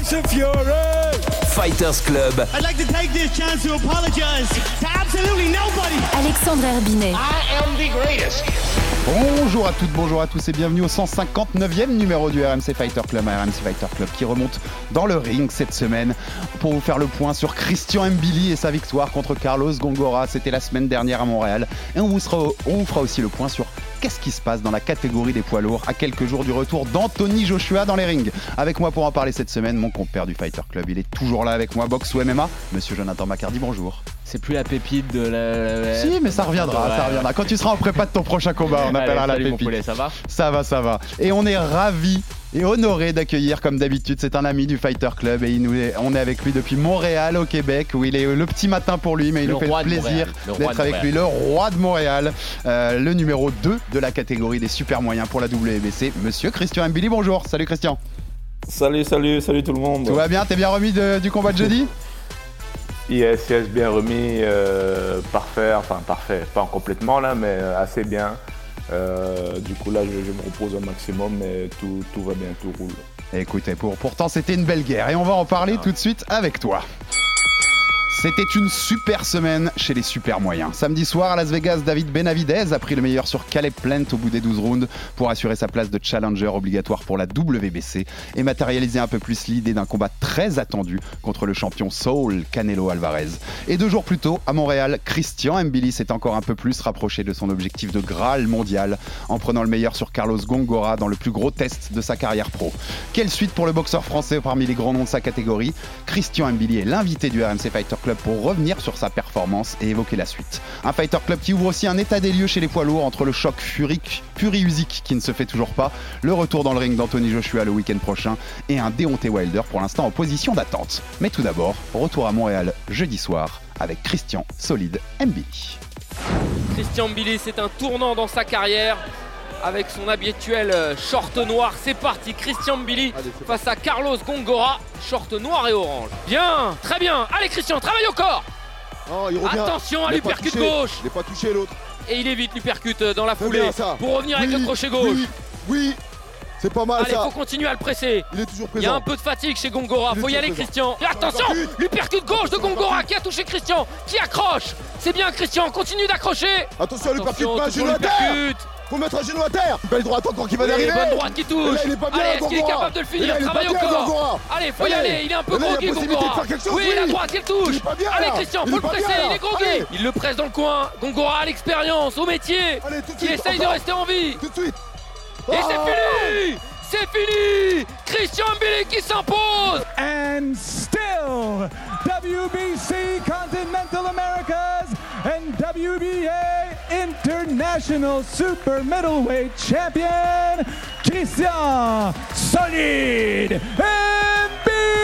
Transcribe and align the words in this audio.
Tyson 0.00 0.22
Fury. 0.28 1.12
Fighters 1.48 2.00
Club. 2.00 2.48
I'd 2.54 2.62
like 2.62 2.78
to 2.78 2.90
take 2.90 3.12
this 3.12 3.36
chance 3.36 3.62
to 3.64 3.74
apologize 3.74 4.48
to 4.48 4.88
absolutely 4.88 5.48
nobody. 5.48 5.96
Alexandre 6.14 6.68
Herbinet. 6.68 7.12
I 7.14 7.62
am 7.62 7.76
the 7.76 7.90
greatest. 7.92 8.42
Bonjour 9.04 9.66
à 9.66 9.72
toutes, 9.72 9.90
bonjour 9.90 10.22
à 10.22 10.26
tous 10.26 10.48
et 10.48 10.52
bienvenue 10.52 10.80
au 10.82 10.86
159e 10.86 11.88
numéro 11.88 12.30
du 12.30 12.42
RMC 12.42 12.74
Fighter 12.74 13.02
Club, 13.06 13.28
un 13.28 13.44
RMC 13.44 13.52
Fighter 13.62 13.86
Club 13.94 14.08
qui 14.16 14.24
remonte 14.24 14.60
dans 14.92 15.04
le 15.04 15.16
ring 15.16 15.50
cette 15.50 15.74
semaine 15.74 16.14
pour 16.60 16.72
vous 16.72 16.80
faire 16.80 16.98
le 16.98 17.06
point 17.06 17.34
sur 17.34 17.54
Christian 17.54 18.08
Mbili 18.08 18.52
et 18.52 18.56
sa 18.56 18.70
victoire 18.70 19.10
contre 19.10 19.34
Carlos 19.34 19.72
Gongora. 19.74 20.26
C'était 20.26 20.50
la 20.50 20.60
semaine 20.60 20.88
dernière 20.88 21.20
à 21.20 21.26
Montréal 21.26 21.66
et 21.94 22.00
on 22.00 22.08
vous, 22.08 22.20
sera, 22.20 22.38
on 22.66 22.76
vous 22.78 22.86
fera 22.86 23.00
aussi 23.00 23.20
le 23.20 23.28
point 23.28 23.48
sur 23.48 23.66
qu'est-ce 24.00 24.18
qui 24.20 24.30
se 24.30 24.40
passe 24.40 24.62
dans 24.62 24.70
la 24.70 24.80
catégorie 24.80 25.32
des 25.32 25.42
poids 25.42 25.60
lourds 25.60 25.82
à 25.86 25.94
quelques 25.94 26.26
jours 26.26 26.44
du 26.44 26.52
retour 26.52 26.86
d'Anthony 26.86 27.44
Joshua 27.46 27.84
dans 27.84 27.96
les 27.96 28.04
rings. 28.06 28.30
Avec 28.56 28.80
moi 28.80 28.90
pour 28.90 29.04
en 29.04 29.12
parler 29.12 29.32
cette 29.32 29.50
semaine, 29.50 29.76
mon 29.76 29.90
compère 29.90 30.26
du 30.26 30.34
Fighter 30.34 30.62
Club, 30.70 30.86
il 30.88 30.98
est 30.98 31.10
toujours 31.10 31.44
là 31.44 31.52
avec 31.52 31.76
moi, 31.76 31.86
box 31.86 32.12
ou 32.14 32.22
MMA, 32.24 32.48
monsieur 32.72 32.96
Jonathan 32.96 33.26
Macardy, 33.26 33.58
bonjour. 33.58 34.02
C'est 34.24 34.40
plus 34.40 34.54
la 34.54 34.62
pépite 34.64 35.12
de 35.12 35.26
la. 35.26 36.00
Si, 36.00 36.20
mais 36.22 36.30
ça 36.30 36.44
reviendra, 36.44 36.84
Ouais. 36.88 36.96
ça 36.96 37.04
reviendra. 37.06 37.32
Quand 37.32 37.44
tu 37.44 37.56
seras 37.56 37.70
en 37.70 37.76
prépa 37.76 38.06
de 38.06 38.10
ton 38.12 38.22
prochain 38.22 38.52
combat, 38.52 38.84
on 38.90 38.94
appellera 38.94 39.24
Allez, 39.24 39.26
la 39.26 39.34
salut, 39.34 39.44
pépite. 39.50 39.64
poulet, 39.66 39.82
ça 39.82 39.94
va? 39.94 40.10
Ça 40.28 40.50
va, 40.52 40.62
ça 40.62 40.80
va. 40.80 41.00
Et 41.18 41.32
on 41.32 41.44
est 41.46 41.56
ravis 41.58 42.22
et 42.52 42.64
honorés 42.64 43.12
d'accueillir, 43.12 43.60
comme 43.60 43.78
d'habitude, 43.78 44.18
c'est 44.20 44.34
un 44.34 44.44
ami 44.44 44.66
du 44.66 44.76
Fighter 44.76 45.10
Club 45.16 45.44
et 45.44 45.50
il 45.52 45.62
nous 45.62 45.74
est- 45.74 45.94
on 46.00 46.14
est 46.14 46.18
avec 46.18 46.42
lui 46.44 46.50
depuis 46.52 46.74
Montréal, 46.74 47.36
au 47.36 47.44
Québec, 47.44 47.88
où 47.94 48.04
il 48.04 48.16
est 48.16 48.26
le 48.34 48.46
petit 48.46 48.66
matin 48.66 48.98
pour 48.98 49.16
lui, 49.16 49.30
mais 49.30 49.44
il 49.44 49.46
Le 49.48 49.52
nous 49.54 49.60
fait 49.60 49.66
le 49.66 49.82
plaisir 49.84 50.26
d'être 50.58 50.80
avec 50.80 51.00
lui, 51.02 51.12
le 51.12 51.22
roi 51.24 51.70
de 51.70 51.76
Montréal, 51.76 52.32
euh, 52.66 52.98
le 52.98 53.14
numéro 53.14 53.50
2 53.62 53.78
de 53.92 53.98
la 54.00 54.10
catégorie 54.10 54.58
des 54.58 54.66
super 54.68 55.00
moyens 55.00 55.28
pour 55.28 55.40
la 55.40 55.46
WBC, 55.46 56.12
monsieur 56.24 56.50
Christian 56.50 56.88
Mbili. 56.88 57.08
Bonjour, 57.08 57.46
salut 57.46 57.66
Christian. 57.66 57.98
Salut, 58.68 59.04
salut, 59.04 59.40
salut 59.40 59.62
tout 59.62 59.72
le 59.72 59.80
monde. 59.80 60.06
Tout 60.06 60.14
va 60.14 60.26
bien 60.28 60.44
T'es 60.44 60.56
bien 60.56 60.68
remis 60.68 60.90
de- 60.92 61.18
du 61.20 61.30
combat 61.30 61.52
de 61.52 61.58
jeudi? 61.58 61.86
Yes, 63.08 63.48
yes, 63.48 63.68
bien 63.68 63.90
remis, 63.90 64.38
euh, 64.42 65.20
parfait, 65.32 65.72
enfin 65.74 66.00
parfait, 66.06 66.42
pas 66.54 66.68
complètement 66.70 67.18
là, 67.20 67.34
mais 67.34 67.46
euh, 67.48 67.80
assez 67.82 68.04
bien. 68.04 68.36
Euh, 68.92 69.58
du 69.60 69.74
coup 69.74 69.90
là, 69.90 70.00
je, 70.04 70.10
je 70.10 70.32
me 70.32 70.42
repose 70.42 70.74
au 70.74 70.80
maximum, 70.80 71.36
mais 71.38 71.68
tout, 71.78 72.02
tout 72.12 72.22
va 72.22 72.34
bien, 72.34 72.48
tout 72.60 72.72
roule. 72.78 72.92
Écoutez, 73.32 73.74
pour, 73.76 73.96
pourtant 73.96 74.28
c'était 74.28 74.54
une 74.54 74.64
belle 74.64 74.82
guerre 74.82 75.08
et 75.08 75.14
on 75.14 75.22
va 75.22 75.34
en 75.34 75.44
parler 75.44 75.76
tout 75.82 75.92
de 75.92 75.96
suite 75.96 76.24
avec 76.28 76.58
toi. 76.58 76.82
C'était 78.22 78.44
une 78.54 78.68
super 78.68 79.24
semaine 79.24 79.70
chez 79.78 79.94
les 79.94 80.02
super 80.02 80.42
moyens. 80.42 80.74
Samedi 80.74 81.06
soir 81.06 81.32
à 81.32 81.36
Las 81.36 81.48
Vegas, 81.48 81.78
David 81.78 82.12
Benavidez 82.12 82.74
a 82.74 82.78
pris 82.78 82.94
le 82.94 83.00
meilleur 83.00 83.26
sur 83.26 83.46
Caleb 83.46 83.72
Plant 83.72 84.04
au 84.12 84.18
bout 84.18 84.28
des 84.28 84.42
12 84.42 84.58
rounds 84.58 84.88
pour 85.16 85.30
assurer 85.30 85.56
sa 85.56 85.68
place 85.68 85.88
de 85.88 85.98
challenger 86.02 86.48
obligatoire 86.48 87.02
pour 87.02 87.16
la 87.16 87.24
WBC 87.24 88.04
et 88.36 88.42
matérialiser 88.42 88.98
un 88.98 89.06
peu 89.06 89.18
plus 89.18 89.46
l'idée 89.46 89.72
d'un 89.72 89.86
combat 89.86 90.10
très 90.20 90.58
attendu 90.58 91.00
contre 91.22 91.46
le 91.46 91.54
champion 91.54 91.88
Saul 91.88 92.44
Canelo 92.52 92.90
Alvarez. 92.90 93.28
Et 93.68 93.78
deux 93.78 93.88
jours 93.88 94.04
plus 94.04 94.18
tôt, 94.18 94.38
à 94.46 94.52
Montréal, 94.52 94.98
Christian 95.06 95.64
Mbili 95.64 95.90
s'est 95.90 96.12
encore 96.12 96.36
un 96.36 96.42
peu 96.42 96.54
plus 96.54 96.78
rapproché 96.82 97.24
de 97.24 97.32
son 97.32 97.48
objectif 97.48 97.90
de 97.90 98.00
Graal 98.00 98.46
mondial 98.46 98.98
en 99.30 99.38
prenant 99.38 99.62
le 99.62 99.68
meilleur 99.70 99.96
sur 99.96 100.12
Carlos 100.12 100.36
Gongora 100.36 100.96
dans 100.96 101.08
le 101.08 101.16
plus 101.16 101.30
gros 101.30 101.50
test 101.50 101.94
de 101.94 102.02
sa 102.02 102.16
carrière 102.16 102.50
pro. 102.50 102.70
Quelle 103.14 103.30
suite 103.30 103.52
pour 103.52 103.64
le 103.64 103.72
boxeur 103.72 104.04
français 104.04 104.42
parmi 104.42 104.66
les 104.66 104.74
grands 104.74 104.92
noms 104.92 105.04
de 105.04 105.08
sa 105.08 105.22
catégorie? 105.22 105.72
Christian 106.04 106.52
Mbili 106.52 106.80
est 106.80 106.84
l'invité 106.84 107.30
du 107.30 107.42
RMC 107.42 107.70
Fighter 107.72 107.96
Club 108.02 108.09
pour 108.14 108.42
revenir 108.42 108.80
sur 108.80 108.96
sa 108.96 109.10
performance 109.10 109.76
et 109.80 109.90
évoquer 109.90 110.16
la 110.16 110.26
suite. 110.26 110.60
Un 110.84 110.92
Fighter 110.92 111.18
Club 111.24 111.40
qui 111.40 111.52
ouvre 111.52 111.66
aussi 111.66 111.86
un 111.86 111.98
état 111.98 112.20
des 112.20 112.32
lieux 112.32 112.46
chez 112.46 112.60
les 112.60 112.68
poids 112.68 112.84
lourds 112.84 113.04
entre 113.04 113.24
le 113.24 113.32
choc 113.32 113.54
furique, 113.58 114.22
puri-usique 114.34 115.02
qui 115.04 115.14
ne 115.14 115.20
se 115.20 115.32
fait 115.32 115.46
toujours 115.46 115.70
pas, 115.70 115.92
le 116.22 116.32
retour 116.32 116.64
dans 116.64 116.72
le 116.72 116.78
ring 116.78 116.96
d'Anthony 116.96 117.30
Joshua 117.30 117.64
le 117.64 117.70
week-end 117.70 117.98
prochain 117.98 118.36
et 118.68 118.78
un 118.78 118.90
Deontay 118.90 119.28
Wilder 119.28 119.62
pour 119.70 119.80
l'instant 119.80 120.06
en 120.06 120.10
position 120.10 120.54
d'attente. 120.54 121.02
Mais 121.20 121.30
tout 121.30 121.42
d'abord, 121.42 121.74
retour 121.94 122.26
à 122.26 122.32
Montréal 122.32 122.74
jeudi 122.88 123.18
soir 123.18 123.60
avec 123.78 124.02
Christian 124.02 124.44
Solide 124.58 125.00
Mbili. 125.20 125.78
Christian 126.74 127.08
Billy, 127.08 127.38
c'est 127.38 127.58
un 127.58 127.68
tournant 127.78 128.14
dans 128.14 128.26
sa 128.26 128.44
carrière 128.44 128.96
avec 129.62 129.90
son 129.90 130.08
habituel 130.08 130.70
euh, 130.70 130.96
short 130.96 131.36
noir. 131.36 131.72
C'est 131.82 131.94
parti, 131.94 132.34
Christian 132.34 132.78
Billy 132.78 133.12
face 133.46 133.66
à 133.66 133.76
Carlos 133.76 134.16
Gongora, 134.26 134.78
short 135.08 135.32
noir 135.32 135.68
et 135.68 135.72
orange. 135.72 136.08
Bien, 136.26 136.76
très 136.82 136.98
bien. 136.98 137.26
Allez 137.36 137.48
Christian, 137.48 137.78
travaille 137.80 138.06
au 138.06 138.12
corps. 138.12 138.44
Oh, 139.12 139.28
il 139.30 139.38
revient. 139.38 139.58
Attention 139.58 140.06
à 140.06 140.12
l'uppercut 140.12 140.56
gauche. 140.56 140.90
Il 141.00 141.04
n'est 141.04 141.10
pas 141.10 141.22
touché 141.22 141.52
l'autre. 141.52 141.72
Et 142.08 142.16
il 142.20 142.26
évite 142.26 142.54
l'uppercut 142.54 142.96
euh, 143.02 143.14
dans 143.14 143.26
la 143.26 143.34
foulée 143.34 143.60
bien, 143.60 143.72
ça. 143.72 143.96
pour 143.98 144.16
revenir 144.16 144.38
avec 144.38 144.50
le 144.50 144.60
crochet 144.64 144.88
gauche. 144.88 145.08
Oui, 145.10 145.28
oui. 145.68 145.94
c'est 146.60 146.72
pas 146.72 146.84
mal 146.84 147.02
Allez, 147.04 147.14
ça. 147.14 147.22
faut 147.22 147.30
continuer 147.30 147.66
à 147.68 147.72
le 147.72 147.78
presser. 147.78 148.24
Il 148.32 148.40
est 148.40 148.46
toujours 148.46 148.68
Il 148.74 148.82
y 148.82 148.86
a 148.86 148.90
présent. 148.90 148.94
un 148.96 149.00
peu 149.00 149.16
de 149.16 149.20
fatigue 149.20 149.56
chez 149.56 149.70
Gongora, 149.70 150.12
Il 150.14 150.20
faut 150.20 150.28
y 150.28 150.36
aller 150.36 150.48
présent. 150.48 150.62
Christian. 150.64 150.96
Et 151.00 151.06
attention, 151.06 151.44
L'uppercut. 151.52 151.82
l'uppercut 151.82 152.20
gauche 152.26 152.50
de 152.50 152.56
Gongora 152.56 153.02
qui 153.02 153.14
a 153.14 153.20
touché 153.20 153.44
Christian, 153.44 153.86
qui 154.06 154.18
accroche. 154.18 154.74
C'est 155.00 155.12
bien 155.12 155.30
Christian, 155.32 155.70
continue 155.70 156.06
d'accrocher. 156.06 156.66
Attention, 156.78 157.14
parti 157.22 157.42
Attention, 157.44 157.56
pas 157.56 158.10
un 158.96 158.98
toujours 158.98 158.98
genou 158.98 158.98
à 158.98 158.98
terre. 158.98 158.98
l'uppercut. 158.98 158.98
Faut 158.98 158.98
mettre 158.98 159.16
un 159.16 159.22
genou 159.22 159.42
à 159.42 159.50
terre. 159.50 159.78
Belle 159.90 160.02
droite 160.02 160.26
encore 160.26 160.48
qui 160.48 160.56
va 160.56 160.64
Oui, 160.64 160.70
d'arriver. 160.70 160.92
bonne 160.92 161.10
droite 161.10 161.34
qui 161.34 161.44
touche. 161.44 161.74
Là, 161.74 161.80
il 161.86 161.92
est 161.92 161.96
pas 161.96 162.10
bien, 162.10 162.20
Allez, 162.20 162.30
est-ce 162.38 162.48
qu'il 162.48 162.58
est 162.58 162.62
capable 162.66 162.94
de 162.94 163.00
le 163.00 163.06
finir 163.06 163.28
là, 163.28 163.34
il 163.38 163.42
est 163.42 163.44
Travaille. 163.44 163.66
Gongora. 163.66 164.38
Allez, 164.56 164.72
faut 164.72 164.86
y 164.86 164.92
aller. 164.92 165.20
Il 165.24 165.30
est 165.32 165.34
un 165.34 165.42
peu 165.42 165.54
il 165.56 165.60
groggy, 165.60 165.86
Gongora. 166.08 166.34
faire 166.34 166.46
quelque 166.46 166.64
chose, 166.64 166.72
Oui, 166.74 166.92
la 166.94 167.06
droite, 167.06 167.30
il 167.34 167.42
touche. 167.42 167.68
Il 167.70 167.76
est 167.76 167.80
pas 167.80 167.94
bien, 167.94 168.10
Allez. 168.16 168.30
Christian, 168.34 168.62
Il 168.66 168.70
faut 168.70 168.76
est 168.76 168.82
le 168.82 168.88
pas 168.88 168.96
bien, 168.96 169.06
presser. 169.06 169.20
Il 169.28 169.32
est 169.34 169.38
groggy. 169.38 169.86
Il 169.92 170.02
le 170.02 170.12
presse 170.12 170.36
dans 170.36 170.44
le 170.44 170.50
coin. 170.50 170.90
Gongora 171.00 171.38
a 171.40 171.44
l'expérience, 171.46 172.18
au 172.18 172.26
métier, 172.26 172.80
Allez, 172.86 173.02
tout 173.02 173.12
de 173.12 173.18
qui 173.18 173.26
suite, 173.26 173.40
essaye 173.40 173.58
de 173.58 173.62
encore. 173.62 173.72
rester 173.72 173.92
en 173.92 174.04
vie. 174.04 174.36
Tout 174.40 174.48
de 174.48 174.54
suite. 174.62 174.74
Et 175.50 175.54
Ah. 175.56 175.66
c'est 175.68 175.74
fini. 176.50 176.58
C'est 176.90 177.08
fini. 177.16 177.86
Christian 178.04 178.46
Billy 178.60 178.84
qui 178.88 179.00
s'impose. 179.02 179.82
And 179.98 180.52
still, 180.56 181.68
WBC 182.20 183.24
Continental 183.24 184.04
Americas 184.08 184.94
and 185.24 185.54
WBA 185.54 186.76
International 186.90 188.22
Super 188.22 188.84
Middleweight 188.84 189.56
Champion, 189.56 190.66
Christian 191.02 192.12
Solid 192.34 193.58
Mbili. 194.52 195.00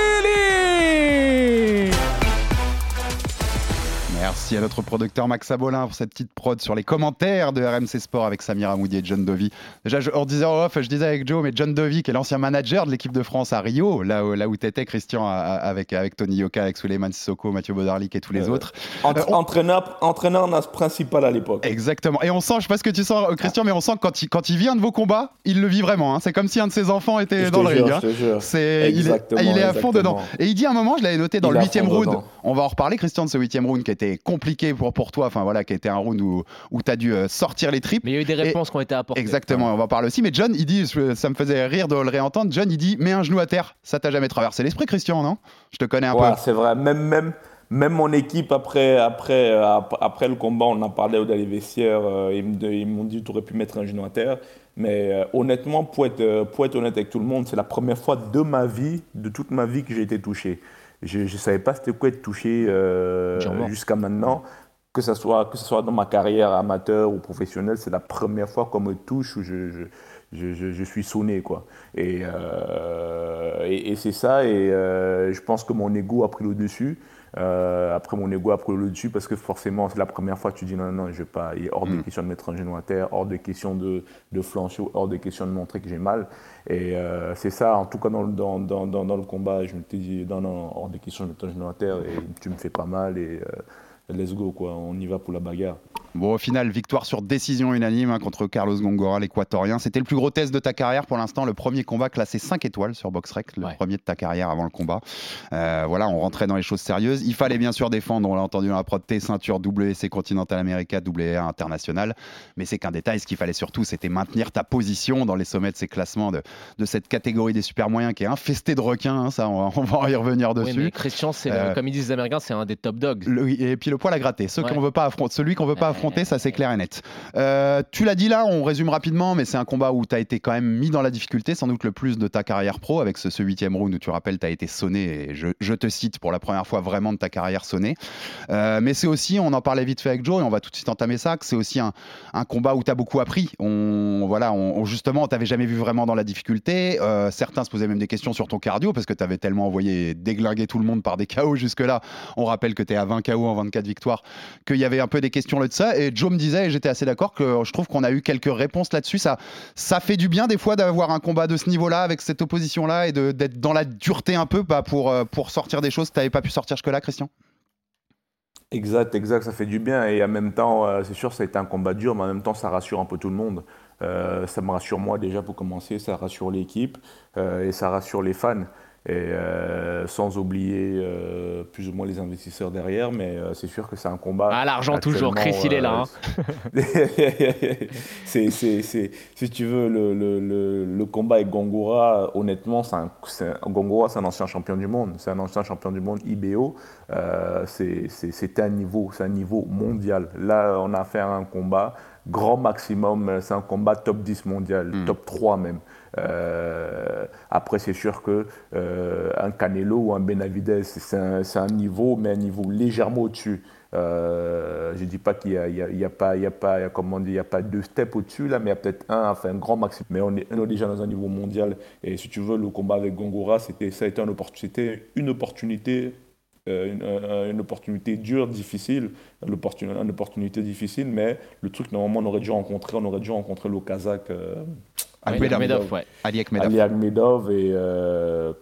Merci 4.37 4.59
à 4.59 4.61
notre 4.61 4.83
producteur 4.83 5.27
Max 5.29 5.51
Abolin 5.51 5.87
pour 5.87 5.95
cette 5.95 6.11
petite 6.11 6.31
prod 6.35 6.61
sur 6.61 6.75
les 6.75 6.85
commentaires 6.85 7.55
de 7.55 7.65
RMC 7.65 7.99
Sport 7.99 8.27
avec 8.27 8.43
Samir 8.43 8.69
Amoudi 8.69 8.99
et 8.99 9.01
John 9.03 9.25
Dovi. 9.25 9.51
Déjà, 9.85 9.99
je, 10.01 10.11
on 10.13 10.27
disait 10.27 10.45
off, 10.45 10.77
je 10.79 10.87
disais 10.89 11.07
avec 11.07 11.27
Joe, 11.27 11.43
mais 11.43 11.53
John 11.55 11.73
Dovi, 11.73 12.03
qui 12.03 12.11
est 12.11 12.15
l'ancien 12.15 12.37
manager 12.37 12.85
de 12.85 12.91
l'équipe 12.91 13.13
de 13.13 13.23
France 13.23 13.55
à 13.55 13.61
Rio, 13.63 14.03
là 14.03 14.27
où, 14.27 14.35
là 14.35 14.47
où 14.47 14.55
t'étais, 14.55 14.85
Christian, 14.85 15.27
avec, 15.27 15.95
avec 15.95 16.17
Tony 16.17 16.37
Yoka, 16.37 16.63
avec 16.63 16.77
Suleiman 16.77 17.11
Sissoko, 17.13 17.51
Mathieu 17.51 17.73
Bodarlik 17.73 18.15
et 18.15 18.21
tous 18.21 18.35
les 18.35 18.49
Euh, 18.51 18.53
autres. 18.53 18.75
Euh, 19.07 19.13
on- 19.29 19.33
entraîneur, 19.37 19.97
entraîneur 20.03 20.47
nas 20.49 20.61
principal 20.61 21.25
à 21.25 21.31
l'époque. 21.31 21.65
Exactement. 21.67 22.21
Et 22.23 22.31
on 22.31 22.43
sent, 22.43 22.57
je 22.59 22.61
sais 22.65 22.69
pas 22.69 22.77
ce 22.77 22.83
que 22.85 22.91
tu 22.91 23.05
sens, 23.05 23.31
euh, 23.31 23.35
Christian, 23.37 23.65
mais 23.65 23.73
on 23.73 23.81
sent 23.81 23.93
que 23.95 24.01
quand 24.01 24.21
il, 24.21 24.29
quand 24.29 24.51
il 24.51 24.59
vient 24.59 24.77
de 24.77 24.83
vos 24.83 24.93
combats, 24.93 25.33
il 25.47 25.63
le 25.63 25.67
vit 25.67 25.81
vraiment. 25.81 26.15
hein. 26.15 26.19
C'est 26.21 26.35
comme 26.35 26.49
si 26.49 26.61
un 26.61 26.67
de 26.67 26.73
ses 26.73 26.91
enfants 26.91 27.21
était 27.21 27.47
Je 27.47 27.51
dans 27.51 27.63
le 27.63 27.69
ring. 27.69 27.91
hein. 27.91 28.01
C'est, 28.41 28.93
il 28.95 29.09
est, 29.09 29.23
il 29.43 29.57
est 29.57 29.63
à 29.63 29.73
fond 29.73 29.93
dedans. 29.93 30.19
Et 30.39 30.45
il 30.47 30.55
dit 30.55 30.66
à 30.66 30.71
un 30.72 30.75
moment, 30.75 30.97
je 30.99 31.03
l'avais 31.05 31.16
noté 31.16 31.41
dans 31.41 31.49
Il 31.53 31.55
le 31.55 31.60
huitième 31.63 31.89
round. 31.89 32.07
dedans. 32.07 32.25
On 32.45 32.53
va 32.53 32.63
en 32.65 32.69
reparler, 32.69 32.99
Christian, 32.99 33.25
de 33.25 33.31
ce 33.31 33.39
huitième 33.39 33.65
round 33.66 33.83
qui 33.83 33.91
était 33.91 34.19
compliqué 34.27 34.75
pour, 34.75 34.93
pour 34.93 35.13
toi. 35.13 35.27
Enfin 35.28 35.43
voilà, 35.45 35.65
qui 35.65 35.73
était 35.73 35.89
un 35.89 35.97
round 35.97 36.21
où, 36.21 36.43
où 36.71 36.83
tu 36.83 36.91
as 36.91 36.97
dû 36.97 37.15
euh, 37.15 37.28
sortir 37.28 37.71
les 37.71 37.81
tripes. 37.81 38.03
Mais 38.05 38.11
il 38.11 38.15
y 38.15 38.19
a 38.19 38.21
eu 38.21 38.25
des 38.25 38.34
réponses 38.34 38.71
qui 38.71 38.77
ont 38.77 38.81
été 38.81 38.95
apportées. 38.95 39.21
Exactement, 39.21 39.73
on 39.73 39.77
va 39.77 39.84
en 39.84 39.89
parler 39.89 40.09
aussi. 40.09 40.21
Mais 40.21 40.31
John, 40.33 40.53
il 40.55 40.67
dit, 40.67 40.87
ça 41.15 41.31
me 41.31 41.34
faisait 41.34 41.67
rire 41.67 41.89
de 41.89 41.95
le 41.95 42.11
réentendre. 42.11 42.53
John, 42.53 42.71
il 42.71 42.77
dit, 42.77 42.97
mets 42.99 43.13
un 43.13 43.23
genou 43.23 43.39
à 43.39 43.47
terre. 43.47 43.77
Ça 43.83 43.99
t'a 44.01 44.11
jamais 44.11 44.28
traversé 44.28 44.63
l'esprit, 44.63 44.84
Christian, 44.87 45.23
non? 45.23 45.39
Je 45.71 45.78
te 45.78 45.84
connais 45.87 46.09
un 46.09 46.15
Ouais, 46.15 46.31
peu. 46.33 46.37
c'est 46.45 46.53
vrai. 46.53 46.75
Même, 46.75 46.99
même, 46.99 47.33
même 47.71 47.93
mon 47.93 48.13
équipe, 48.13 48.53
après, 48.53 48.99
après, 48.99 49.51
euh, 49.51 49.77
ap- 49.78 49.97
après 50.01 50.29
le 50.29 50.34
combat, 50.34 50.67
on 50.67 50.83
en 50.83 50.91
parlait 50.91 51.25
dans 51.25 51.34
les 51.34 51.47
vestiaires. 51.47 52.03
euh, 52.05 52.33
ils 52.34 52.87
m'ont 52.87 53.05
dit 53.05 53.22
tu 53.22 53.31
aurais 53.31 53.43
pu 53.43 53.55
mettre 53.55 53.79
un 53.79 53.87
genou 53.87 54.05
à 54.05 54.11
terre. 54.11 54.39
Mais 54.77 55.11
euh, 55.13 55.25
honnêtement, 55.33 55.84
pour 55.84 56.05
être, 56.05 56.45
pour 56.53 56.67
être 56.67 56.75
honnête 56.77 56.97
avec 56.99 57.09
tout 57.11 57.19
le 57.19 57.25
monde, 57.25 57.47
c'est 57.49 57.57
la 57.57 57.65
première 57.65 57.97
fois 57.97 58.17
de 58.17 58.41
ma 58.43 58.67
vie, 58.67 59.03
de 59.15 59.29
toute 59.31 59.51
ma 59.51 59.65
vie, 59.65 59.83
que 59.84 59.95
j'ai 59.95 60.03
été 60.03 60.21
touché. 60.21 60.61
Je 61.03 61.21
ne 61.21 61.27
savais 61.28 61.59
pas 61.59 61.75
c'était 61.75 61.93
quoi 61.93 62.09
être 62.09 62.22
touché 62.22 62.66
euh, 62.69 63.65
jusqu'à 63.66 63.97
maintenant. 63.97 64.43
Que 64.93 65.03
ce, 65.03 65.13
soit, 65.13 65.45
que 65.51 65.59
ce 65.59 65.65
soit 65.66 65.83
dans 65.83 65.93
ma 65.93 66.07
carrière 66.07 66.53
amateur 66.53 67.10
ou 67.13 67.19
professionnelle, 67.19 67.77
c'est 67.77 67.91
la 67.91 68.01
première 68.01 68.48
fois 68.48 68.66
qu'on 68.66 68.81
me 68.81 68.95
touche 68.95 69.37
où 69.37 69.43
je, 69.43 69.69
je, 69.71 69.84
je, 70.33 70.54
je- 70.54 70.72
je 70.72 70.84
suis 70.84 71.04
sonné, 71.04 71.43
quoi. 71.43 71.66
Et, 71.95 72.22
euh, 72.25 73.65
et, 73.66 73.91
et 73.93 73.97
c'est 73.97 74.13
ça, 74.13 74.45
et 74.47 74.71
euh, 74.72 75.33
je 75.34 75.41
pense 75.43 75.65
que 75.65 75.75
mon 75.75 75.95
ego 75.95 76.25
a 76.25 76.31
pris 76.31 76.45
le 76.45 76.54
dessus. 76.54 76.98
Euh, 77.38 77.94
après, 77.94 78.16
mon 78.16 78.30
ego 78.33 78.50
a 78.50 78.59
pris 78.59 78.74
le 78.77 78.88
dessus 78.91 79.10
parce 79.10 79.28
que 79.28 79.36
forcément, 79.36 79.88
c'est 79.88 79.98
la 79.98 80.06
première 80.06 80.38
fois 80.38 80.53
que 80.53 80.59
tu 80.59 80.65
dis 80.65 80.74
non, 80.77 80.91
non, 80.92 81.09
je 81.12 81.18
vais 81.18 81.24
pas. 81.24 81.53
Il 81.56 81.66
est 81.66 81.71
hors 81.72 81.86
de 81.86 81.97
question 82.03 82.22
de 82.22 82.28
mettre 82.28 82.48
un 82.50 82.56
genou 82.56 82.77
à 82.77 82.83
terre, 82.83 83.12
hors 83.12 83.27
de 83.27 83.36
question 83.36 83.74
de, 83.74 84.04
de 84.33 84.42
flancher, 84.42 84.83
hors 84.94 85.06
de 85.09 85.16
question 85.16 85.47
de 85.47 85.50
montrer 85.53 85.80
que 85.80 85.88
j'ai 85.88 85.98
mal. 85.98 86.28
Et 86.68 86.97
euh, 86.97 87.34
c'est 87.34 87.50
ça, 87.50 87.77
en 87.77 87.84
tout 87.86 87.98
cas 87.98 88.09
dans, 88.09 88.22
le- 88.22 88.33
dans, 88.33 88.59
dans, 88.59 88.86
dans, 88.86 89.04
dans 89.04 89.16
le 89.16 89.24
combat, 89.24 89.65
je 89.66 89.74
me 89.74 89.83
suis 89.88 89.98
dit 89.98 90.27
non, 90.28 90.41
non, 90.41 90.77
hors 90.77 90.88
de 90.88 90.98
question 90.98 91.24
de 91.24 91.30
mettre 91.30 91.44
un 91.47 91.50
genou 91.50 91.68
à 91.68 91.74
terre 91.74 91.98
et 91.98 92.18
tu 92.41 92.48
me 92.48 92.56
fais 92.56 92.71
pas 92.71 92.86
mal 92.86 93.18
et 93.18 93.41
euh, 93.42 93.62
let's 94.13 94.35
go, 94.35 94.53
quoi. 94.53 94.75
On 94.77 94.99
y 94.99 95.07
va 95.07 95.19
pour 95.19 95.33
la 95.33 95.41
bagarre. 95.41 95.77
Bon, 96.15 96.33
au 96.33 96.39
final, 96.39 96.71
victoire 96.71 97.05
sur 97.05 97.21
décision 97.21 97.75
unanime 97.75 98.11
hein, 98.11 98.19
contre 98.19 98.47
Carlos 98.47 98.81
Gongora, 98.81 99.21
l'équatorien. 99.21 99.79
C'était 99.79 99.99
le 99.99 100.07
plus 100.07 100.17
gros 100.17 100.31
test 100.31 100.51
de 100.55 100.59
ta 100.59 100.73
carrière 100.73 101.05
pour 101.05 101.19
l'instant, 101.19 101.45
le 101.45 101.53
premier 101.53 101.85
combat 101.85 102.09
classé 102.09 102.39
5 102.39 102.65
étoiles 102.65 102.95
sur 102.95 103.11
BoxRec, 103.11 103.55
le 103.59 103.75
premier 103.77 103.99
de 103.99 104.03
ta 104.03 104.17
carrière 104.17 104.49
avant 104.49 104.65
le 104.65 104.71
combat. 104.71 105.01
Euh, 105.53 105.85
voilà, 105.87 106.09
on 106.09 106.19
rentrait 106.21 106.47
dans 106.47 106.57
les 106.57 106.63
choses 106.63 106.81
sérieuses. 106.81 107.23
Il 107.27 107.35
fallait 107.35 107.59
bien 107.59 107.71
sûr 107.71 107.91
défendre, 107.91 108.31
on 108.31 108.35
l'a 108.35 108.41
entendu 108.41 108.69
dans 108.69 108.77
la 108.77 108.85
prod, 108.85 109.03
tes 109.07 109.21
ceintures 109.21 109.61
WC 109.61 110.09
Continental 110.09 110.59
America, 110.59 111.01
WA 111.07 111.43
International. 111.43 112.15
Mais 112.57 112.65
c'est 112.65 112.79
qu'un 112.79 112.93
détail, 112.93 113.21
ce 113.21 113.27
qu'il 113.27 113.37
fallait 113.37 113.53
surtout, 113.53 113.85
c'était 113.85 114.09
maintenir 114.09 114.53
ta 114.53 114.65
position 114.65 115.27
dans 115.27 115.35
les 115.37 115.45
sommets 115.45 115.73
de 115.73 115.77
ces 115.77 115.87
classements 115.89 116.33
de, 116.33 116.41
de 116.79 116.85
cette 116.87 117.09
catégorie 117.09 117.53
des 117.53 117.61
super 117.61 117.91
moyens 117.91 118.15
qui 118.15 118.25
est 118.25 118.29
infestée 118.29 118.75
de 118.75 118.81
requins. 118.81 119.17
hein, 119.17 119.31
ça, 119.31 119.51
on 119.51 119.69
va, 119.69 119.73
on 119.81 119.85
va 119.85 120.09
y 120.11 120.15
revenir 120.15 120.51
Oui, 120.57 120.65
dessus. 120.65 120.79
mais 120.85 120.91
Christian, 120.91 121.33
c'est 121.33 121.51
Euh, 121.53 121.75
comme 121.75 121.89
ils 121.89 121.93
disent 121.93 122.07
les 122.07 122.13
Américains, 122.13 122.41
c'est 122.41 122.55
un 122.55 122.65
des 122.65 122.77
top 122.77 122.97
dogs. 122.97 123.25
le- 123.27 123.51
et 123.51 123.77
puis 123.77 123.91
le 123.97 123.98
poil 123.98 124.13
à 124.15 124.19
gratter. 124.19 124.47
Ceux 124.48 124.63
Ouais. 124.63 124.72
qu'on 124.72 124.81
veut 124.81 124.91
pas 124.91 125.04
affronter, 125.07 125.34
celui 125.34 125.54
qu'on 125.54 125.66
veut 125.66 125.75
pas 125.75 125.89
affronter, 125.89 126.25
ça 126.25 126.39
c'est 126.39 126.53
clair 126.53 126.71
et 126.71 126.77
net. 126.77 127.03
Euh, 127.37 127.83
tu 127.91 128.04
l'as 128.04 128.15
dit 128.15 128.28
là, 128.28 128.45
on 128.47 128.63
résume 128.63 128.89
rapidement, 128.91 129.34
mais 129.34 129.45
c'est 129.45 129.57
un 129.57 129.65
combat 129.65 129.93
où 129.93 130.04
tu 130.04 130.15
as 130.15 130.19
été 130.19 130.39
quand 130.41 130.53
même 130.53 130.66
mis 130.78 130.91
dans 130.91 131.03
la 131.03 131.10
difficulté, 131.10 131.54
sans 131.54 131.66
doute 131.66 131.83
le 131.84 131.93
plus 131.93 132.19
de 132.19 132.28
ta 132.28 132.43
carrière 132.43 132.78
pro, 132.81 133.01
avec 133.01 133.16
ce, 133.19 133.43
huitième 133.43 133.75
round 133.77 133.95
où 133.95 133.98
tu 133.98 134.10
rappelles, 134.10 134.39
tu 134.39 134.47
as 134.47 134.51
été 134.51 134.66
sonné, 134.66 135.31
et 135.31 135.34
je, 135.34 135.48
je 135.60 135.75
te 135.75 135.89
cite 135.89 136.19
pour 136.19 136.33
la 136.33 136.39
première 136.39 136.66
fois 136.66 136.81
vraiment 136.81 137.13
de 137.13 137.19
ta 137.19 137.28
carrière 137.28 137.65
sonné. 137.65 137.95
Euh, 138.51 138.81
mais 138.83 138.93
c'est 138.95 139.07
aussi, 139.07 139.39
on 139.41 139.53
en 139.53 139.60
parlait 139.60 139.84
vite 139.84 140.01
fait 140.01 140.10
avec 140.10 140.25
Joe, 140.25 140.41
et 140.43 140.45
on 140.45 140.51
va 140.51 140.60
tout 140.60 140.71
de 140.71 140.77
suite 140.77 140.89
entamer 140.89 141.16
ça, 141.19 141.37
que 141.37 141.47
c'est 141.47 141.57
aussi 141.57 141.81
un, 141.81 141.93
un 142.34 142.45
combat 142.45 142.75
où 142.75 142.83
tu 142.83 142.91
as 142.91 142.95
beaucoup 142.95 143.21
appris. 143.21 143.51
On, 143.59 144.25
voilà, 144.28 144.53
on, 144.53 144.78
on- 144.78 144.84
justement, 144.84 145.22
on 145.22 145.27
t'avait 145.28 145.47
jamais 145.47 145.66
vu 145.66 145.77
vraiment 145.77 146.07
dans 146.07 146.15
la 146.15 146.25
difficulté. 146.25 147.01
Euh, 147.01 147.31
certains 147.31 147.65
se 147.65 147.71
posaient 147.71 147.89
même 147.89 147.98
des 147.98 148.07
questions 148.09 148.33
sur 148.33 148.48
ton 148.48 148.59
cardio, 148.59 148.93
parce 148.93 149.07
que 149.07 149.15
tu 149.15 149.22
avais 149.25 149.39
tellement 149.39 149.66
envoyé 149.66 150.15
déglinguer 150.15 150.66
tout 150.66 150.78
le 150.78 150.84
monde 150.84 151.03
par 151.03 151.16
des 151.16 151.27
KO 151.27 151.57
jusque-là. 151.57 152.01
On 152.37 152.45
rappelle 152.45 152.75
que 152.75 152.83
tu 152.83 152.93
es 152.93 152.97
à 152.97 153.04
20 153.04 153.22
KO 153.22 153.47
en 153.47 153.54
24 153.54 153.85
victoires, 153.86 154.22
qu'il 154.66 154.77
y 154.77 154.84
avait 154.84 155.00
un 155.00 155.09
peu 155.09 155.21
des 155.21 155.30
questions 155.30 155.59
là 155.59 155.68
de 155.68 155.72
ça. 155.72 155.97
Et 155.97 156.10
Joe 156.15 156.30
me 156.30 156.36
disait, 156.36 156.66
et 156.66 156.71
j'étais 156.71 156.88
assez 156.88 157.04
d'accord, 157.04 157.33
que 157.33 157.65
je 157.65 157.72
trouve 157.72 157.86
qu'on 157.86 158.04
a 158.04 158.10
eu 158.10 158.22
quelques 158.22 158.53
réponses 158.53 158.92
là-dessus. 158.92 159.18
Ça, 159.18 159.38
fait 160.00 160.16
du 160.16 160.28
bien 160.28 160.47
des 160.47 160.59
fois 160.59 160.77
d'avoir 160.77 161.10
un 161.10 161.21
combat 161.21 161.47
de 161.47 161.56
ce 161.56 161.68
niveau-là, 161.68 162.03
avec 162.03 162.21
cette 162.21 162.42
opposition-là, 162.42 163.09
et 163.09 163.12
d'être 163.12 163.60
dans 163.60 163.72
la 163.72 163.84
dureté 163.84 164.34
un 164.34 164.47
peu 164.47 164.62
bah, 164.62 164.83
pour, 164.83 165.10
euh, 165.10 165.24
pour 165.24 165.50
sortir 165.50 165.80
des 165.80 165.91
choses 165.91 166.09
que 166.09 166.15
tu 166.15 166.21
n'avais 166.21 166.30
pas 166.30 166.42
pu 166.42 166.50
sortir 166.50 166.77
jusque-là, 166.77 167.00
Christian. 167.00 167.28
Exact, 168.72 169.15
exact, 169.15 169.44
ça 169.44 169.53
fait 169.53 169.66
du 169.66 169.78
bien. 169.78 170.06
Et 170.06 170.22
en 170.22 170.28
même 170.28 170.53
temps, 170.53 170.86
euh, 170.86 171.03
c'est 171.04 171.15
sûr, 171.15 171.33
ça 171.33 171.44
a 171.44 171.47
été 171.47 171.59
un 171.59 171.65
combat 171.65 171.94
dur, 171.94 172.15
mais 172.15 172.22
en 172.22 172.28
même 172.28 172.42
temps, 172.42 172.54
ça 172.54 172.68
rassure 172.68 173.00
un 173.00 173.04
peu 173.04 173.16
tout 173.16 173.28
le 173.28 173.36
monde. 173.36 173.65
Euh, 174.03 174.47
ça 174.47 174.60
me 174.60 174.71
rassure 174.71 174.98
moi 174.98 175.18
déjà 175.18 175.41
pour 175.41 175.54
commencer, 175.54 175.98
ça 175.98 176.16
rassure 176.16 176.50
l'équipe 176.50 176.98
et 177.38 177.72
ça 177.72 177.91
rassure 177.91 178.22
les 178.22 178.34
fans. 178.34 178.65
Et 179.09 179.13
euh, 179.13 180.07
sans 180.09 180.37
oublier 180.37 180.95
euh, 181.01 181.63
plus 181.63 181.89
ou 181.89 181.93
moins 181.93 182.09
les 182.09 182.19
investisseurs 182.19 182.73
derrière, 182.73 183.13
mais 183.13 183.37
euh, 183.37 183.55
c'est 183.55 183.69
sûr 183.69 183.89
que 183.89 183.95
c'est 183.95 184.09
un 184.09 184.17
combat. 184.17 184.49
Ah, 184.53 184.65
l'argent 184.65 184.99
toujours. 184.99 185.33
Chris, 185.37 185.55
il 185.65 185.75
est 185.75 185.81
là. 185.81 186.03
c'est, 188.25 188.51
c'est- 188.51 189.11
si 189.35 189.51
tu 189.51 189.65
veux, 189.65 189.89
le, 189.89 190.15
le, 190.15 190.41
le, 190.41 190.85
le 190.85 191.05
combat 191.07 191.37
avec 191.37 191.51
Gongora, 191.51 192.37
honnêtement, 192.37 192.83
c'est 192.83 192.97
un, 192.97 193.11
c'est 193.27 193.49
un- 193.49 193.71
Gongora, 193.71 194.09
c'est 194.09 194.19
un 194.19 194.25
ancien 194.25 194.47
champion 194.47 194.77
du 194.77 194.87
monde. 194.87 195.15
C'est 195.19 195.31
un 195.31 195.39
ancien 195.39 195.63
champion 195.63 195.93
du 195.93 196.01
monde 196.01 196.21
IBO. 196.25 196.75
C'est, 197.67 198.59
un 198.59 198.69
niveau, 198.69 199.11
c'est 199.13 199.25
un 199.25 199.29
niveau 199.29 199.67
mondial. 199.71 200.29
Là, 200.39 200.79
on 200.81 200.93
a 200.95 201.01
affaire 201.01 201.29
à 201.29 201.37
un 201.37 201.45
combat 201.45 201.95
grand 202.29 202.57
maximum. 202.57 203.39
C'est 203.41 203.55
un 203.55 203.61
combat 203.61 203.95
top 203.97 204.19
10 204.23 204.47
mondial, 204.47 204.93
top 205.07 205.25
3 205.27 205.57
même. 205.57 205.79
Euh, 206.19 207.27
après, 207.51 207.79
c'est 207.79 207.93
sûr 207.93 208.23
que 208.23 208.47
euh, 208.75 209.31
un 209.37 209.51
Canelo 209.51 209.97
ou 209.99 210.15
un 210.15 210.21
Benavidez, 210.21 210.83
c'est 210.85 211.17
un, 211.17 211.43
niveau, 211.67 212.17
mais 212.17 212.31
un 212.31 212.37
niveau 212.37 212.71
légèrement 212.71 213.23
au-dessus. 213.23 213.63
Euh, 213.95 214.93
je 214.97 215.05
ne 215.05 215.09
dis 215.09 215.19
pas 215.19 215.35
qu'il 215.35 215.53
n'y 215.53 215.57
a, 215.59 216.07
a- 216.07 216.07
a 216.07 216.51
pas, 216.51 216.89
comment 216.91 217.21
il 217.21 217.33
y 217.33 217.39
a 217.39 217.45
pas 217.45 217.63
deux 217.63 217.83
steps 217.83 218.15
au-dessus, 218.17 218.49
là, 218.49 218.59
mais 218.59 218.67
il 218.67 218.69
y 218.69 218.73
a 218.73 218.77
peut-être 218.77 219.05
un, 219.09 219.31
enfin 219.31 219.51
un 219.51 219.55
grand 219.55 219.77
maximum. 219.77 220.07
Mais 220.11 220.21
on 220.21 220.37
est, 220.37 220.47
déjà 220.67 220.87
dans 220.87 221.03
un 221.03 221.07
niveau 221.07 221.29
mondial. 221.29 221.77
Et 222.03 222.17
si 222.17 222.29
tu 222.29 222.41
veux, 222.41 222.57
le 222.57 222.69
combat 222.69 222.97
avec 222.97 223.15
Gongora, 223.15 223.59
c'était, 223.59 223.91
ça 223.91 224.05
a 224.05 224.09
été 224.09 224.21
une 224.23 224.31
opportunité, 224.31 225.05
une 225.17 225.29
opportunité, 225.31 226.15
dure, 228.17 228.49
difficile, 228.49 229.11
une 229.47 229.57
difficile, 230.63 231.07
mais 231.07 231.39
le 231.61 231.71
truc, 231.71 231.93
normalement, 231.93 232.21
on 232.21 232.27
aurait 232.27 232.41
dû 232.41 232.51
rencontrer, 232.51 232.97
on 232.97 233.05
aurait 233.05 233.21
dû 233.21 233.31
rencontrer 233.31 233.69
le 233.69 233.81
Kazakh. 233.81 234.31
Ali 235.27 235.41
ouais. 235.41 236.07
Ali 236.25 236.41
Akhmedov. 236.41 236.67
Ali 236.67 236.81
Akhmedov 236.81 237.51
et 237.51 237.71
euh, 237.73 238.53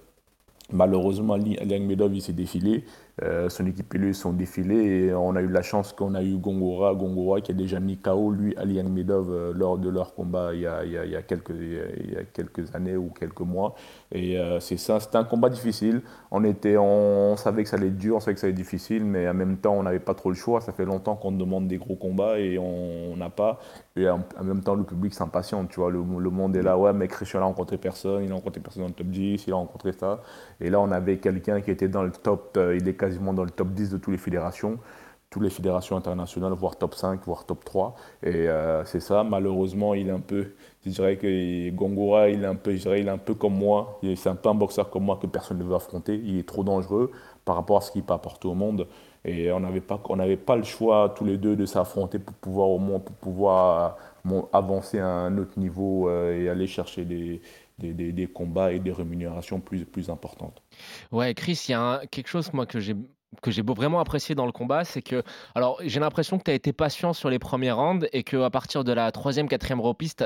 malheureusement 0.72 1.34
Ali, 1.34 1.58
Ali 1.58 1.74
Akhmedov 1.74 2.14
il 2.14 2.22
s'est 2.22 2.32
défilé. 2.32 2.84
Euh, 3.22 3.48
son 3.48 3.64
équipe 3.66 3.94
et 3.94 3.98
lui 3.98 4.12
sont 4.12 4.32
défilés 4.32 5.06
et 5.06 5.14
on 5.14 5.36
a 5.36 5.40
eu 5.40 5.46
la 5.46 5.62
chance 5.62 5.92
qu'on 5.92 6.16
a 6.16 6.22
eu 6.22 6.36
Gongora, 6.36 6.96
Gongora 6.96 7.40
qui 7.40 7.52
a 7.52 7.54
déjà 7.54 7.78
mis 7.78 7.96
KO 7.96 8.32
lui 8.32 8.56
Ali 8.56 8.80
Akhmedov 8.80 9.30
euh, 9.30 9.52
lors 9.54 9.78
de 9.78 9.88
leur 9.88 10.14
combat 10.14 10.52
il 10.52 10.62
y 10.62 10.66
a, 10.66 11.22
quelques, 11.22 12.74
années 12.74 12.96
ou 12.96 13.10
quelques 13.10 13.40
mois. 13.40 13.76
Et 14.10 14.36
euh, 14.36 14.58
c'est 14.58 14.78
ça, 14.78 14.98
c'était 14.98 15.16
un 15.16 15.24
combat 15.24 15.48
difficile. 15.48 16.02
On, 16.32 17.36
savait 17.36 17.62
que 17.62 17.68
ça 17.68 17.76
allait 17.76 17.86
être 17.86 17.96
dur, 17.96 18.16
on 18.16 18.20
savait 18.20 18.34
que 18.34 18.40
ça 18.40 18.46
allait 18.46 18.52
être 18.52 18.56
difficile, 18.56 19.04
mais 19.04 19.28
en 19.28 19.34
même 19.34 19.58
temps 19.58 19.74
on 19.74 19.84
n'avait 19.84 20.00
pas 20.00 20.14
trop 20.14 20.30
le 20.30 20.34
choix. 20.34 20.60
Ça 20.60 20.72
fait 20.72 20.84
longtemps 20.84 21.14
qu'on 21.14 21.30
demande 21.30 21.68
des 21.68 21.76
gros 21.76 21.94
combats 21.94 22.40
et 22.40 22.58
on 22.58 23.16
n'a 23.16 23.30
pas. 23.30 23.60
Et 23.94 24.08
en, 24.08 24.24
même 24.42 24.62
temps 24.62 24.74
le 24.74 24.82
public 24.82 25.14
s'impatiente, 25.14 25.68
tu 25.68 25.78
vois. 25.78 25.90
Le, 25.90 26.00
monde 26.02 26.56
est 26.56 26.62
là, 26.62 26.76
ouais, 26.76 26.92
mais 26.92 27.06
Christian 27.06 27.42
a 27.42 27.44
rencontré 27.44 27.78
personne, 27.78 28.24
il 28.24 28.32
a 28.32 28.34
rencontré 28.34 28.60
personne 28.60 28.82
dans 28.82 28.88
le 28.88 28.94
top 28.94 29.06
10, 29.06 29.46
il 29.46 29.52
a 29.52 29.56
rencontré 29.56 29.92
ça. 29.92 30.20
Et 30.60 30.68
là 30.68 30.80
on 30.80 30.90
avait 30.90 31.18
quelqu'un 31.18 31.60
qui 31.60 31.70
était 31.70 31.88
dans 31.88 32.02
le 32.02 32.10
top, 32.10 32.58
il 32.74 32.88
est 32.88 32.94
quasiment 33.04 33.34
dans 33.34 33.44
le 33.44 33.50
top 33.50 33.68
10 33.68 33.90
de 33.90 33.98
toutes 33.98 34.12
les 34.12 34.18
fédérations 34.18 34.78
toutes 35.34 35.42
les 35.42 35.50
fédérations 35.50 35.96
internationales, 35.96 36.52
voire 36.52 36.76
top 36.76 36.94
5, 36.94 37.24
voire 37.26 37.44
top 37.44 37.64
3. 37.64 37.96
Et 38.22 38.48
euh, 38.48 38.84
c'est 38.84 39.00
ça, 39.00 39.24
malheureusement, 39.24 39.92
il 39.94 40.06
est 40.06 40.12
un 40.12 40.20
peu, 40.20 40.52
je 40.86 40.90
dirais 40.90 41.16
que 41.16 41.70
Gongora, 41.70 42.28
il 42.28 42.44
est 42.44 42.46
un 42.46 42.54
peu, 42.54 42.72
je 42.72 42.82
dirais, 42.82 43.00
il 43.00 43.08
est 43.08 43.10
un 43.10 43.18
peu 43.18 43.34
comme 43.34 43.56
moi. 43.56 43.98
C'est 44.14 44.28
un 44.28 44.36
peu 44.36 44.48
un 44.48 44.54
boxeur 44.54 44.90
comme 44.90 45.02
moi 45.02 45.18
que 45.20 45.26
personne 45.26 45.58
ne 45.58 45.64
veut 45.64 45.74
affronter. 45.74 46.14
Il 46.24 46.38
est 46.38 46.46
trop 46.46 46.62
dangereux 46.62 47.10
par 47.44 47.56
rapport 47.56 47.78
à 47.78 47.80
ce 47.80 47.90
qu'il 47.90 48.04
peut 48.04 48.14
apporter 48.14 48.46
au 48.46 48.54
monde. 48.54 48.86
Et 49.24 49.50
on 49.50 49.58
n'avait 49.58 49.80
pas, 49.80 49.98
pas 50.46 50.56
le 50.56 50.62
choix 50.62 51.12
tous 51.16 51.24
les 51.24 51.36
deux 51.36 51.56
de 51.56 51.66
s'affronter 51.66 52.20
pour 52.20 52.36
pouvoir 52.36 52.68
au 52.68 52.78
moins 52.78 53.00
pour 53.00 53.16
pouvoir 53.16 53.96
euh, 54.30 54.40
avancer 54.52 55.00
à 55.00 55.08
un 55.08 55.36
autre 55.38 55.58
niveau 55.58 56.08
euh, 56.08 56.38
et 56.38 56.48
aller 56.48 56.66
chercher 56.68 57.04
des, 57.04 57.40
des, 57.78 58.26
combats 58.26 58.72
et 58.72 58.78
des 58.78 58.92
rémunérations 58.92 59.60
plus, 59.60 59.84
plus 59.84 60.10
importantes. 60.10 60.62
Ouais, 61.12 61.34
Chris, 61.34 61.64
il 61.68 61.72
y 61.72 61.74
a 61.74 62.02
quelque 62.10 62.28
chose 62.28 62.52
moi 62.52 62.66
que 62.66 62.80
j'ai 62.80 62.94
que 63.40 63.50
j'ai 63.50 63.62
vraiment 63.62 64.00
apprécié 64.00 64.34
dans 64.34 64.46
le 64.46 64.52
combat, 64.52 64.84
c'est 64.84 65.02
que, 65.02 65.22
alors 65.54 65.78
j'ai 65.84 66.00
l'impression 66.00 66.38
que 66.38 66.44
tu 66.44 66.50
as 66.50 66.54
été 66.54 66.72
patient 66.72 67.12
sur 67.12 67.30
les 67.30 67.38
premiers 67.38 67.72
rounds 67.72 68.06
et 68.12 68.22
qu'à 68.22 68.50
partir 68.50 68.84
de 68.84 68.92
la 68.92 69.10
troisième, 69.12 69.48
quatrième 69.48 69.80
reprise, 69.80 70.14
tu 70.16 70.24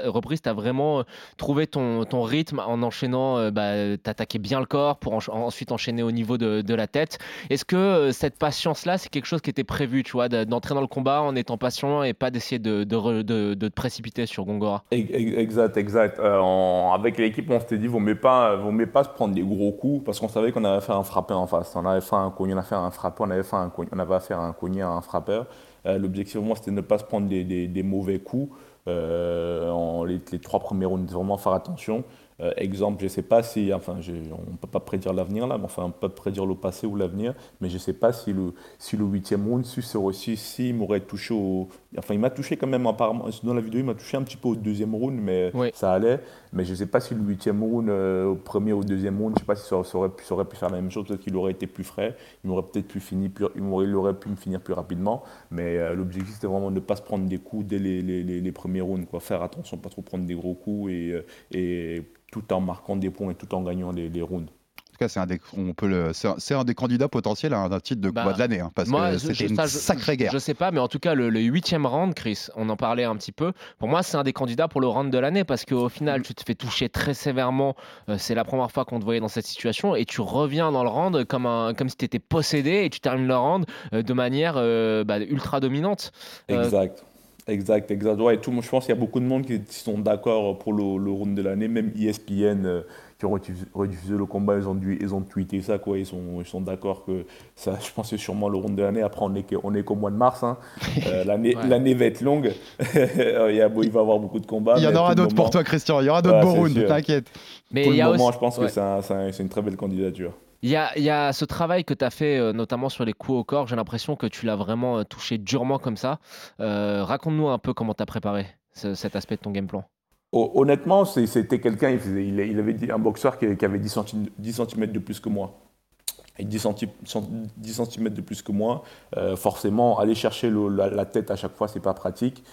as 0.49 0.53
vraiment 0.53 1.00
euh, 1.00 1.03
trouvé 1.37 1.67
ton, 1.67 2.05
ton 2.05 2.23
rythme 2.23 2.61
en 2.61 2.83
enchaînant, 2.83 3.38
euh, 3.38 3.50
bah, 3.50 3.97
t'attaquer 4.03 4.38
bien 4.38 4.61
le 4.61 4.67
corps 4.67 4.99
pour 4.99 5.15
ensuite 5.15 5.73
enchaîner 5.73 6.03
au 6.03 6.11
niveau 6.12 6.38
de, 6.38 6.62
de 6.62 6.75
la 6.75 6.87
tête. 6.87 7.19
Est-ce 7.50 7.65
que 7.65 7.77
euh, 7.77 8.12
cette 8.12 8.38
patience-là, 8.38 8.99
c'est 8.99 9.09
quelque 9.09 9.27
chose 9.27 9.41
qui 9.41 9.50
était 9.50 9.65
prévu, 9.65 10.03
tu 10.03 10.12
vois, 10.12 10.29
de- 10.29 10.45
d'entrer 10.45 10.75
dans 10.75 10.81
le 10.81 10.87
combat 10.87 11.23
en 11.23 11.35
étant 11.37 11.59
patient 11.59 12.03
et 12.03 12.15
pas 12.15 12.31
d'essayer 12.31 12.59
de, 12.59 12.85
de, 12.85 13.23
de- 13.23 13.55
te 13.55 13.75
précipiter 13.75 14.27
sur 14.27 14.45
Gongora? 14.45 14.85
Ex- 14.91 15.11
ex- 15.12 15.38
Exact, 15.38 15.77
exact. 15.77 16.19
Euh, 16.19 16.38
on- 16.43 16.93
avec 16.93 17.19
l'équipe, 17.19 17.50
on 17.50 17.61
s'était 17.61 17.79
dit, 17.79 17.87
vaut 17.87 18.00
mieux 18.00 18.19
pas, 18.19 18.57
vaut 18.57 18.73
pas 18.87 19.05
se 19.05 19.09
prendre 19.09 19.35
des 19.35 19.43
gros 19.43 19.73
coups 19.73 20.05
parce 20.05 20.21
qu'on 20.21 20.29
savait 20.29 20.53
qu'on 20.53 20.65
avait 20.65 20.81
fait 20.85 20.93
un 20.93 21.03
frappé 21.03 21.35
en 21.35 21.47
face. 21.47 21.75
On 21.75 21.85
avait 21.87 22.00
fait 22.00 22.17
un 22.17 22.33
on 22.38 22.57
a 22.59 22.62
fait 22.62 22.75
un 22.75 22.91
on 23.21 23.31
avait 23.31 23.43
fait 23.43 23.57
un 23.57 23.71
on 23.93 23.99
avait 23.99 24.14
affaire 24.14 24.40
à 24.40 24.47
un 24.47 24.52
cogné, 24.52 24.83
à 24.83 24.88
un 24.90 25.00
frappeur. 25.00 25.47
Euh, 25.87 25.99
L'objectif, 25.99 26.37
moi, 26.40 26.57
c'était 26.57 26.71
de 26.71 26.76
ne 26.76 26.81
pas 26.81 26.99
se 26.99 27.05
prendre 27.05 27.28
des, 27.28 27.83
mauvais 27.83 28.19
coups. 28.19 28.55
Euh, 28.88 29.71
en- 29.71 30.05
les, 30.05 30.21
les 30.33 30.38
trois 30.38 30.61
premiers 30.61 30.87
rounds, 30.87 31.12
vraiment 31.12 31.37
faire 31.37 31.52
attention. 31.52 32.05
Euh, 32.40 32.52
exemple, 32.57 32.99
je 33.00 33.04
ne 33.04 33.09
sais 33.09 33.23
pas 33.23 33.42
si, 33.42 33.73
enfin, 33.75 33.97
on 33.97 34.50
ne 34.52 34.57
peut 34.57 34.68
pas 34.71 34.78
prédire 34.80 35.12
l'avenir 35.12 35.47
là, 35.49 35.59
mais 35.59 35.64
enfin, 35.64 35.85
on 35.87 35.90
peut 35.90 36.09
prédire 36.09 36.47
le 36.47 36.54
passé 36.54 36.87
ou 36.87 36.95
l'avenir, 36.95 37.35
mais 37.61 37.68
je 37.68 37.75
ne 37.75 37.78
sais 37.80 37.92
pas 37.92 38.12
si 38.12 38.33
le, 38.33 38.52
si 38.78 38.97
le 38.97 39.04
huitième 39.04 39.47
round, 39.49 39.64
si, 39.66 39.83
c'est 39.83 39.99
aussi, 39.99 40.37
si 40.37 40.68
il 40.68 40.75
m'aurait 40.76 41.00
touché 41.00 41.35
au. 41.35 41.68
Enfin, 41.99 42.14
il 42.14 42.21
m'a 42.21 42.30
touché 42.30 42.57
quand 42.57 42.68
même, 42.68 42.87
apparemment, 42.87 43.26
dans 43.42 43.54
la 43.54 43.61
vidéo, 43.61 43.80
il 43.80 43.87
m'a 43.87 43.95
touché 43.95 44.16
un 44.16 44.23
petit 44.23 44.37
peu 44.37 44.49
au 44.49 44.54
deuxième 44.54 44.95
round, 44.95 45.18
mais 45.21 45.50
Oui. 45.52 45.71
ça 45.75 45.92
allait. 45.92 46.21
Mais 46.52 46.64
je 46.64 46.71
ne 46.71 46.76
sais 46.76 46.87
pas 46.87 47.00
si 47.00 47.14
le 47.14 47.21
huitième 47.23 47.62
round, 47.62 47.88
euh, 47.88 48.26
au 48.26 48.37
premier 48.37 48.73
ou 48.73 48.80
au 48.80 48.85
deuxième 48.85 49.18
round, 49.21 49.30
je 49.37 49.40
ne 49.40 49.40
sais 49.40 49.47
pas 49.47 49.57
si 49.57 49.66
ça, 49.68 49.83
ça 49.83 49.99
aurait, 49.99 50.09
pu- 50.11 50.25
ça 50.25 50.35
aurait 50.35 50.45
pu 50.45 50.54
faire 50.57 50.71
la 50.71 50.80
même 50.80 50.90
chose, 50.90 51.07
peut-être 51.09 51.21
qu'il 51.21 51.35
aurait 51.37 51.52
été 51.52 51.66
plus 51.66 51.85
frais, 51.85 52.14
il 52.45 52.50
m'aurait 52.50 52.62
peut-être 52.62 52.87
pu 52.88 53.00
finir 53.00 53.30
plus, 53.30 53.47
il 53.57 53.95
aurait 53.97 54.14
pu 54.14 54.28
me 54.28 54.37
finir 54.37 54.61
plus 54.61 54.75
rapidement, 54.75 55.25
mais 55.50 55.76
euh, 55.76 55.95
l'objectif 55.95 56.35
c'était 56.35 56.47
vraiment 56.47 56.71
de 56.71 56.76
ne 56.76 56.80
pas 56.80 56.97
se 56.97 57.02
prendre 57.02 57.26
des 57.26 57.38
coups 57.38 57.66
dès 57.66 57.78
les, 57.78 58.00
les- 58.00 58.23
les- 58.23 58.40
les 58.40 58.52
premiers 58.52 58.80
rounds, 58.80 59.07
quoi. 59.07 59.21
faire 59.21 59.42
attention, 59.42 59.76
pas 59.76 59.88
trop 59.90 60.02
prendre 60.02 60.25
des 60.25 60.35
gros 60.35 60.54
coups 60.54 60.90
et, 60.92 61.14
et 61.52 62.02
tout 62.31 62.53
en 62.53 62.61
marquant 62.61 62.97
des 62.97 63.11
points 63.11 63.31
et 63.33 63.35
tout 63.35 63.53
en 63.55 63.63
gagnant 63.63 63.93
les, 63.93 64.09
les 64.09 64.23
rounds. 64.23 64.49
En 64.51 64.91
tout 64.99 65.05
cas, 65.05 65.09
c'est 65.09 65.21
un, 65.21 65.27
des, 65.27 65.41
on 65.57 65.75
peut 65.75 65.87
le, 65.87 66.11
c'est 66.13 66.55
un, 66.55 66.65
des 66.65 66.75
candidats 66.75 67.07
potentiels 67.07 67.55
à 67.55 67.61
un 67.61 67.79
titre 67.79 68.01
de 68.01 68.11
Bah, 68.11 68.23
combat 68.23 68.35
de 68.35 68.39
l'année, 68.41 68.59
hein, 68.59 68.73
parce 68.75 68.89
Moi, 68.89 69.07
que 69.07 69.13
je- 69.13 69.19
c'était 69.19 69.35
je- 69.35 69.47
une 69.51 69.55
ça, 69.55 69.67
je- 69.67 69.79
sacrée 69.79 70.17
guerre. 70.17 70.33
Je 70.33 70.39
sais 70.39 70.55
pas, 70.55 70.73
mais 70.73 70.81
en 70.81 70.89
tout 70.89 70.99
cas, 70.99 71.15
le 71.15 71.31
le 71.31 71.39
huitième 71.41 71.87
round, 71.87 72.15
Chris, 72.15 72.47
on 72.57 72.69
en 72.69 72.77
parlait 72.77 73.05
un 73.05 73.15
petit 73.15 73.31
peu. 73.31 73.53
Pour 73.79 73.87
moi, 73.87 74.03
c'est 74.03 74.17
un 74.17 74.25
des 74.25 74.33
candidats 74.33 74.67
pour 74.67 74.81
le 74.81 74.89
round 74.89 75.13
de 75.13 75.19
l'année 75.19 75.45
parce 75.45 75.65
qu'au 75.65 75.89
final, 75.89 76.23
tu 76.23 76.35
te 76.35 76.43
fais 76.45 76.57
toucher 76.57 76.89
très 76.89 77.15
sévèrement. 77.15 77.77
Euh, 78.09 78.17
c'est 78.19 78.35
la 78.35 78.43
première 78.45 78.73
fois 78.73 78.85
qu'on 78.85 78.99
te 78.99 79.05
voyait 79.05 79.21
dans 79.21 79.29
cette 79.29 79.47
situation 79.47 79.95
et 79.95 80.05
tu 80.05 80.21
reviens 80.21 80.73
dans 80.73 80.83
le 80.83 80.91
round 80.91 81.25
comme, 81.27 81.47
un, 81.47 81.75
comme 81.75 81.89
si 81.89 81.97
tu 81.97 82.05
étais 82.05 82.19
possédé 82.19 82.83
et 82.85 82.91
tu 82.91 82.99
termines 82.99 83.29
le 83.29 83.37
round 83.37 83.67
euh, 83.93 84.03
de 84.03 84.13
manière 84.15 84.55
euh, 84.57 85.05
bah, 85.05 85.21
ultra 85.21 85.61
dominante. 85.61 86.11
Euh, 86.51 86.65
Exact. 86.65 87.05
Exact, 87.49 87.90
exact. 87.90 88.21
Ouais, 88.21 88.35
et 88.35 88.38
tout, 88.38 88.50
moi, 88.52 88.62
je 88.62 88.69
pense 88.69 88.85
qu'il 88.85 88.95
y 88.95 88.99
a 88.99 89.00
beaucoup 89.00 89.21
de 89.21 89.25
monde 89.25 89.45
qui 89.47 89.59
sont 89.69 89.99
d'accord 89.99 90.59
pour 90.59 90.73
le, 90.75 90.83
le 91.02 91.11
round 91.11 91.35
de 91.35 91.40
l'année, 91.43 91.67
même 91.67 91.90
ESPN 91.99 92.67
euh, 92.67 92.83
qui 93.19 93.25
ont 93.25 93.31
rediffusé, 93.31 93.64
rediffusé 93.73 94.14
le 94.17 94.26
combat, 94.26 94.57
ils 94.59 94.69
ont, 94.69 94.75
dû, 94.75 94.99
ils 95.00 95.14
ont 95.14 95.23
tweeté 95.23 95.62
ça, 95.62 95.78
quoi. 95.78 95.97
Ils 95.99 96.05
sont, 96.05 96.21
ils 96.40 96.47
sont 96.47 96.61
d'accord 96.61 97.05
que 97.07 97.25
ça, 97.57 97.78
je 97.83 97.90
pense 97.93 98.11
que 98.11 98.17
c'est 98.17 98.23
sûrement 98.23 98.49
le 98.50 98.59
round 98.59 98.76
de 98.76 98.83
l'année. 98.83 99.00
Après, 99.02 99.23
on 99.25 99.35
est, 99.35 99.47
on 99.64 99.75
est 99.75 99.83
qu'au 99.83 99.95
mois 99.95 100.11
de 100.11 100.17
mars. 100.17 100.43
hein. 100.45 100.59
Euh, 101.07 101.25
l'année, 101.25 101.57
Ouais. 101.57 101.67
l'année 101.67 101.95
va 101.95 102.05
être 102.05 102.21
longue. 102.21 102.52
il, 102.95 103.00
y 103.00 103.00
a, 103.00 103.49
il 103.50 103.61
va 103.71 103.83
y 103.83 103.88
avoir 103.99 104.19
beaucoup 104.19 104.40
de 104.40 104.47
combats. 104.47 104.75
Il 104.76 104.83
y 104.85 104.87
en 104.87 104.95
aura 104.95 105.14
d'autres 105.14 105.35
pour 105.35 105.49
toi, 105.49 105.64
Christian. 105.64 106.00
Il 106.02 106.07
y 106.07 106.11
aura 106.11 106.21
d'autres 106.21 106.37
Ouais, 106.38 106.43
beaux 106.45 106.52
rounds, 106.52 106.87
t'inquiète. 106.87 107.26
mais 107.73 107.85
Pour 107.85 107.93
il 107.93 107.97
y 107.97 107.99
le 108.00 108.05
a 108.05 108.11
moment, 108.11 108.26
aussi- 108.26 108.35
je 108.35 108.38
pense 108.40 108.59
ouais. 108.59 108.67
que 108.67 108.71
c'est, 108.73 108.81
un- 108.81 109.00
c'est 109.00 109.14
un- 109.14 109.33
c'est 109.33 109.43
une 109.43 109.49
très 109.49 109.62
belle 109.62 109.76
candidature. 109.76 110.33
Il 110.62 110.71
y 110.71 110.77
a, 110.77 111.33
ce 111.33 111.45
travail 111.45 111.85
que 111.85 111.95
tu 111.95 112.05
as 112.05 112.11
fait, 112.11 112.37
euh, 112.38 112.53
notamment 112.53 112.88
sur 112.88 113.05
les 113.05 113.12
coups 113.12 113.38
au 113.38 113.45
corps. 113.45 113.69
J'ai 113.69 113.77
l'impression 113.77 114.17
que 114.17 114.27
tu 114.27 114.45
l'as 114.45 114.57
vraiment 114.57 114.99
euh, 114.99 115.05
touché 115.05 115.38
durement 115.38 115.79
comme 115.79 115.97
ça. 115.97 116.19
Euh, 116.61 117.05
Raconte-nous 117.05 117.49
un 117.49 117.59
peu 117.59 117.75
comment 117.75 117.95
tu 117.95 118.03
as 118.03 118.07
préparé 118.07 118.47
ce- 118.75 118.95
cet 118.95 119.15
aspect 119.15 119.37
de 119.37 119.41
ton 119.43 119.53
game 119.53 119.69
plan. 119.69 119.85
Hon- 120.33 120.50
Honnêtement, 120.55 121.05
c'était 121.05 121.61
quelqu'un, 121.61 121.91
il, 121.91 122.59
avait 122.59 122.75
dit, 122.75 122.91
un 122.91 122.99
boxeur 122.99 123.38
qui, 123.38 123.47
avait 123.65 123.79
10 123.79 123.88
cm, 123.88 124.87
de 124.93 124.99
plus 124.99 125.21
que 125.21 125.29
moi. 125.29 125.61
Et 126.41 126.45
10 126.45 126.59
cm 127.05 128.09
de 128.11 128.21
plus 128.21 128.43
que 128.43 128.53
moi, 128.53 128.83
forcément, 129.37 129.99
aller 129.99 130.15
chercher 130.15 130.50
la, 130.53 130.88
la 130.88 131.05
tête 131.05 131.31
à 131.33 131.37
chaque 131.37 131.55
fois, 131.57 131.67
c'est 131.69 131.81
pas 131.81 131.95
pratique. 131.95 132.45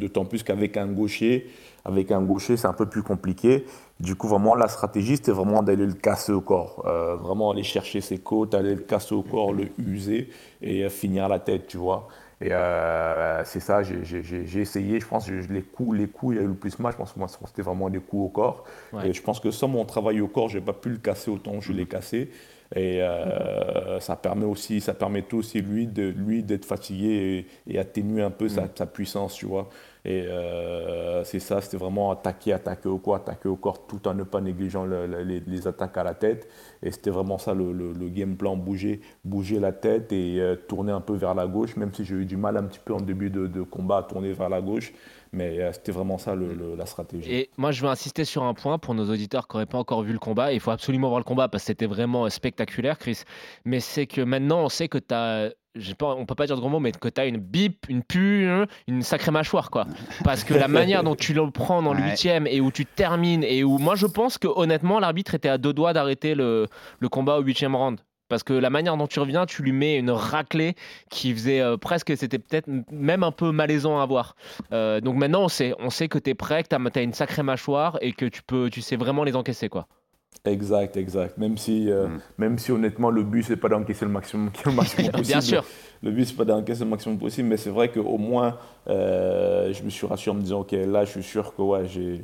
D'autant 0.00 0.24
plus 0.24 0.42
qu'avec 0.44 0.76
un 0.76 0.86
gaucher, 0.86 1.50
avec 1.84 2.10
un 2.12 2.22
gaucher, 2.22 2.56
c'est 2.56 2.66
un 2.66 2.72
peu 2.72 2.86
plus 2.86 3.02
compliqué. 3.02 3.66
Du 4.00 4.16
coup, 4.16 4.26
vraiment, 4.28 4.54
la 4.54 4.68
stratégie, 4.68 5.16
c'était 5.16 5.32
vraiment 5.32 5.62
d'aller 5.62 5.86
le 5.86 5.92
casser 5.92 6.32
au 6.32 6.40
corps. 6.40 6.82
Euh, 6.86 7.16
vraiment 7.16 7.50
aller 7.50 7.62
chercher 7.62 8.00
ses 8.00 8.18
côtes, 8.18 8.54
aller 8.54 8.74
le 8.74 8.80
casser 8.82 9.14
au 9.14 9.22
corps, 9.22 9.52
le 9.52 9.68
user 9.78 10.30
et 10.62 10.84
euh, 10.84 10.88
finir 10.88 11.28
la 11.28 11.38
tête, 11.38 11.66
tu 11.66 11.76
vois. 11.76 12.08
Et 12.40 12.48
euh, 12.50 13.42
c'est 13.44 13.60
ça, 13.60 13.82
j'ai- 13.82 14.60
essayé. 14.60 14.98
Je 15.00 15.06
pense 15.06 15.26
que 15.26 15.32
les 15.52 15.62
coups, 15.62 15.96
les 15.96 16.08
coups, 16.08 16.34
il 16.34 16.38
y 16.38 16.40
a 16.40 16.44
eu 16.44 16.48
le 16.48 16.54
plus 16.54 16.78
mal. 16.78 16.92
Je 16.92 16.96
pense 16.96 17.12
que 17.12 17.18
moi, 17.18 17.28
c'était 17.46 17.62
vraiment 17.62 17.88
des 17.90 18.00
coups 18.00 18.24
au 18.24 18.28
corps. 18.28 18.64
Ouais. 18.92 19.08
Et 19.08 19.12
je 19.12 19.22
pense 19.22 19.38
que 19.38 19.50
sans 19.50 19.68
mon 19.68 19.84
travail 19.84 20.20
au 20.20 20.28
corps, 20.28 20.48
je 20.48 20.58
n'ai 20.58 20.64
pas 20.64 20.72
pu 20.72 20.88
le 20.90 20.96
casser 20.98 21.30
autant 21.30 21.52
que 21.58 21.64
je 21.64 21.72
l'ai 21.72 21.86
cassé. 21.86 22.30
Et 22.74 23.02
euh, 23.02 24.00
ça 24.00 24.16
permet 24.16 24.44
aussi, 24.46 24.80
ça 24.80 24.94
permettait 24.94 25.34
aussi 25.34 25.60
lui 25.60 25.86
de 25.86 26.02
lui 26.08 26.42
d'être 26.42 26.64
fatigué 26.64 27.46
et, 27.68 27.74
et 27.74 27.78
atténuer 27.78 28.22
un 28.22 28.30
peu 28.30 28.48
sa, 28.48 28.68
sa 28.74 28.86
puissance, 28.86 29.34
tu 29.34 29.46
vois. 29.46 29.68
Et 30.06 30.24
euh, 30.26 31.24
c'est 31.24 31.38
ça, 31.40 31.60
c'était 31.62 31.76
vraiment 31.78 32.10
attaquer, 32.10 32.52
attaquer 32.52 32.88
au 32.88 32.98
corps, 32.98 33.14
attaquer 33.16 33.48
au 33.48 33.56
corps, 33.56 33.86
tout 33.86 34.06
en 34.06 34.12
ne 34.14 34.22
pas 34.22 34.40
négligeant 34.40 34.84
le- 34.84 35.06
le- 35.06 35.22
les, 35.22 35.40
les 35.40 35.66
attaques 35.66 35.96
à 35.96 36.04
la 36.04 36.14
tête. 36.14 36.48
Et 36.82 36.90
c'était 36.90 37.10
vraiment 37.10 37.38
ça 37.38 37.54
le, 37.54 37.72
le- 37.72 37.92
le 37.92 38.08
game 38.10 38.36
plan, 38.36 38.56
bouger, 38.56 39.00
bouger 39.24 39.60
la 39.60 39.72
tête 39.72 40.12
et 40.12 40.40
euh, 40.40 40.56
tourner 40.56 40.92
un 40.92 41.00
peu 41.00 41.14
vers 41.14 41.34
la 41.34 41.46
gauche, 41.46 41.76
même 41.76 41.92
si 41.94 42.04
j'ai 42.04 42.16
eu 42.16 42.26
du 42.26 42.36
mal 42.36 42.56
un 42.56 42.64
petit 42.64 42.80
peu 42.84 42.92
en 42.94 43.00
début 43.00 43.30
de, 43.30 43.46
de 43.46 43.62
combat 43.62 43.98
à 43.98 44.02
tourner 44.02 44.32
vers 44.32 44.48
la 44.50 44.60
gauche. 44.60 44.92
Mais 45.34 45.58
euh, 45.60 45.72
c'était 45.72 45.90
vraiment 45.92 46.16
ça 46.16 46.34
le- 46.34 46.54
le- 46.54 46.76
la 46.76 46.86
stratégie. 46.86 47.32
Et 47.32 47.50
moi, 47.56 47.72
je 47.72 47.82
veux 47.82 47.88
insister 47.88 48.24
sur 48.24 48.44
un 48.44 48.54
point 48.54 48.78
pour 48.78 48.94
nos 48.94 49.10
auditeurs 49.10 49.48
qui 49.48 49.56
n'auraient 49.56 49.66
pas 49.66 49.78
encore 49.78 50.02
vu 50.02 50.12
le 50.12 50.18
combat. 50.20 50.52
Il 50.52 50.60
faut 50.60 50.70
absolument 50.70 51.08
voir 51.08 51.18
le 51.18 51.24
combat 51.24 51.48
parce 51.48 51.64
que 51.64 51.66
c'était 51.68 51.86
vraiment 51.86 52.28
spectaculaire, 52.30 52.98
Chris. 52.98 53.22
Mais 53.64 53.80
c'est 53.80 54.06
que 54.06 54.20
maintenant, 54.20 54.60
on 54.64 54.68
sait 54.68 54.88
que 54.88 54.98
tu 54.98 55.12
as. 55.14 55.50
Pas, 55.98 56.14
on 56.14 56.24
peut 56.24 56.36
pas 56.36 56.46
dire 56.46 56.54
de 56.54 56.60
gros 56.60 56.68
mots, 56.70 56.78
mais 56.78 56.92
que 56.92 57.08
tu 57.08 57.20
as 57.20 57.26
une 57.26 57.38
bip, 57.38 57.86
une 57.88 58.04
pu, 58.04 58.46
hein, 58.46 58.66
une 58.86 59.02
sacrée 59.02 59.32
mâchoire, 59.32 59.72
quoi. 59.72 59.88
Parce 60.22 60.44
que 60.44 60.54
la 60.54 60.68
manière 60.68 61.02
dont 61.02 61.16
tu 61.16 61.34
le 61.34 61.50
prends 61.50 61.82
dans 61.82 61.92
le 61.92 62.00
Ouais. 62.00 62.10
huitième 62.10 62.46
et 62.46 62.60
où 62.60 62.70
tu 62.70 62.86
termines 62.86 63.42
et 63.42 63.64
où 63.64 63.78
moi 63.78 63.96
je 63.96 64.06
pense 64.06 64.38
que 64.38 64.46
honnêtement 64.46 65.00
l'arbitre 65.00 65.34
était 65.34 65.48
à 65.48 65.58
deux 65.58 65.72
doigts 65.72 65.92
d'arrêter 65.92 66.36
le, 66.36 66.68
le 67.00 67.08
combat 67.08 67.38
au 67.38 67.42
huitième 67.42 67.74
round. 67.74 67.98
Parce 68.28 68.42
que 68.42 68.52
la 68.54 68.70
manière 68.70 68.96
dont 68.96 69.06
tu 69.06 69.20
reviens, 69.20 69.46
tu 69.46 69.62
lui 69.62 69.72
mets 69.72 69.98
une 69.98 70.10
raclée 70.10 70.74
qui 71.10 71.32
faisait 71.34 71.60
euh, 71.60 71.76
presque, 71.76 72.16
c'était 72.16 72.38
peut-être 72.38 72.68
même 72.90 73.22
un 73.22 73.32
peu 73.32 73.50
malaisant 73.52 74.00
à 74.00 74.06
voir. 74.06 74.34
Euh, 74.72 75.00
donc 75.00 75.16
maintenant 75.16 75.42
on 75.44 75.48
sait, 75.48 75.74
on 75.78 75.90
sait 75.90 76.08
que 76.08 76.18
tu 76.18 76.30
es 76.30 76.34
prêt, 76.34 76.62
que 76.62 76.68
tu 76.68 76.98
as, 76.98 77.02
une 77.02 77.12
sacrée 77.12 77.42
mâchoire 77.42 77.98
et 78.00 78.12
que 78.12 78.24
tu 78.26 78.42
peux, 78.42 78.70
tu 78.70 78.80
sais 78.80 78.96
vraiment 78.96 79.24
les 79.24 79.36
encaisser 79.36 79.68
quoi. 79.68 79.86
Exact, 80.46 80.96
exact. 80.96 81.38
Même 81.38 81.56
si, 81.56 81.90
euh, 81.90 82.08
Mm. 82.08 82.20
même 82.38 82.58
si 82.58 82.70
honnêtement, 82.70 83.08
le 83.10 83.22
but, 83.22 83.42
c'est 83.44 83.56
pas 83.56 83.68
d'encaisser 83.68 84.04
le 84.04 84.10
maximum, 84.10 84.50
le 84.66 84.72
maximum 84.72 85.10
possible. 85.12 85.26
Bien 85.26 85.40
sûr. 85.40 85.64
Le 86.02 86.10
but, 86.10 86.26
c'est 86.26 86.36
pas 86.36 86.44
d'encaisser 86.44 86.84
le 86.84 86.90
maximum 86.90 87.18
possible, 87.18 87.48
mais 87.48 87.56
c'est 87.56 87.70
vrai 87.70 87.90
qu'au 87.90 88.18
moins, 88.18 88.58
euh, 88.88 89.72
je 89.72 89.82
me 89.82 89.88
suis 89.90 90.06
rassuré 90.06 90.34
en 90.34 90.38
me 90.38 90.42
disant, 90.42 90.60
OK, 90.60 90.72
là, 90.72 91.04
je 91.04 91.12
suis 91.12 91.22
sûr 91.22 91.54
que 91.54 91.62
ouais, 91.62 91.86
j'ai- 91.86 92.20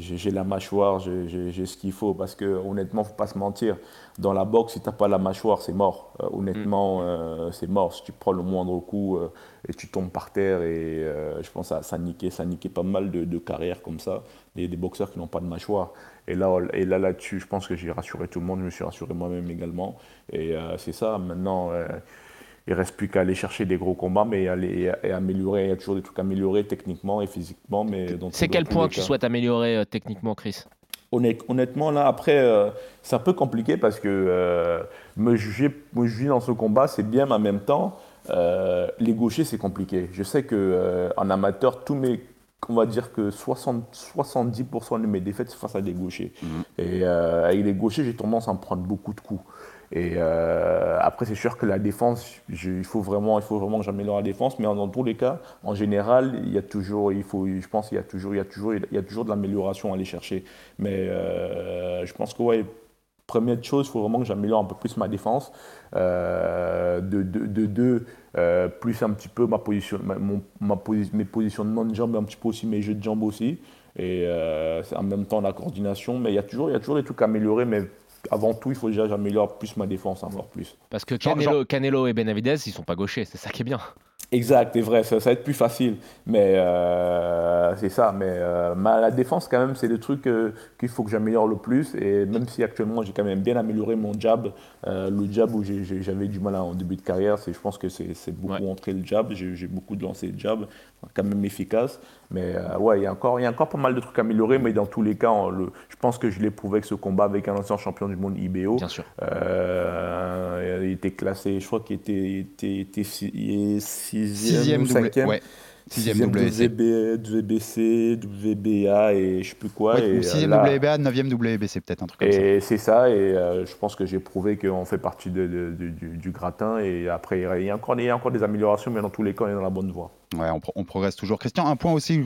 j'ai- 0.00 0.30
la 0.30 0.44
mâchoire, 0.44 0.98
j'ai- 1.00 1.52
ce 1.66 1.76
qu'il 1.76 1.92
faut. 1.92 2.14
Parce 2.14 2.34
que 2.34 2.44
honnêtement, 2.44 3.04
faut 3.04 3.14
pas 3.14 3.26
se 3.26 3.38
mentir. 3.38 3.76
Dans 4.18 4.32
la 4.32 4.44
boxe, 4.44 4.72
si 4.74 4.80
t'as 4.80 4.92
pas 4.92 5.08
la 5.08 5.18
mâchoire, 5.18 5.60
c'est 5.62 5.72
mort. 5.72 6.14
Euh, 6.22 6.28
honnêtement, 6.32 7.00
euh, 7.02 7.50
c'est 7.52 7.68
mort. 7.68 7.92
Si 7.94 8.02
tu 8.04 8.12
prends 8.12 8.32
le 8.32 8.42
moindre 8.42 8.78
coup 8.80 9.16
euh, 9.18 9.30
et 9.68 9.74
tu 9.74 9.88
tombes 9.88 10.10
par 10.10 10.32
terre, 10.32 10.62
et 10.62 11.04
je 11.42 11.50
pense 11.50 11.68
que 11.70 11.82
ça, 11.82 11.98
niquait, 11.98 12.30
ça 12.30 12.44
niquait 12.44 12.68
pas 12.68 12.82
mal 12.82 13.10
de, 13.10 13.24
de 13.24 13.38
carrières 13.38 13.82
comme 13.82 14.00
ça. 14.00 14.22
Des, 14.56 14.66
des 14.68 14.76
boxeurs 14.76 15.10
qui 15.12 15.18
n'ont 15.18 15.28
pas 15.28 15.40
de 15.40 15.46
mâchoire. 15.46 15.92
Et 16.26 16.34
là, 16.34 16.58
et 16.72 16.84
là, 16.84 16.98
là-dessus, 16.98 17.38
je 17.40 17.46
pense 17.46 17.66
que 17.68 17.76
j'ai 17.76 17.92
rassuré 17.92 18.26
tout 18.28 18.40
le 18.40 18.46
monde. 18.46 18.60
Je 18.60 18.64
me 18.64 18.70
suis 18.70 18.84
rassuré 18.84 19.14
moi-même 19.14 19.48
également. 19.50 19.96
Et 20.32 20.54
c'est 20.78 20.92
ça. 20.92 21.18
Maintenant. 21.18 21.70
Il 22.66 22.74
reste 22.74 22.96
plus 22.96 23.08
qu'à 23.08 23.20
aller 23.20 23.34
chercher 23.34 23.64
des 23.64 23.76
gros 23.76 23.94
combats, 23.94 24.24
mais 24.24 24.46
aller 24.48 24.92
et 25.02 25.10
améliorer. 25.12 25.64
Il 25.64 25.68
y 25.70 25.72
a 25.72 25.76
toujours 25.76 25.94
des 25.96 26.02
trucs 26.02 26.18
à 26.18 26.22
améliorer 26.22 26.64
techniquement 26.64 27.20
et 27.22 27.26
physiquement. 27.26 27.84
Mais 27.84 28.06
C'est 28.32 28.48
quel 28.48 28.64
point 28.64 28.88
que 28.88 28.94
tu 28.94 29.00
souhaites 29.00 29.24
améliorer 29.24 29.76
euh, 29.78 29.84
techniquement, 29.84 30.34
Chris 30.34 30.64
Honnêt- 31.12 31.38
Honnêtement, 31.48 31.90
là, 31.90 32.06
après, 32.06 32.38
euh, 32.38 32.70
c'est 33.02 33.16
un 33.16 33.20
peu 33.20 33.32
compliqué 33.32 33.76
parce 33.76 33.98
que 33.98 34.08
euh, 34.08 34.82
me, 35.16 35.34
juger, 35.34 35.70
me 35.94 36.06
juger 36.06 36.28
dans 36.28 36.40
ce 36.40 36.52
combat, 36.52 36.86
c'est 36.86 37.02
bien, 37.08 37.26
mais 37.26 37.32
en 37.34 37.38
même 37.40 37.60
temps, 37.60 37.96
euh, 38.30 38.86
les 39.00 39.14
gauchers, 39.14 39.44
c'est 39.44 39.58
compliqué. 39.58 40.08
Je 40.12 40.22
sais 40.22 40.44
que 40.44 40.54
euh, 40.54 41.08
en 41.16 41.30
amateur, 41.30 41.82
tous 41.82 41.94
mes, 41.96 42.20
on 42.68 42.74
va 42.74 42.86
dire 42.86 43.10
que 43.12 43.30
60, 43.30 44.12
70% 44.16 45.00
de 45.00 45.06
mes 45.06 45.20
défaites, 45.20 45.50
c'est 45.50 45.56
face 45.58 45.74
à 45.74 45.80
des 45.80 45.94
gauchers. 45.94 46.32
Et 46.78 47.00
euh, 47.02 47.46
avec 47.46 47.64
les 47.64 47.72
gauchers, 47.74 48.04
j'ai 48.04 48.14
tendance 48.14 48.46
à 48.46 48.52
en 48.52 48.56
prendre 48.56 48.82
beaucoup 48.82 49.12
de 49.14 49.20
coups. 49.20 49.40
Et 49.92 50.12
euh, 50.16 50.98
après, 51.00 51.26
c'est 51.26 51.34
sûr 51.34 51.56
que 51.56 51.66
la 51.66 51.80
défense, 51.80 52.36
il, 52.48 52.84
faut 52.84 53.00
vraiment, 53.00 53.40
il 53.40 53.42
faut 53.42 53.58
vraiment 53.58 53.78
que 53.78 53.84
j'améliore 53.84 54.16
la 54.16 54.22
défense, 54.22 54.58
mais 54.58 54.64
dans 54.64 54.88
tous 54.88 55.02
les 55.02 55.16
cas, 55.16 55.40
en 55.64 55.74
général, 55.74 56.42
il 56.44 56.52
y 56.52 56.58
a 56.58 56.62
toujours, 56.62 57.12
il 57.12 57.24
faut, 57.24 57.46
je 57.46 57.66
pense 57.68 57.88
qu'il 57.88 57.96
y 57.96 58.00
a 58.00 58.04
toujours, 58.04 58.34
y 58.34 58.38
y 58.38 58.98
a 58.98 59.02
toujours 59.02 59.24
de 59.24 59.30
l'amélioration 59.30 59.92
à 59.92 59.96
aller 59.96 60.04
chercher. 60.04 60.44
Mais 60.78 61.08
euh, 61.08 62.06
je 62.06 62.14
pense 62.14 62.34
que 62.34 62.42
ouais, 62.42 62.64
première 63.26 63.62
chose, 63.64 63.88
il 63.88 63.90
faut 63.90 64.00
vraiment 64.00 64.20
que 64.20 64.26
j'améliore 64.26 64.60
un 64.60 64.64
peu 64.64 64.76
plus 64.76 64.96
ma 64.96 65.08
défense. 65.08 65.50
Euh, 65.96 67.00
de, 67.00 67.24
de, 67.24 67.46
de 67.46 67.66
deux, 67.66 68.06
plus 68.80 69.02
un 69.02 69.10
petit 69.10 69.28
peu 69.28 69.48
ma 69.48 69.58
position, 69.58 69.98
mes 71.12 71.24
positionnements 71.24 71.84
de 71.84 71.94
jambes, 71.96 72.14
un 72.14 72.22
petit 72.22 72.36
peu 72.36 72.48
aussi 72.48 72.66
mes 72.68 72.80
jeux 72.80 72.94
de 72.94 73.02
jambes 73.02 73.24
aussi. 73.24 73.58
Et 73.96 74.28
en 74.94 75.02
même 75.02 75.26
temps 75.26 75.40
la 75.40 75.52
coordination. 75.52 76.20
Mais 76.20 76.30
il 76.30 76.36
y 76.36 76.38
a 76.38 76.44
toujours, 76.44 76.70
il 76.70 76.74
y 76.74 76.76
a 76.76 76.78
toujours 76.78 76.94
des 76.94 77.02
trucs 77.02 77.20
à 77.22 77.24
améliorer. 77.24 77.64
Mais 77.64 77.82
avant 78.30 78.54
tout, 78.54 78.70
il 78.70 78.76
faut 78.76 78.88
déjà 78.88 79.02
que 79.04 79.08
j'améliore 79.08 79.58
plus 79.58 79.76
ma 79.76 79.86
défense 79.86 80.22
encore 80.22 80.48
plus. 80.48 80.76
Parce 80.90 81.04
que 81.04 81.14
Canelo 81.64 82.06
et 82.06 82.12
Benavidez, 82.12 82.56
ils 82.66 82.72
sont 82.72 82.82
pas 82.82 82.96
gauchers, 82.96 83.24
c'est 83.24 83.38
ça 83.38 83.50
qui 83.50 83.62
est 83.62 83.64
bien. 83.64 83.80
Exact, 84.32 84.70
c'est 84.74 84.80
vrai, 84.80 85.02
ça, 85.02 85.18
ça 85.18 85.30
va 85.30 85.32
être 85.32 85.42
plus 85.42 85.54
facile. 85.54 85.96
Mais 86.24 86.54
euh, 86.56 87.74
c'est 87.76 87.88
ça. 87.88 88.12
Mais 88.16 88.26
euh, 88.28 88.76
ma- 88.76 89.00
la 89.00 89.10
défense, 89.10 89.48
quand 89.48 89.58
même, 89.58 89.74
c'est 89.74 89.88
le 89.88 89.98
truc 89.98 90.24
euh, 90.28 90.52
qu'il 90.78 90.88
faut 90.88 91.02
que 91.02 91.10
j'améliore 91.10 91.48
le 91.48 91.56
plus. 91.56 91.96
Et 91.96 92.26
même 92.26 92.46
si 92.46 92.62
actuellement, 92.62 93.02
j'ai 93.02 93.12
quand 93.12 93.24
même 93.24 93.40
bien 93.40 93.56
amélioré 93.56 93.96
mon 93.96 94.12
jab, 94.18 94.52
le 94.86 95.32
jab 95.32 95.52
où 95.52 95.64
j'avais 95.64 96.28
du 96.28 96.38
mal 96.38 96.54
en 96.54 96.74
début 96.74 96.94
de 96.94 97.02
carrière, 97.02 97.40
c'est, 97.40 97.52
je 97.52 97.58
pense 97.58 97.76
que 97.76 97.88
c'est, 97.88 98.14
beaucoup 98.30 98.68
entré 98.68 98.92
le 98.92 99.04
jab. 99.04 99.32
J'ai, 99.32 99.66
beaucoup 99.66 99.96
de 99.96 100.02
lancers 100.04 100.30
de 100.30 100.38
jab, 100.38 100.66
quand 101.12 101.24
même 101.24 101.44
efficace. 101.44 102.00
Mais 102.30 102.54
ouais, 102.78 103.00
il 103.00 103.02
y, 103.02 103.06
a 103.06 103.12
encore, 103.12 103.40
il 103.40 103.42
y 103.42 103.46
a 103.46 103.50
encore 103.50 103.68
pas 103.68 103.78
mal 103.78 103.96
de 103.96 104.00
trucs 104.00 104.16
à 104.16 104.20
améliorer. 104.20 104.60
Mais 104.60 104.72
dans 104.72 104.86
tous 104.86 105.02
les 105.02 105.16
cas, 105.16 105.30
on 105.30 105.50
le- 105.50 105.72
je 105.88 105.96
pense 105.96 106.18
que 106.18 106.30
je 106.30 106.38
l'ai 106.38 106.52
prouvé 106.52 106.76
avec 106.76 106.84
ce 106.84 106.94
combat 106.94 107.24
avec 107.24 107.48
un 107.48 107.56
ancien 107.56 107.76
champion 107.78 108.06
du 108.06 108.14
monde 108.14 108.38
IBO. 108.38 108.76
Bien 108.76 108.86
sûr. 108.86 109.02
Était 111.00 111.12
classé, 111.12 111.58
je 111.60 111.66
crois 111.66 111.80
qu'il 111.80 111.96
était, 111.96 112.40
était, 112.40 112.76
était 112.80 113.04
sixième, 113.04 113.80
Sixième 113.80 114.82
ou 114.82 114.86
cinquième. 114.86 115.28
ouais. 115.28 115.40
Sixième 115.88 116.14
Sixième. 116.16 116.30
WB, 116.30 117.16
WBC, 117.24 118.18
WBA 118.22 119.14
et 119.14 119.42
je 119.42 119.48
sais 119.48 119.54
plus 119.56 119.70
quoi. 119.70 119.98
Et, 119.98 120.02
euh, 120.18 120.20
6ème 120.22 120.50
là- 120.50 120.62
WBA, 120.62 120.98
9ème 120.98 121.28
WBC, 121.32 121.80
peut-être 121.80 122.02
un 122.02 122.06
truc 122.06 122.20
comme 122.20 122.30
ça. 122.30 122.38
et 122.38 122.60
c'est 122.60 122.76
ça, 122.76 123.08
et 123.08 123.12
euh, 123.14 123.64
je 123.66 123.74
pense 123.74 123.96
que 123.96 124.04
j'ai 124.06 124.18
prouvé 124.20 124.56
qu'on 124.56 124.84
fait 124.84 124.98
partie 124.98 125.30
de- 125.30 125.46
de- 125.46 125.70
du, 125.76 125.90
du- 125.90 126.16
du 126.18 126.30
gratin. 126.30 126.78
Et 126.78 127.08
après, 127.08 127.40
il 127.40 127.64
y, 127.64 127.70
a 127.70 127.74
encore, 127.74 127.98
il 127.98 128.04
y 128.04 128.10
a 128.10 128.14
encore 128.14 128.30
des 128.30 128.42
améliorations, 128.44 128.90
mais 128.92 129.00
dans 129.00 129.10
tous 129.10 129.22
les 129.22 129.34
cas, 129.34 129.44
on 129.46 129.48
est 129.48 129.54
dans 129.54 129.62
la 129.62 129.70
bonne 129.70 129.90
voie. 129.90 130.12
Ouais, 130.36 130.50
on, 130.50 130.60
pro- 130.60 130.72
on 130.76 130.84
progresse 130.84 131.16
toujours. 131.16 131.38
Christian, 131.40 131.66
un 131.66 131.74
point 131.76 131.92
aussi, 131.92 132.20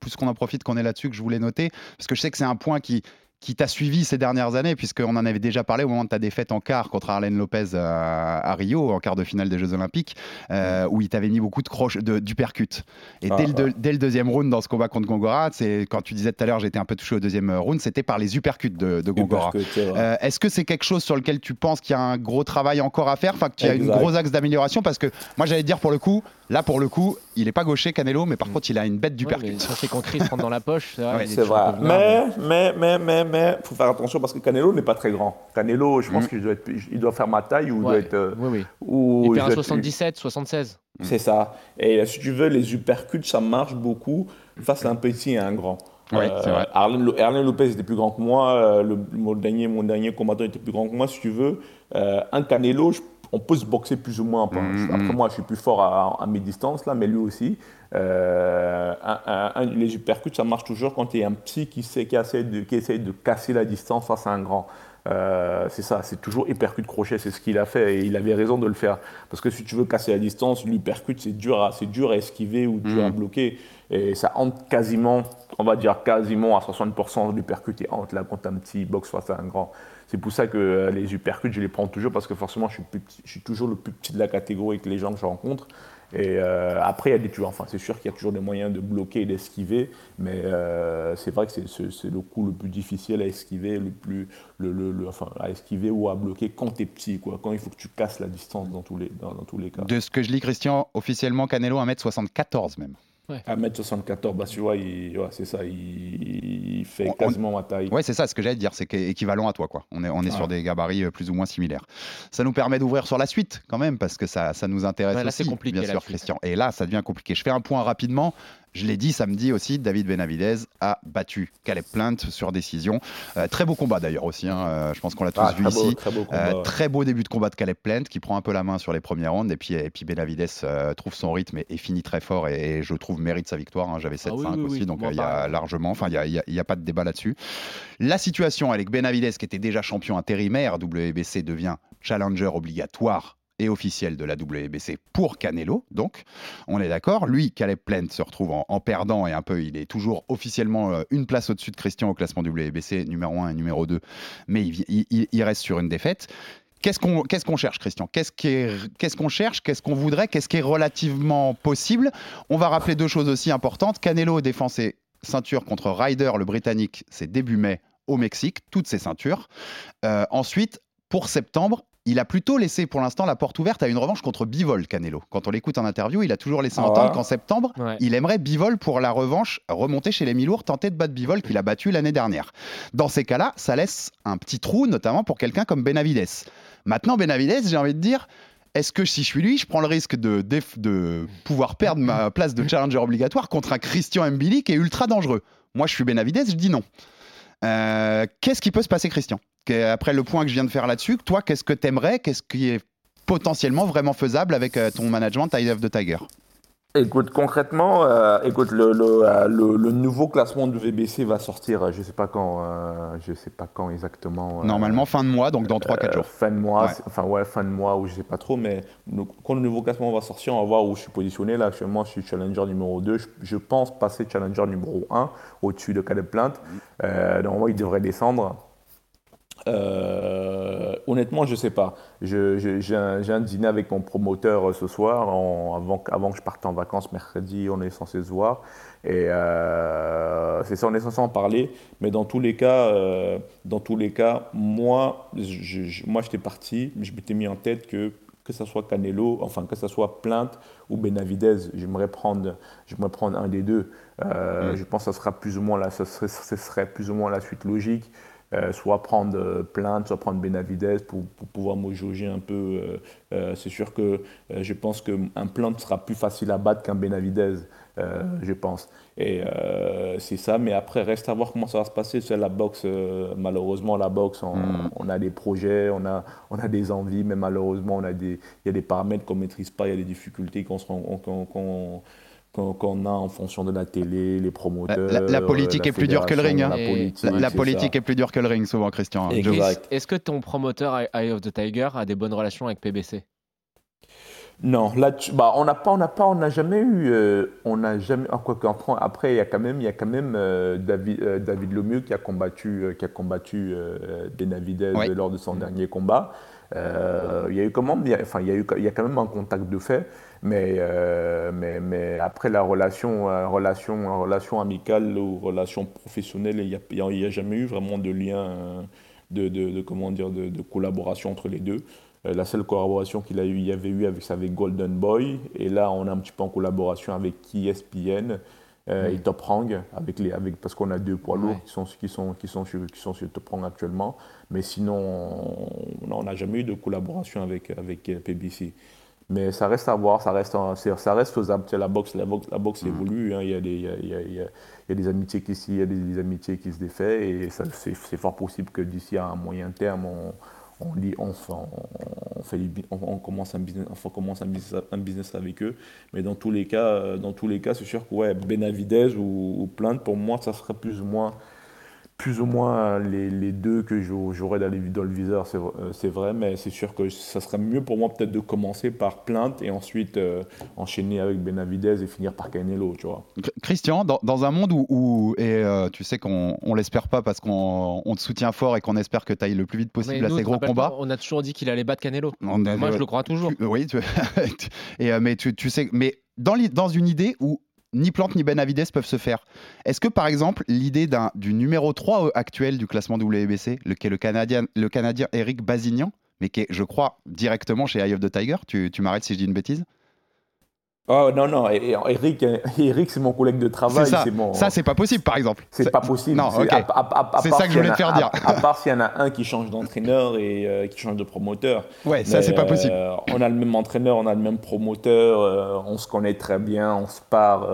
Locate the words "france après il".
298.74-299.36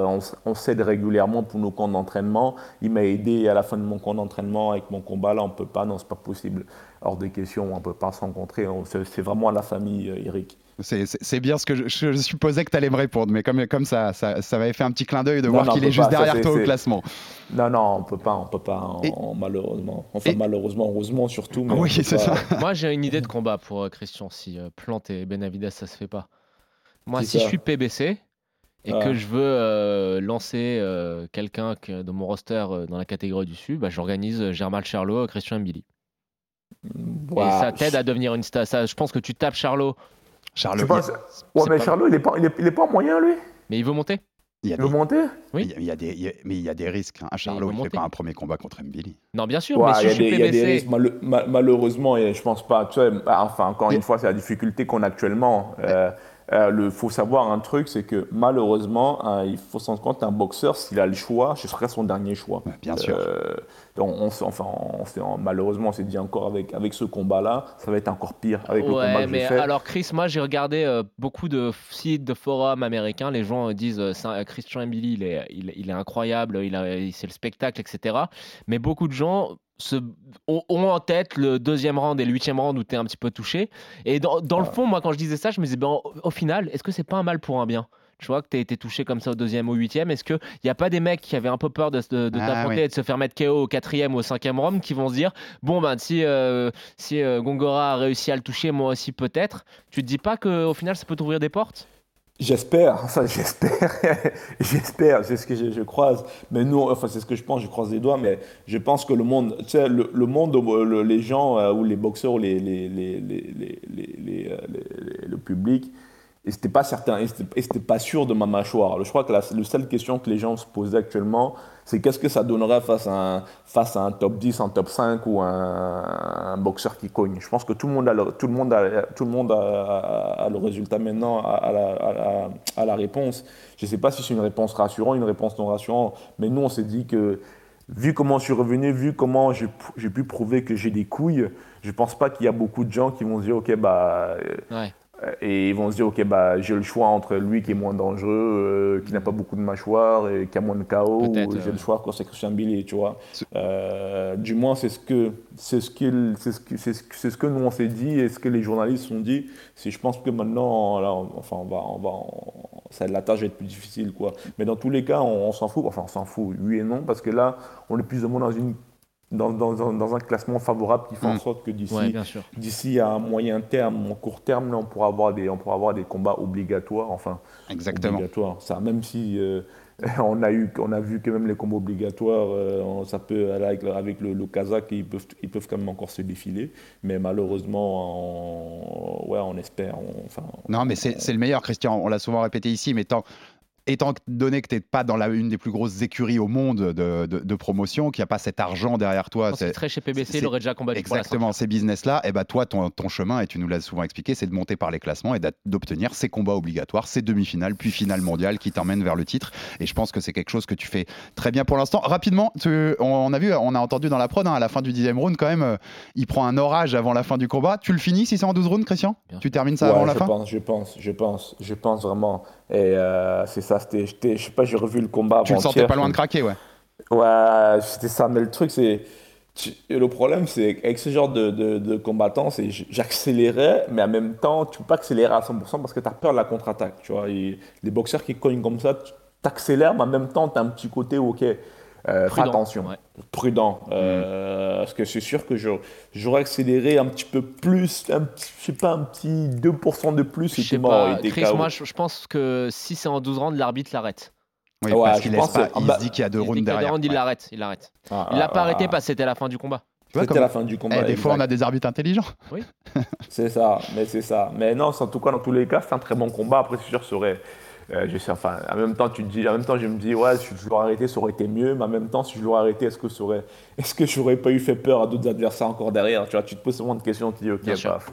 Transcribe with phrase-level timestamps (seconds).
[0.47, 2.57] on, s'aide régulièrement pour nos camps d'entraînement.
[2.81, 5.35] Il m'a aidé à la fin de mon camp d'entraînement avec mon combat.
[5.35, 6.65] Là, on peut pas, non, c'est pas possible.
[7.03, 8.67] Hors de question, on peut pas se rencontrer.
[8.67, 10.57] On- C'est vraiment la famille, Eric.
[10.81, 13.85] C'est- bien ce que je, je supposais que tu allais me répondre, mais comme, comme
[13.85, 16.11] ça, ça, ça m'avait fait un petit clin d'œil de Non, voir qu'il est juste
[16.11, 17.03] pas, derrière toi au classement.
[17.53, 20.07] Non, non, on peut pas, on peut pas, on- Et- on- malheureusement.
[20.15, 21.65] Enfin, Et- malheureusement, heureusement surtout.
[21.65, 22.35] Mais Oui, c'est ça.
[22.61, 25.89] Moi, j'ai une idée de combat pour euh, Christian si euh, Plante et Benavides, ça
[25.89, 26.29] se fait pas.
[27.07, 27.45] Moi, si ça.
[27.45, 28.17] je suis PBC
[28.85, 29.01] et Ah.
[29.03, 33.47] que je veux euh, lancer euh, quelqu'un que- de mon roster euh, dans la catégorie
[33.47, 35.85] du dessus, bah, j'organise euh, Germal Charlot, Christian Billy.
[36.85, 38.67] Et ça t'aide à devenir une star.
[38.67, 39.97] Ça, je pense que tu tapes Charlot,
[40.87, 41.11] Penses-
[41.55, 43.35] Ouais, mais pas- Charlot, il est pas, il est, il est pas en moyen, lui
[43.71, 44.21] mais il veut monter.
[44.65, 45.21] il y a Il veut des, monter
[45.55, 45.63] Oui.
[45.65, 46.89] il y a- il y a des- il y a- mais il y a des
[46.89, 47.21] risques.
[47.23, 47.29] Hein.
[47.37, 47.91] Charlot, il fait monter.
[47.91, 49.17] pas un premier combat contre Mbili.
[49.35, 50.51] Non, bien sûr, Ouais, mais si il y je a des- suis il y a
[50.51, 50.89] des risques.
[50.89, 52.87] Mal- ma- malheureusement, et je pense pas.
[52.87, 55.75] Tu sais, bah, enfin, encore Il- une fois, c'est la difficulté qu'on a actuellement.
[55.81, 56.11] Euh,
[56.53, 60.23] euh, le faut savoir un truc, c'est que malheureusement, hein, il faut s'en rendre compte,
[60.23, 62.63] un boxeur, s'il a le choix, ce serait son dernier choix.
[62.67, 63.17] Ouais, bien sûr.
[63.19, 63.55] Euh,
[63.99, 64.65] on, enfin,
[65.21, 68.61] on malheureusement, on s'est dit encore avec, avec ce combat-là, ça va être encore pire
[68.69, 69.59] avec le combat que mais j'ai fait.
[69.59, 73.31] alors Chris, moi j'ai regardé euh, beaucoup de sites, de forums américains.
[73.31, 74.13] Les gens euh, disent euh,
[74.45, 78.17] Christian Mbili, il est, il, il est incroyable, il a, il- c'est le spectacle, etc.
[78.67, 79.97] Mais beaucoup de gens se,
[80.49, 83.17] ont, en tête le deuxième round et le huitième round où tu es un petit
[83.17, 83.71] peu touché.
[84.05, 86.03] Et dans, dans le fond, moi quand je disais ça, je me disais, ben, au,
[86.25, 87.87] au final, est-ce que c'est pas un mal pour un bien?
[88.19, 90.11] Tu vois que tu as été touché comme ça au deuxième ou au huitième.
[90.11, 92.39] Est-ce qu'il n'y a pas des mecs qui avaient un peu peur de, de, de
[92.41, 92.83] Ah, t'affronter oui.
[92.83, 95.15] et de se faire mettre KO au quatrième ou au cinquième round qui vont se
[95.15, 99.13] dire bon, ben si, euh, si euh, Gongora a réussi à le toucher, moi aussi
[99.13, 101.89] peut-être, tu te dis pas qu'au final ça peut t'ouvrir des portes?
[102.41, 103.93] J'espère, enfin j'espère,
[104.61, 106.25] j'espère, c'est ce que je, je croise.
[106.53, 109.05] Mais nous, enfin c'est ce que je pense, je croise les doigts, mais je pense
[109.05, 112.33] que le monde, tu sais, le, le monde, le- les gens euh, ou les boxeurs
[112.35, 115.91] ou les, les, les, les, les, les- les, les- les- le public,
[116.49, 119.05] et c'était pas certain, et c'était- pas sûr de ma mâchoire.
[119.05, 122.31] Je crois que la, seule question que les gens se posaient actuellement, c'est qu'est-ce que
[122.31, 123.45] ça donnerait face à, un,
[123.77, 127.37] à top 10, un top 5 ou un, boxeur qui cogne?
[127.39, 128.23] Je pense que tout le monde a le,
[130.57, 133.45] résultat maintenant, a la, réponse.
[133.77, 136.63] Je ne sais pas si c'est une réponse rassurante, une réponse non rassurante, mais nous,
[136.63, 137.41] on s'est dit que,
[137.91, 139.69] vu comment je suis revenu, vu comment j'ai
[140.09, 141.51] pu prouver que j'ai des couilles,
[141.83, 144.37] je pense pas qu'il y a beaucoup de gens qui vont se dire, ok, bah,
[144.71, 144.87] euh.
[145.25, 147.75] Euh, et ils vont se dire, ok, bah, j'ai le choix entre lui qui est
[147.75, 151.23] moins dangereux, euh, qui n'a pas beaucoup de mâchoire et qui a moins de KO,
[151.47, 153.19] ou j'ai euh, le choix quand c'est Christian Billy, tu vois.
[153.57, 155.91] Euh, du moins, c'est ce que, c'est ce
[156.37, 158.39] c'est ce que, c'est ce que, c'est ce que nous on s'est dit et ce
[158.39, 159.47] que les journalistes ont dit.
[159.75, 163.21] C'est, je pense que maintenant, là, on- enfin, on va, on va, on- ça, la
[163.23, 164.33] tâche va être plus difficile, quoi.
[164.59, 165.85] Mais dans tous les cas, on, on s'en fout.
[165.87, 167.57] Enfin, on s'en fout, oui et non, parce que là,
[167.91, 168.75] on est plus ou moins dans une
[169.31, 171.39] dans, dans- dans- dans un classement favorable qui fait en Mm.
[171.41, 175.35] sorte que d'ici Ouais, à un moyen terme, en court terme, là, on pourra avoir
[175.35, 177.11] des, on pourra avoir des combats obligatoires.
[177.11, 177.39] Enfin,
[177.69, 178.15] Exactement.
[178.15, 178.63] obligatoires.
[178.63, 179.63] Ça, même si euh,
[180.25, 183.65] on a eu, on a vu que même les combats obligatoires, euh, ça peut aller
[183.67, 186.73] avec, avec le, le Kazakh, ils peuvent, ils peuvent quand même encore se défiler.
[187.03, 189.97] Mais malheureusement, on, ouais, on espère.
[189.99, 191.99] on- enfin, Non, mais c'est c'est le meilleur, Christian.
[192.03, 193.25] On l'a souvent répété ici, mais tant.
[193.91, 196.93] Étant donné que tu n'es pas dans la, une des plus grosses écuries au monde
[196.93, 199.89] de, de- de promotion, qu'il n'y a pas cet argent derrière toi, Quand c'est très
[199.89, 202.91] chez PBC, il aurait déjà combattu pour la Exactement, ces business-là, et bah toi, ton,
[202.91, 205.41] ton chemin, et tu nous l'as souvent expliqué, c'est de monter par les classements et
[205.65, 209.53] d'obtenir ces combats obligatoires, ces demi-finales, puis finale mondiale qui t'emmènent vers le titre.
[209.81, 212.01] Et je pense que c'est quelque chose que tu fais très bien pour l'instant.
[212.01, 214.83] Rapidement, tu- on, a vu, on a entendu dans la prod, hein, à la fin
[214.83, 215.77] du dixième round, quand même, euh,
[216.15, 217.79] il prend un orage avant la fin du combat.
[217.79, 219.17] Tu le finis si c'est en 12 rounds, Christian?
[219.41, 220.27] Tu termines ça Ouais, avant la je fin?
[220.27, 222.43] pense, je pense, je pense, je pense vraiment.
[222.71, 225.87] Et euh, c'est ça, c'était, je sais pas, j'ai revu le combat Tu le sentais
[225.87, 226.55] pas loin de craquer, ouais.
[227.11, 228.29] Ouais, c'était ça.
[228.29, 229.03] Mais le truc, c'est.
[229.91, 234.37] Le problème, c'est qu'avec ce genre de, de, de combattant, c'est j'accélérais, mais en même
[234.37, 237.03] temps, tu peux pas accélérer à 100% parce que tu as peur de la contre-attaque.
[237.03, 240.49] Tu vois, Et les boxeurs qui cognent comme ça, tu accélères, mais en même temps,
[240.49, 241.45] tu as un petit côté, ok,
[242.09, 242.97] euh, Prudent, attention, ouais.
[243.31, 243.81] prudent.
[243.93, 245.71] Euh, Parce que c'est sûr que je-
[246.13, 250.23] j'aurais accéléré un petit peu plus, un petit, je sais pas, un petit 2% de
[250.23, 253.09] plus, Je sais mort, pas, il était Chris, moi je, je pense que si c'est
[253.09, 254.33] en 12 rounds, l'arbitre l'arrête.
[254.85, 256.39] Oui, Ouais, parce qu'il laisse pas, que- il bah, se dit qu'il y a deux
[256.39, 256.91] Il se dit rounds derrière.
[256.93, 257.15] rounds, il Ouais.
[257.15, 257.93] l'arrête, il l'arrête.
[258.11, 258.89] Ah, Il l'a ah, pas arrêté ah.
[258.89, 259.83] parce que c'était la fin du combat.
[260.15, 260.97] C'était la fin du combat.
[261.03, 262.25] Eh, des fois, on a des arbitres intelligents.
[263.29, 264.51] C'est ça, mais c'est ça.
[264.57, 266.61] Mais non, en tout cas, dans tous les cas, c'est un très bon combat.
[266.61, 267.39] Après, c'est sûr, ça aurait.
[267.91, 269.99] Euh, je sais, enfin, en même temps, tu te dis, en même temps, je me
[269.99, 271.75] dis, ouais, si je l'aurais arrêté, ça aurait été mieux.
[271.75, 273.45] Mais en même temps, si je l'aurais arrêté, est-ce que ça aurait,
[273.79, 276.27] est-ce que j'aurais pas eu fait peur à d'autres adversaires encore derrière?
[276.27, 278.13] Tu vois, tu te poses souvent de questions, tu te dis, ok, paf.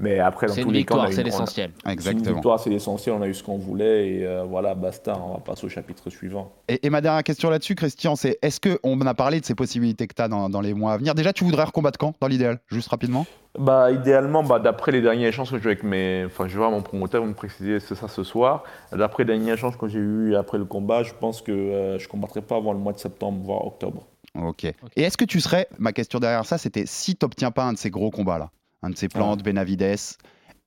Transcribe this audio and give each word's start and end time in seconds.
Mais 0.00 0.18
après, 0.18 0.46
dans 0.46 0.54
C'est 0.54 0.62
tous 0.62 0.68
une 0.68 0.72
les 0.72 0.78
on 0.78 0.80
victoire, 0.80 1.12
c'est 1.12 1.20
on 1.20 1.24
l'essentiel. 1.24 1.70
C'est 1.76 1.84
une 1.86 1.92
Exactement. 1.92 2.34
victoire, 2.34 2.58
c'est 2.58 2.70
l'essentiel. 2.70 3.14
On 3.18 3.22
a 3.22 3.28
eu 3.28 3.34
ce 3.34 3.44
qu'on 3.44 3.58
voulait 3.58 4.08
et 4.08 4.26
euh, 4.26 4.44
voilà, 4.44 4.74
basta. 4.74 5.16
On 5.22 5.34
va 5.34 5.40
passer 5.40 5.66
au 5.66 5.68
chapitre 5.68 6.08
suivant. 6.10 6.52
Et, 6.68 6.86
et 6.86 6.90
ma 6.90 7.00
dernière 7.02 7.22
question 7.22 7.50
là-dessus, 7.50 7.74
Christian, 7.74 8.16
c'est 8.16 8.38
est-ce 8.40 8.60
qu'on 8.60 9.00
a 9.02 9.14
parlé 9.14 9.40
de 9.40 9.44
ces 9.44 9.54
possibilités 9.54 10.06
que 10.06 10.14
tu 10.14 10.22
as 10.22 10.28
dans, 10.28 10.48
dans 10.48 10.62
les 10.62 10.72
mois 10.74 10.94
à 10.94 10.96
venir? 10.96 11.14
Déjà, 11.14 11.32
tu 11.32 11.44
voudrais 11.44 11.64
recombattre 11.64 11.98
quand, 11.98 12.14
dans 12.20 12.28
l'idéal? 12.28 12.60
Juste 12.68 12.88
rapidement 12.88 13.26
Bah, 13.58 13.90
idéalement, 13.92 14.42
bah, 14.42 14.58
d'après 14.58 14.90
les 14.90 15.02
derniers 15.02 15.28
échanges 15.28 15.50
que 15.50 15.58
j'ai 15.58 15.64
eu 15.64 15.66
avec 15.68 15.82
mes. 15.82 16.24
Enfin, 16.24 16.48
je 16.48 16.52
vais 16.52 16.58
voir 16.58 16.70
mon 16.70 16.82
promoteur, 16.82 17.20
il 17.20 17.24
va 17.24 17.28
me 17.30 17.34
préciser 17.34 17.78
c'est 17.78 17.94
ça 17.94 18.08
ce 18.08 18.24
soir. 18.24 18.64
D'après 18.92 19.24
les 19.24 19.36
derniers 19.36 19.52
échanges 19.52 19.76
que 19.76 19.86
j'ai 19.86 19.98
eu 19.98 20.34
après 20.34 20.56
le 20.56 20.64
combat, 20.64 21.02
je 21.02 21.12
pense 21.12 21.42
que 21.42 21.52
euh, 21.52 21.98
je 21.98 22.06
ne 22.06 22.08
combattrai 22.08 22.40
pas 22.40 22.56
avant 22.56 22.72
le 22.72 22.78
mois 22.78 22.94
de 22.94 22.98
septembre, 22.98 23.40
voire 23.44 23.66
octobre. 23.66 24.06
Ok. 24.40 24.64
Et 24.64 25.02
est-ce 25.02 25.16
que 25.16 25.24
tu 25.24 25.40
serais, 25.40 25.66
ma 25.78 25.92
question 25.92 26.20
derrière 26.20 26.46
ça, 26.46 26.56
c'était 26.56 26.84
si 26.86 27.16
tu 27.16 27.24
n'obtiens 27.24 27.50
pas 27.50 27.64
un 27.64 27.72
de 27.72 27.78
ces 27.78 27.90
gros 27.90 28.10
combats-là, 28.10 28.50
un 28.82 28.90
de 28.90 28.96
ces 28.96 29.08
plantes, 29.08 29.42
Benavides, 29.42 29.96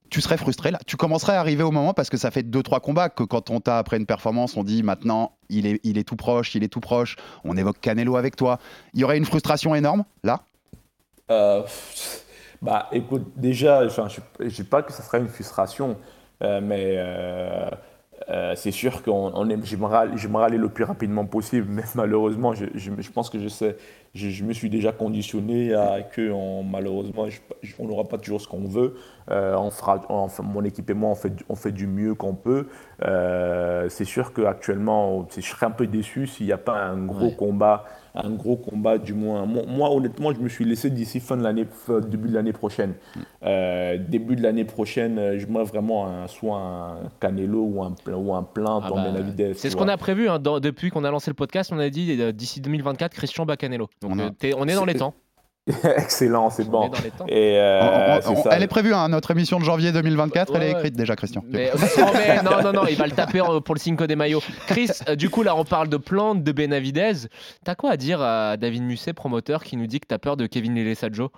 tu 0.10 0.22
serais 0.22 0.38
frustré 0.38 0.70
là. 0.70 0.80
Tu 0.86 0.96
commencerais 0.96 1.34
à 1.36 1.40
arriver 1.40 1.64
au 1.64 1.72
moment 1.72 1.94
parce 1.94 2.10
que 2.10 2.18
ça 2.18 2.30
fait 2.30 2.44
2-3 2.44 2.80
combats 2.82 3.10
que 3.10 3.24
quand 3.24 3.50
on 3.50 3.60
t'a 3.60 3.80
après 3.80 3.98
une 3.98 4.06
performance, 4.06 4.56
on 4.58 4.64
dit 4.64 4.84
maintenant 4.84 5.32
il 5.50 5.66
est, 5.66 5.80
il 5.84 5.98
est 5.98 6.04
tout 6.04 6.16
proche, 6.16 6.54
il 6.54 6.64
est 6.64 6.68
tout 6.68 6.82
proche, 6.82 7.16
on 7.44 7.58
évoque 7.58 7.80
Canelo 7.82 8.16
avec 8.16 8.36
toi. 8.36 8.60
Il 8.94 9.00
y 9.00 9.04
aurait 9.04 9.18
une 9.18 9.26
frustration 9.26 9.74
énorme 9.74 10.04
là? 10.24 10.42
Euh, 11.32 11.64
bah, 12.62 12.90
écoute, 12.92 13.24
déjà, 13.36 13.88
je 13.88 14.02
ne 14.44 14.50
dis 14.50 14.64
pas 14.64 14.84
que 14.84 14.94
ça 14.94 15.02
sera 15.02 15.18
une 15.18 15.30
frustration, 15.30 15.98
euh, 16.44 16.62
mais 16.62 16.96
euh, 16.98 18.56
c'est 18.56 18.72
sûr 18.72 19.02
que 19.02 19.10
j'aimerais 19.64 19.98
aller, 19.98 20.18
j'aimerais 20.18 20.46
aller 20.46 20.58
le 20.58 20.70
plus 20.70 20.84
rapidement 20.84 21.26
possible, 21.26 21.66
mais 21.70 21.84
malheureusement, 21.96 22.54
je, 22.54 22.66
je- 22.76 22.92
je 23.00 23.12
pense 23.12 23.30
que 23.30 23.40
je 23.40 23.48
sais, 23.48 23.78
je, 24.14 24.30
je 24.30 24.44
me 24.44 24.54
suis 24.54 24.70
déjà 24.70 24.92
conditionné 24.92 25.74
à 25.74 26.02
que 26.04 26.32
on- 26.32 26.64
malheureusement, 26.64 27.26
je- 27.30 27.72
on 27.80 27.88
n'aura 27.88 28.04
pas 28.04 28.18
toujours 28.18 28.42
ce 28.42 28.48
qu'on 28.48 28.66
veut. 28.66 28.96
Euh, 29.32 29.56
on 29.58 29.72
fera, 29.72 30.02
on- 30.10 30.28
mon 30.44 30.64
équipe 30.64 30.90
et 30.90 30.94
moi, 30.94 31.10
on 31.10 31.16
fait, 31.16 31.30
du- 31.32 31.44
on 31.50 31.56
fait 31.56 31.72
du 31.72 31.88
mieux 31.88 32.14
qu'on 32.14 32.36
peut. 32.36 32.68
Euh, 33.04 33.88
c'est 33.90 34.06
sûr 34.06 34.34
qu'actuellement, 34.34 35.28
je 35.36 35.42
serais 35.42 35.66
un 35.66 35.72
peu 35.72 35.88
déçu 35.88 36.28
s'il 36.28 36.46
n'y 36.46 36.52
a 36.52 36.58
pas 36.58 36.80
un 36.84 37.06
gros 37.06 37.28
Ouais. 37.28 37.36
combat, 37.36 37.86
un 38.16 38.30
gros 38.30 38.56
combat 38.58 38.98
du 39.00 39.14
moins. 39.14 39.46
Moi, 39.46 39.64
moi, 39.68 39.90
honnêtement, 39.92 40.32
je 40.34 40.40
me 40.40 40.50
suis 40.50 40.66
laissé 40.66 40.90
d'ici 40.92 41.20
fin 41.20 41.36
de 41.36 41.42
l'année, 41.44 41.66
début 42.08 42.30
de 42.30 42.36
l'année 42.36 42.54
prochaine. 42.54 42.94
Euh, 43.44 43.98
début 43.98 44.36
de 44.36 44.44
l'année 44.44 44.66
prochaine, 44.66 45.38
je 45.40 45.48
moi 45.48 45.64
vraiment 45.64 46.08
un, 46.08 46.28
soit 46.28 46.58
un 46.60 46.96
Canelo 47.20 47.64
ou 47.64 47.82
un, 47.84 47.96
ou 48.14 48.34
un 48.36 48.44
plein 48.44 48.80
Ah 48.84 48.90
bah. 48.90 49.04
C'est 49.56 49.70
ce 49.70 49.76
qu'on 49.76 49.86
vois. 49.86 49.94
a 49.94 49.98
prévu 49.98 50.30
hein, 50.30 50.38
dans- 50.40 50.60
depuis 50.60 50.92
qu'on 50.92 51.04
a 51.04 51.12
lancé 51.12 51.32
le 51.32 51.36
podcast. 51.36 51.72
On 51.74 51.80
a 51.80 51.90
dit 51.90 52.34
d'ici 52.34 52.62
2024, 52.62 53.14
Christian 53.14 53.46
Bacanelo. 53.46 53.88
Donc 54.04 54.12
On 54.16 54.20
a- 54.20 54.24
euh, 54.24 54.54
on 54.58 54.68
est 54.68 54.76
dans 54.76 54.86
les 54.86 54.96
temps. 54.96 55.14
Excellent, 55.98 56.50
c'est 56.50 56.68
On 56.68 56.72
bon. 56.72 56.92
Et 57.30 57.58
euh, 57.58 58.20
On- 58.26 58.32
on- 58.34 58.36
on-. 58.36 58.50
Elle 58.52 58.64
est 58.64 58.68
prévue, 58.68 58.94
hein, 58.94 59.08
notre 59.08 59.32
émission 59.32 59.60
de 59.60 59.64
janvier 59.64 59.94
2024, 59.94 60.54
elle 60.58 60.64
est 60.64 60.72
écrite 60.72 60.96
déjà, 60.96 61.16
Christian. 61.16 61.42
Mais, 61.48 61.72
non, 61.98 62.06
mais 62.14 62.42
non, 62.44 62.62
non, 62.62 62.74
non, 62.74 62.88
il 62.90 62.98
va 62.98 63.06
le 63.06 63.14
taper 63.14 63.40
euh, 63.40 63.62
pour 63.62 63.74
le 63.74 63.80
Cinco 63.80 64.06
de 64.06 64.14
Mayo. 64.16 64.42
Chris, 64.68 64.90
euh, 65.08 65.16
du 65.16 65.30
coup, 65.30 65.42
là, 65.42 65.56
on 65.56 65.64
parle 65.64 65.88
de 65.88 65.96
plantes, 65.96 66.44
de 66.44 66.52
Benavidez. 66.52 67.14
T'as 67.64 67.76
quoi 67.76 67.92
à 67.92 67.98
dire 67.98 68.22
à 68.22 68.58
David 68.58 68.84
Musset, 68.84 69.14
promoteur, 69.14 69.64
qui 69.64 69.78
nous 69.78 69.88
dit 69.88 70.02
que 70.02 70.08
t'as 70.08 70.18
peur 70.18 70.36
de 70.36 70.48
Kevin 70.48 70.76
Lelesajo 70.76 71.32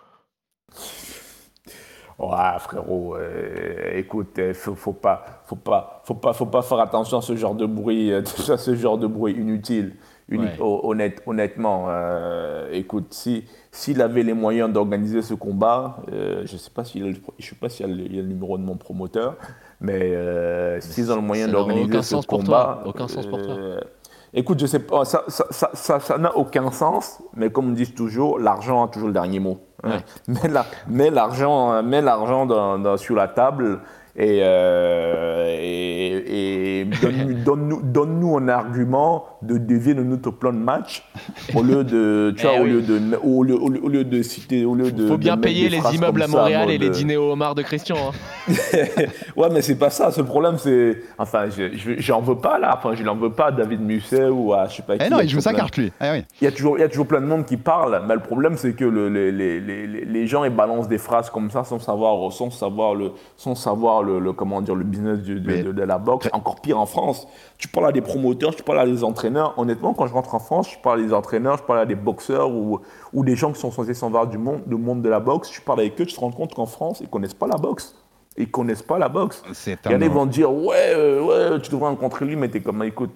Ouais, 2.17 2.30
frérot, 2.60 3.17
euh, 3.17 3.97
écoute, 3.97 4.39
euh, 4.39 4.54
faut, 4.54 4.73
faut 4.73 4.93
pas, 4.93 5.41
faut 5.45 5.58
pas, 5.58 6.01
faut 6.06 6.13
pas, 6.15 6.32
faut 6.32 6.45
pas 6.45 6.62
faire 6.62 6.80
attention 6.80 7.17
à 7.17 7.21
ce 7.21 7.36
genre 7.36 7.56
de 7.56 7.65
bruit, 7.65 8.10
euh, 8.13 8.21
à 8.49 8.58
ce 8.58 8.73
genre 8.75 8.97
de 8.97 9.06
bruit 9.06 9.34
inutile. 9.34 9.97
Ouais. 10.32 10.58
honnête- 10.60 11.22
honnêtement, 11.28 11.86
euh, 11.90 12.70
écoute, 12.72 13.08
si 13.14 13.46
s'il 13.72 14.02
avait 14.02 14.24
les 14.24 14.34
moyens 14.34 14.72
d'organiser 14.72 15.22
ce 15.22 15.34
combat, 15.34 15.98
euh, 16.12 16.42
je 16.46 16.58
sais 16.58 16.72
pas 16.72 16.84
s'il, 16.84 17.04
le- 17.12 17.18
je 17.38 17.46
sais 17.50 17.56
pas 17.56 17.70
s'il 17.70 17.88
y 17.88 17.92
a 17.92 17.94
le, 17.94 18.02
il 18.06 18.16
y 18.16 18.20
a 18.20 18.22
le 18.22 18.28
numéro 18.30 18.58
de 18.58 18.64
mon 18.64 18.76
promoteur, 18.78 19.36
mais 19.82 20.00
euh, 20.16 20.80
s'ils 20.80 21.12
ont 21.12 21.16
le 21.18 21.22
moyen 21.22 21.48
d'organiser 21.52 22.02
ce 22.02 22.10
sens 22.16 22.26
pour 22.26 22.40
combat, 22.40 22.80
toi, 22.82 22.90
aucun 22.90 23.08
sens 23.08 23.28
pour 23.28 23.42
toi. 23.42 23.56
Écoute, 24.34 24.60
je 24.60 24.66
sais 24.66 24.80
pas, 24.80 25.06
ça, 25.06 25.24
ça, 25.28 25.46
ça, 25.52 25.70
ça- 25.74 26.00
ça 26.00 26.18
n'a 26.18 26.36
aucun 26.36 26.70
sens, 26.72 27.22
mais 27.36 27.50
comme 27.52 27.70
on 27.70 27.72
dit 27.74 27.92
toujours, 27.94 28.40
l'argent 28.40 28.84
a 28.86 28.88
toujours 28.88 29.08
le 29.10 29.14
dernier 29.14 29.40
mot. 29.40 29.60
hein. 29.84 29.92
Ouais. 29.92 30.04
Mets 30.44 30.50
la- 30.50 30.66
mets 30.90 31.12
l'argent, 31.12 31.82
sur 32.98 33.16
la 33.16 33.28
table 33.28 33.80
Et, 34.17 34.39
euh, 34.43 35.58
et, 35.60 36.82
et 36.82 36.86
donne-nous 37.45 38.38
un 38.38 38.47
argument 38.47 39.25
de 39.41 39.58
dévier 39.58 39.93
de 39.93 40.04
notre 40.04 40.32
plan 40.32 40.54
de 40.54 40.58
match 40.58 41.04
au 41.54 41.62
lieu 41.62 41.84
de, 41.84 42.34
tu 42.38 42.45
Eh 42.45 42.47
vois, 42.47 42.60
au 42.60 42.63
oui. 42.63 42.69
lieu 42.71 42.82
de, 42.82 43.17
au 43.23 43.43
lieu, 43.43 43.56
au 43.62 43.69
lieu- 43.69 43.82
au 43.84 43.89
lieu 43.89 44.04
de 44.06 44.21
citer, 44.21 44.63
au 44.65 44.73
lieu 44.73 44.91
de. 44.91 45.08
Faut 45.08 45.17
bien 45.17 45.38
payer 45.38 45.67
les 45.69 45.80
immeubles 45.93 46.21
à 46.23 46.28
ça, 46.28 46.32
Montréal 46.38 46.69
et 46.71 46.78
les 46.78 46.89
dîners 46.89 47.17
au 47.17 47.32
homard 47.34 47.56
de 47.56 47.62
Christian. 47.62 47.97
hein. 47.97 48.54
ouais, 49.36 49.49
mais 49.51 49.62
c'est 49.62 49.78
pas 49.78 49.89
ça. 49.89 50.12
Ce 50.12 50.21
problème, 50.21 50.58
c'est. 50.58 50.97
Enfin, 51.17 51.45
je- 51.49 51.75
je- 51.75 51.99
j'en 51.99 52.21
veux 52.21 52.38
pas 52.38 52.58
là. 52.58 52.75
Enfin, 52.78 52.95
je 52.95 53.04
n'en 53.04 53.15
veux 53.15 53.32
pas 53.32 53.47
à 53.47 53.51
David 53.51 53.82
Musset 53.82 54.28
ou 54.30 54.54
à 54.54 54.67
je 54.67 54.78
sais 54.78 54.82
pas 54.84 54.97
qui. 54.97 55.04
Eh 55.06 55.10
non, 55.10 55.19
il 55.19 55.30
joue 55.30 55.41
sa 55.41 55.54
carte 55.54 55.78
lui. 55.78 55.91
Eh 56.01 56.12
oui. 56.12 56.23
Il 56.41 56.45
y, 56.45 56.47
a 56.47 56.51
toujours, 56.51 56.78
il 56.78 56.82
y 56.82 56.84
a 56.84 56.89
toujours 56.89 57.08
plein 57.08 57.21
de 57.21 57.25
monde 57.28 57.45
qui 57.45 57.58
parle, 57.58 58.01
mais 58.08 58.13
le 58.13 58.21
problème, 58.21 58.56
c'est 58.58 58.73
que 58.73 58.86
le- 58.86 59.10
les, 59.10 59.32
les- 59.32 59.60
les- 59.60 59.88
les- 59.88 60.06
les 60.06 60.28
gens, 60.28 60.43
ils 60.45 60.56
balancent 60.56 60.88
des 60.88 60.97
phrases 60.97 61.30
comme 61.30 61.51
ça 61.51 61.63
sans 61.63 61.80
savoir, 61.80 62.32
sans 62.32 62.49
savoir, 62.49 62.95
le, 62.95 63.12
sans 63.36 63.56
savoir 63.56 64.04
le, 64.06 64.20
le- 64.20 64.32
comment 64.34 64.62
dire, 64.62 64.76
le 64.76 64.84
business 64.86 65.20
de, 65.24 65.41
Mais- 65.46 65.63
de- 65.63 65.72
de 65.74 65.84
la 65.84 65.98
boxe. 65.98 66.30
Encore 66.32 66.62
pire 66.62 66.80
en 66.80 66.86
France. 66.86 67.28
Tu 67.58 67.68
parles 67.68 67.88
à 67.88 67.91
des 67.91 68.02
promoteurs, 68.02 68.56
tu 68.56 68.63
parles 68.63 68.80
à 68.80 68.86
des 68.86 69.04
entraîneurs. 69.04 69.54
Honnêtement, 69.58 69.94
quand 69.94 70.08
je 70.08 70.13
rentre 70.13 70.34
en 70.36 70.39
France, 70.39 70.72
je 70.72 70.80
parle 70.80 71.00
à 71.02 71.04
des 71.04 71.13
entraîneurs, 71.13 71.58
je 71.58 71.63
parle 71.63 71.80
à 71.80 71.86
des 71.86 71.96
boxeurs 71.96 72.50
ou, 72.52 72.80
ou 73.13 73.24
des 73.26 73.36
gens 73.36 73.52
qui 73.52 73.60
sont 73.60 73.72
censés 73.72 73.94
s'en 73.94 74.10
voir 74.10 74.28
du 74.28 74.38
monde, 74.38 74.62
du 74.68 74.76
monde 74.76 75.02
de 75.02 75.10
la 75.10 75.20
boxe. 75.20 75.50
Tu 75.50 75.60
parles 75.62 75.82
avec 75.82 76.00
eux, 76.00 76.06
tu 76.06 76.15
te 76.15 76.20
rends 76.22 76.32
compte 76.32 76.54
qu'en 76.54 76.65
France, 76.68 77.00
ils 77.02 77.10
connaissent 77.10 77.34
pas 77.34 77.48
la 77.48 77.58
boxe. 77.58 77.96
Ils 78.38 78.50
connaissent 78.52 78.82
pas 78.84 78.98
la 79.00 79.10
boxe. 79.10 79.41
Il 79.89 79.91
y 79.94 79.96
en 79.96 80.02
a 80.02 80.10
vont 80.13 80.26
dire 80.26 80.52
ouais, 80.54 80.94
euh, 80.96 81.22
ouais, 81.54 81.60
tu 81.62 81.72
devrais 81.72 81.89
rencontrer 81.89 82.26
lui, 82.26 82.36
mais 82.36 82.50
t'es 82.50 82.60
comme 82.62 82.84
écoute, 82.84 83.12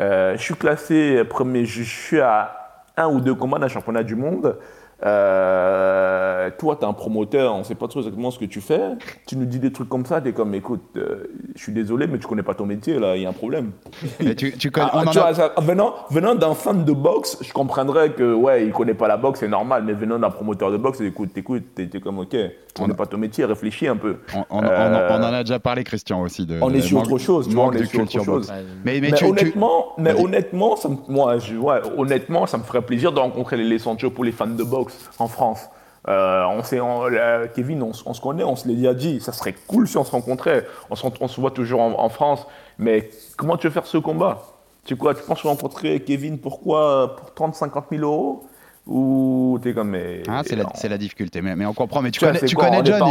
euh, 0.00 0.36
je 0.36 0.42
suis 0.42 0.54
classé 0.56 1.22
premier, 1.24 1.64
je 1.64 1.82
je 1.82 1.88
suis 2.06 2.20
à 2.20 2.52
un 2.96 3.08
ou 3.08 3.20
deux 3.20 3.34
combats 3.34 3.58
d'un 3.58 3.68
championnat 3.68 4.02
du 4.02 4.16
monde. 4.16 4.58
Euh, 5.04 6.50
toi, 6.58 6.76
tu 6.76 6.84
es 6.84 6.88
un 6.88 6.92
promoteur, 6.92 7.54
on 7.54 7.64
sait 7.64 7.74
pas 7.74 7.88
trop 7.88 8.00
exactement 8.00 8.30
ce 8.30 8.38
que 8.38 8.44
tu 8.44 8.60
fais. 8.60 8.80
Tu 9.26 9.36
nous 9.36 9.44
dis 9.44 9.58
des 9.58 9.72
trucs 9.72 9.88
comme 9.88 10.06
ça, 10.06 10.20
tu 10.20 10.28
es 10.28 10.32
comme 10.32 10.54
écoute, 10.54 10.82
euh, 10.96 11.24
je 11.54 11.62
suis 11.62 11.72
désolé, 11.72 12.06
mais 12.06 12.18
tu 12.18 12.26
connais 12.26 12.42
pas 12.42 12.54
ton 12.54 12.66
métier, 12.66 12.98
là, 12.98 13.16
il 13.16 13.22
y 13.22 13.26
a 13.26 13.28
un 13.28 13.32
problème. 13.34 13.72
Et 14.20 14.34
tu, 14.34 14.52
tu 14.56 14.70
connais, 14.70 14.86
Ah, 14.92 15.00
on 15.04 15.06
en 15.06 15.10
tu 15.10 15.18
a- 15.18 15.22
vois, 15.22 15.34
ça- 15.34 15.52
venant 15.58 15.94
venant 16.10 16.34
d'un 16.34 16.54
fan 16.54 16.84
de 16.84 16.92
boxe, 16.92 17.38
je 17.42 17.52
comprendrais 17.52 18.10
que 18.10 18.32
ouais, 18.34 18.64
il 18.66 18.72
connaît 18.72 18.94
pas 18.94 19.08
la 19.08 19.16
boxe, 19.16 19.40
c'est 19.40 19.48
normal, 19.48 19.82
mais 19.84 19.92
venant 19.92 20.18
d'un 20.18 20.30
promoteur 20.30 20.70
de 20.70 20.76
boxe, 20.76 21.00
écoute, 21.00 21.30
écoute, 21.36 21.64
t'es 21.74 21.88
comme 22.00 22.18
ok, 22.20 22.30
tu 22.30 22.82
connais 22.82 22.94
pas 22.94 23.06
ton 23.06 23.18
métier, 23.18 23.44
réfléchis 23.44 23.88
un 23.88 23.96
peu. 23.96 24.16
on, 24.34 24.38
on- 24.50 24.58
on- 24.60 24.64
Euh, 24.66 25.08
on 25.10 25.14
en 25.16 25.32
a 25.32 25.42
déjà 25.42 25.58
parlé, 25.58 25.84
Christian 25.84 26.22
aussi. 26.22 26.46
De, 26.46 26.58
on 26.62 26.72
est 26.72 26.80
sur 26.80 26.98
autre 26.98 27.18
chose, 27.18 27.48
on 27.54 27.72
est 27.72 27.84
sur 27.84 28.00
autre 28.02 28.22
chose. 28.24 28.50
Mais, 28.84 29.00
mais 29.00 29.00
Mais, 29.00 29.12
tu- 29.12 29.24
tu- 29.24 29.30
honnêtement, 29.30 29.86
mais 29.98 30.12
honnêtement, 30.18 30.76
ça 30.76 30.88
me, 30.88 30.96
moi, 31.08 31.38
je, 31.38 31.56
ouais, 31.56 31.80
honnêtement, 31.96 32.46
ça 32.46 32.56
me 32.58 32.62
ferait 32.62 32.82
plaisir 32.82 33.12
de 33.12 33.18
rencontrer 33.20 33.56
les, 33.56 33.64
les 33.64 33.78
Sancho 33.78 34.10
pour 34.10 34.24
les 34.24 34.32
fans 34.32 34.46
de 34.46 34.62
boxe 34.64 34.85
en 35.18 35.28
France. 35.28 35.68
Euh, 36.08 36.44
on 36.46 36.62
sait, 36.62 36.80
on- 36.80 37.06
euh, 37.06 37.46
Kevin, 37.54 37.82
on, 37.82 37.92
se 37.92 38.20
connaît, 38.20 38.44
on 38.44 38.54
se 38.54 38.68
l'est 38.68 38.76
déjà 38.76 38.94
dit. 38.94 39.20
Ça 39.20 39.32
serait 39.32 39.54
cool 39.66 39.88
si 39.88 39.96
on 39.96 40.04
se 40.04 40.12
rencontrait. 40.12 40.66
On 40.90 40.94
se, 40.94 41.04
on 41.06 41.26
voit 41.40 41.50
toujours 41.50 41.80
en, 41.80 42.08
France. 42.08 42.46
Mais 42.78 43.10
comment 43.36 43.56
tu 43.56 43.66
veux 43.66 43.72
faire 43.72 43.86
ce 43.86 43.98
combat? 43.98 44.42
Tu 44.84 44.96
quoi 44.96 45.14
Tu 45.14 45.22
penses 45.24 45.42
rencontrer 45.42 46.00
Kevin 46.00 46.38
pourquoi 46.38 47.16
Pour 47.16 47.34
30, 47.34 47.54
50 47.56 47.86
000 47.90 48.02
euros? 48.04 48.44
Ou 48.86 49.58
t'es 49.62 49.72
comme. 49.74 49.90
Mais, 49.90 50.22
Ah, 50.28 50.42
c'est 50.44 50.88
la, 50.88 50.96
difficulté, 50.98 51.42
mais, 51.42 51.56
mais 51.56 51.66
on 51.66 51.74
comprend. 51.74 52.02
Mais 52.02 52.12
tu 52.12 52.20
connais, 52.20 52.38
tu 52.40 52.54
connais 52.54 52.84
John. 52.84 53.02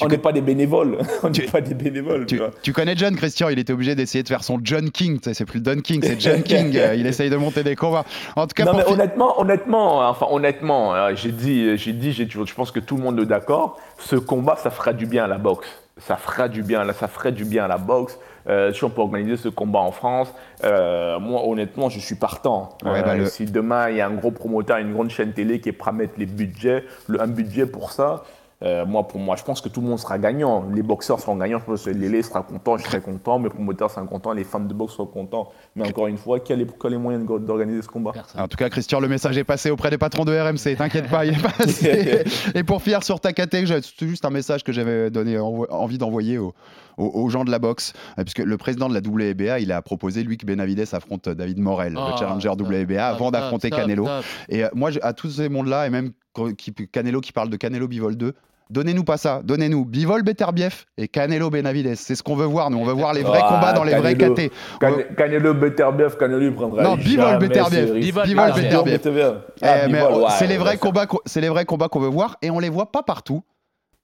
on 0.00 0.08
n'est- 0.08 0.16
pas 0.18 0.32
des 0.32 0.40
bénévoles. 0.40 0.98
on 1.22 1.28
n'est 1.28 1.42
pas 1.46 1.60
des 1.60 1.74
bénévoles. 1.74 2.20
Tu, 2.24 2.36
tu 2.36 2.38
vois. 2.38 2.50
tu 2.62 2.72
connais 2.72 2.96
John, 2.96 3.14
Christian, 3.16 3.50
il 3.50 3.58
était 3.58 3.72
obligé 3.74 3.94
d'essayer 3.94 4.22
de 4.22 4.28
faire 4.28 4.42
son 4.42 4.58
John 4.62 4.90
King. 4.90 5.18
C'est 5.22 5.44
plus 5.44 5.60
Don 5.60 5.80
King, 5.82 6.00
c'est 6.02 6.18
John 6.18 6.42
King. 6.42 6.72
Il 6.96 7.06
essaye 7.06 7.28
de 7.28 7.36
monter 7.36 7.62
des 7.62 7.76
combats. 7.76 8.04
En 8.34 8.46
tout 8.46 8.54
cas, 8.54 8.64
non 8.64 8.72
mais 8.74 8.84
honnêtement, 8.86 9.38
honnêtement, 9.40 10.08
enfin 10.08 10.26
honnêtement, 10.30 10.94
euh, 10.94 11.12
j'ai 11.14 11.32
dit, 11.32 11.76
j'ai 11.76 11.92
dit, 11.92 12.12
j'ai 12.12 12.26
toujours- 12.26 12.46
je 12.46 12.54
pense 12.54 12.70
que 12.70 12.80
tout 12.80 12.96
le 12.96 13.02
monde 13.02 13.20
est 13.20 13.26
d'accord. 13.26 13.78
Ce 13.98 14.16
combat, 14.16 14.56
ça 14.56 14.70
fera 14.70 14.92
du 14.94 15.04
bien 15.06 15.24
à 15.24 15.28
la 15.28 15.38
boxe. 15.38 15.68
Ça 15.98 16.16
fera 16.16 16.48
du 16.48 16.62
bien, 16.62 16.82
là, 16.82 16.94
ça 16.94 17.08
ferait 17.08 17.32
du 17.32 17.44
bien 17.44 17.64
à 17.64 17.68
la 17.68 17.76
boxe. 17.76 18.18
Euh, 18.50 18.72
si 18.72 18.82
on 18.84 18.90
peut 18.90 19.00
organiser 19.00 19.36
ce 19.36 19.48
combat 19.48 19.78
en 19.78 19.92
France, 19.92 20.28
euh, 20.64 21.18
moi 21.20 21.46
honnêtement, 21.46 21.88
je 21.88 22.00
suis 22.00 22.16
partant. 22.16 22.70
Ouais, 22.84 22.98
Euh, 22.98 23.02
bah, 23.02 23.14
le- 23.14 23.26
Si 23.26 23.44
demain 23.46 23.88
il 23.90 23.96
y 23.96 24.00
a 24.00 24.06
un 24.08 24.14
gros 24.14 24.32
promoteur, 24.32 24.78
une 24.78 24.92
grande 24.92 25.10
chaîne 25.10 25.32
télé 25.32 25.60
qui 25.60 25.68
est 25.68 25.72
prêt 25.72 25.90
à 25.90 25.92
mettre 25.92 26.14
les 26.18 26.26
budgets, 26.26 26.84
le- 27.06 27.22
un 27.22 27.28
budget 27.28 27.66
pour 27.66 27.92
ça. 27.92 28.24
euh, 28.62 28.84
moi, 28.84 29.08
pour 29.08 29.18
moi, 29.18 29.36
je 29.36 29.42
pense 29.42 29.62
que 29.62 29.70
tout 29.70 29.80
le 29.80 29.86
monde 29.86 29.98
sera 29.98 30.18
gagnant. 30.18 30.66
Les 30.74 30.82
boxeurs 30.82 31.18
seront 31.18 31.34
gagnants. 31.36 31.60
Je 31.60 31.64
pense 31.64 31.82
que 31.84 31.88
Lélé 31.88 32.20
sera 32.22 32.42
content, 32.42 32.76
je 32.76 32.84
serai 32.84 33.00
content, 33.00 33.38
mes 33.38 33.48
promoteurs 33.48 33.90
seront 33.90 34.04
contents, 34.06 34.34
les 34.34 34.44
fans 34.44 34.60
de 34.60 34.74
boxe 34.74 34.92
seront 34.96 35.06
contents. 35.06 35.50
Mais 35.74 35.88
encore 35.88 36.08
une 36.08 36.18
fois, 36.18 36.40
quel 36.40 36.60
est, 36.60 36.66
quel 36.78 36.90
est 36.90 36.96
le 36.96 37.00
moyen 37.00 37.20
de- 37.20 37.38
d'organiser 37.38 37.80
ce 37.80 37.88
combat? 37.88 38.12
En 38.36 38.48
tout 38.48 38.58
cas, 38.58 38.68
Christian, 38.68 39.00
le 39.00 39.08
message 39.08 39.38
est 39.38 39.44
passé 39.44 39.70
auprès 39.70 39.88
des 39.88 39.96
patrons 39.96 40.26
de 40.26 40.38
RMC. 40.38 40.76
T'inquiète 40.76 41.08
pas, 41.08 41.24
il 41.24 41.38
est 41.38 41.42
passé. 41.42 42.22
Et 42.54 42.62
pour 42.62 42.82
finir 42.82 43.02
sur 43.02 43.18
ta 43.18 43.32
caté, 43.32 43.64
j'ai- 43.64 43.80
c'est 43.80 44.06
juste 44.06 44.26
un 44.26 44.30
message 44.30 44.62
que 44.62 44.72
j'avais 44.72 45.10
donné 45.10 45.38
envie 45.38 45.96
d'envoyer 45.96 46.36
aux, 46.36 46.52
aux- 47.00 47.22
aux 47.24 47.28
gens 47.30 47.44
de 47.44 47.50
la 47.50 47.58
boxe, 47.58 47.92
euh, 48.18 48.22
puisque 48.24 48.38
le 48.40 48.56
président 48.56 48.88
de 48.88 48.94
la 48.94 49.00
WBA, 49.00 49.60
il 49.60 49.72
a 49.72 49.82
proposé 49.82 50.22
lui 50.22 50.36
que 50.36 50.46
Benavides 50.46 50.84
affronte 50.92 51.28
David 51.28 51.58
Morel, 51.58 51.94
Ah, 51.96 52.10
le 52.12 52.16
challenger 52.18 52.48
top, 52.50 52.68
WBA, 52.68 53.06
avant 53.08 53.30
d'affronter 53.30 53.70
Canelo. 53.70 54.06
Et 54.48 54.64
euh, 54.64 54.68
moi, 54.74 54.90
à 55.02 55.12
tous 55.12 55.30
ces 55.30 55.48
mondes-là, 55.48 55.86
et 55.86 55.90
même 55.90 56.10
qui, 56.56 56.72
Canelo 56.72 57.20
qui 57.20 57.32
parle 57.32 57.48
de 57.50 57.56
Canelo 57.56 57.88
Bivol 57.88 58.16
2. 58.16 58.34
Donnez-nous 58.70 59.02
pas 59.02 59.16
ça, 59.16 59.40
donnez-nous 59.42 59.84
Bivol 59.84 60.22
Beterbiev 60.22 60.84
et 60.96 61.08
Canelo 61.08 61.50
Benavides. 61.50 61.96
C'est 61.96 62.14
ce 62.14 62.22
qu'on 62.22 62.36
veut 62.36 62.46
voir, 62.46 62.70
nous. 62.70 62.78
On 62.78 62.84
veut 62.84 62.92
voir 62.92 63.12
les 63.12 63.24
vrais 63.24 63.40
Ah, 63.42 63.48
combats 63.48 63.72
dans 63.72 63.82
les 63.82 63.96
vrais 63.96 64.14
Canelo. 64.14 64.34
KT. 64.36 64.52
Cane- 64.80 65.14
Canelo 65.16 65.54
Beterbiev, 65.54 66.16
Canelo 66.16 66.40
il 66.46 66.54
prendra 66.54 66.84
Non, 66.84 66.94
Bivol 66.96 67.38
Beterbiev. 67.38 67.94
Bivol 67.94 68.24
Bivol 68.26 68.52
Beterbiev. 68.52 69.34
Ah, 69.60 69.88
Eh, 69.88 69.92
ouais, 69.92 70.02
c'est 70.38 70.46
les 70.46 70.56
vrais 70.56 70.76
combats, 70.76 71.06
qu'on- 71.06 71.18
c'est 71.26 71.40
les 71.40 71.48
vrais 71.48 71.64
combats 71.64 71.88
qu'on 71.88 71.98
veut 71.98 72.08
voir 72.08 72.36
et 72.42 72.50
on 72.50 72.60
les 72.60 72.68
voit 72.68 72.92
pas 72.92 73.02
partout, 73.02 73.42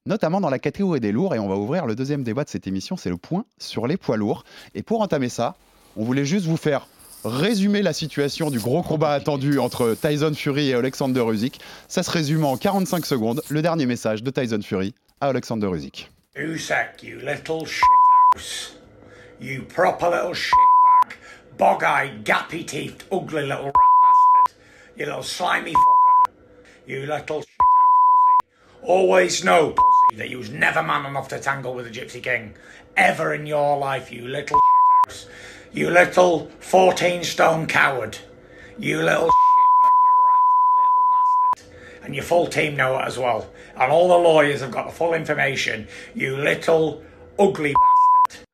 notamment 0.07 0.41
dans 0.41 0.51
la 0.51 0.59
catégorie 0.59 1.01
des 1.01 1.13
lourds. 1.13 1.35
Et 1.35 1.39
on 1.39 1.49
va 1.49 1.57
ouvrir 1.57 1.87
le 1.87 1.95
deuxième 1.95 2.23
débat 2.23 2.45
de 2.45 2.49
cette 2.49 2.67
émission, 2.67 2.97
c'est 2.97 3.11
le 3.11 3.17
point 3.17 3.45
sur 3.59 3.87
les 3.87 3.97
poids 3.97 4.17
lourds. 4.17 4.45
Et 4.75 4.83
pour 4.83 5.01
entamer 5.01 5.29
ça, 5.29 5.57
on 5.97 6.05
voulait 6.05 6.25
juste 6.25 6.47
vous 6.47 6.57
faire 6.57 6.87
résumer 7.25 7.83
la 7.83 7.93
situation 7.93 8.51
du 8.51 8.59
gros 8.59 8.83
combat 8.83 9.11
attendu 9.11 9.59
entre 9.59 9.95
Tyson 9.95 10.33
Fury 10.35 10.71
et 10.71 10.75
Alexander 10.75 11.25
Usyk. 11.29 11.61
Ça 11.89 12.03
se 12.03 12.11
résume 12.11 12.45
en 12.45 12.57
45 12.57 13.05
secondes. 13.05 13.43
Le 13.49 13.63
dernier 13.63 13.87
message 13.87 14.23
de 14.23 14.31
Tyson 14.31 14.61
Fury 14.63 14.95
à 15.21 15.29
Alexander 15.29 15.69
Usyk. 15.69 16.11
Usac, 16.37 17.03
you 17.03 17.19
little 17.19 17.67
shithouse. 17.67 18.77
You 19.41 19.63
proper 19.63 20.11
little 20.11 20.35
shitbag. 20.35 21.17
Bog-eyed, 21.59 22.25
gappy-teethed, 22.25 23.05
ugly 23.11 23.43
little 23.43 23.67
rat 23.67 23.73
bastard. 23.73 24.57
You 24.97 25.07
little 25.07 25.23
slimy 25.23 25.73
fucker. 25.73 26.33
You 26.87 27.07
little 27.07 27.41
shithouse 27.41 27.47
pussy. 28.07 28.83
Always 28.83 29.43
know, 29.43 29.71
pussy, 29.71 29.96
that 30.15 30.31
you 30.31 30.39
was 30.39 30.51
never 30.51 30.83
man 30.83 31.07
enough 31.07 31.29
to 31.29 31.39
tangle 31.39 31.75
with 31.75 31.87
a 31.87 31.91
Gypsy 31.91 32.23
King. 32.23 32.55
Ever 32.97 33.35
in 33.35 33.47
your 33.47 33.77
life, 33.79 34.11
you 34.13 34.27
little 34.29 34.59
shithouse. 35.09 35.27
You 35.73 35.91
little 35.91 36.51
14-stone 36.61 37.67
coward. 37.67 38.17
You 38.79 38.99
little 39.03 39.29
shitbag, 39.29 39.93
you 40.05 40.13
rat 40.27 40.45
little 40.79 41.07
bastard. 41.11 42.05
And 42.05 42.15
your 42.15 42.25
full 42.25 42.47
team 42.47 42.77
know 42.77 42.99
it 42.99 43.03
as 43.07 43.19
well. 43.19 43.47
And 43.77 43.93
all 43.93 44.09
the 44.09 44.17
lawyers 44.17 44.61
have 44.61 44.71
got 44.71 44.87
the 44.87 44.93
full 44.93 45.13
information. 45.15 45.87
You 46.15 46.37
little 46.37 47.03
ugly 47.39 47.75
bastard. 47.75 48.47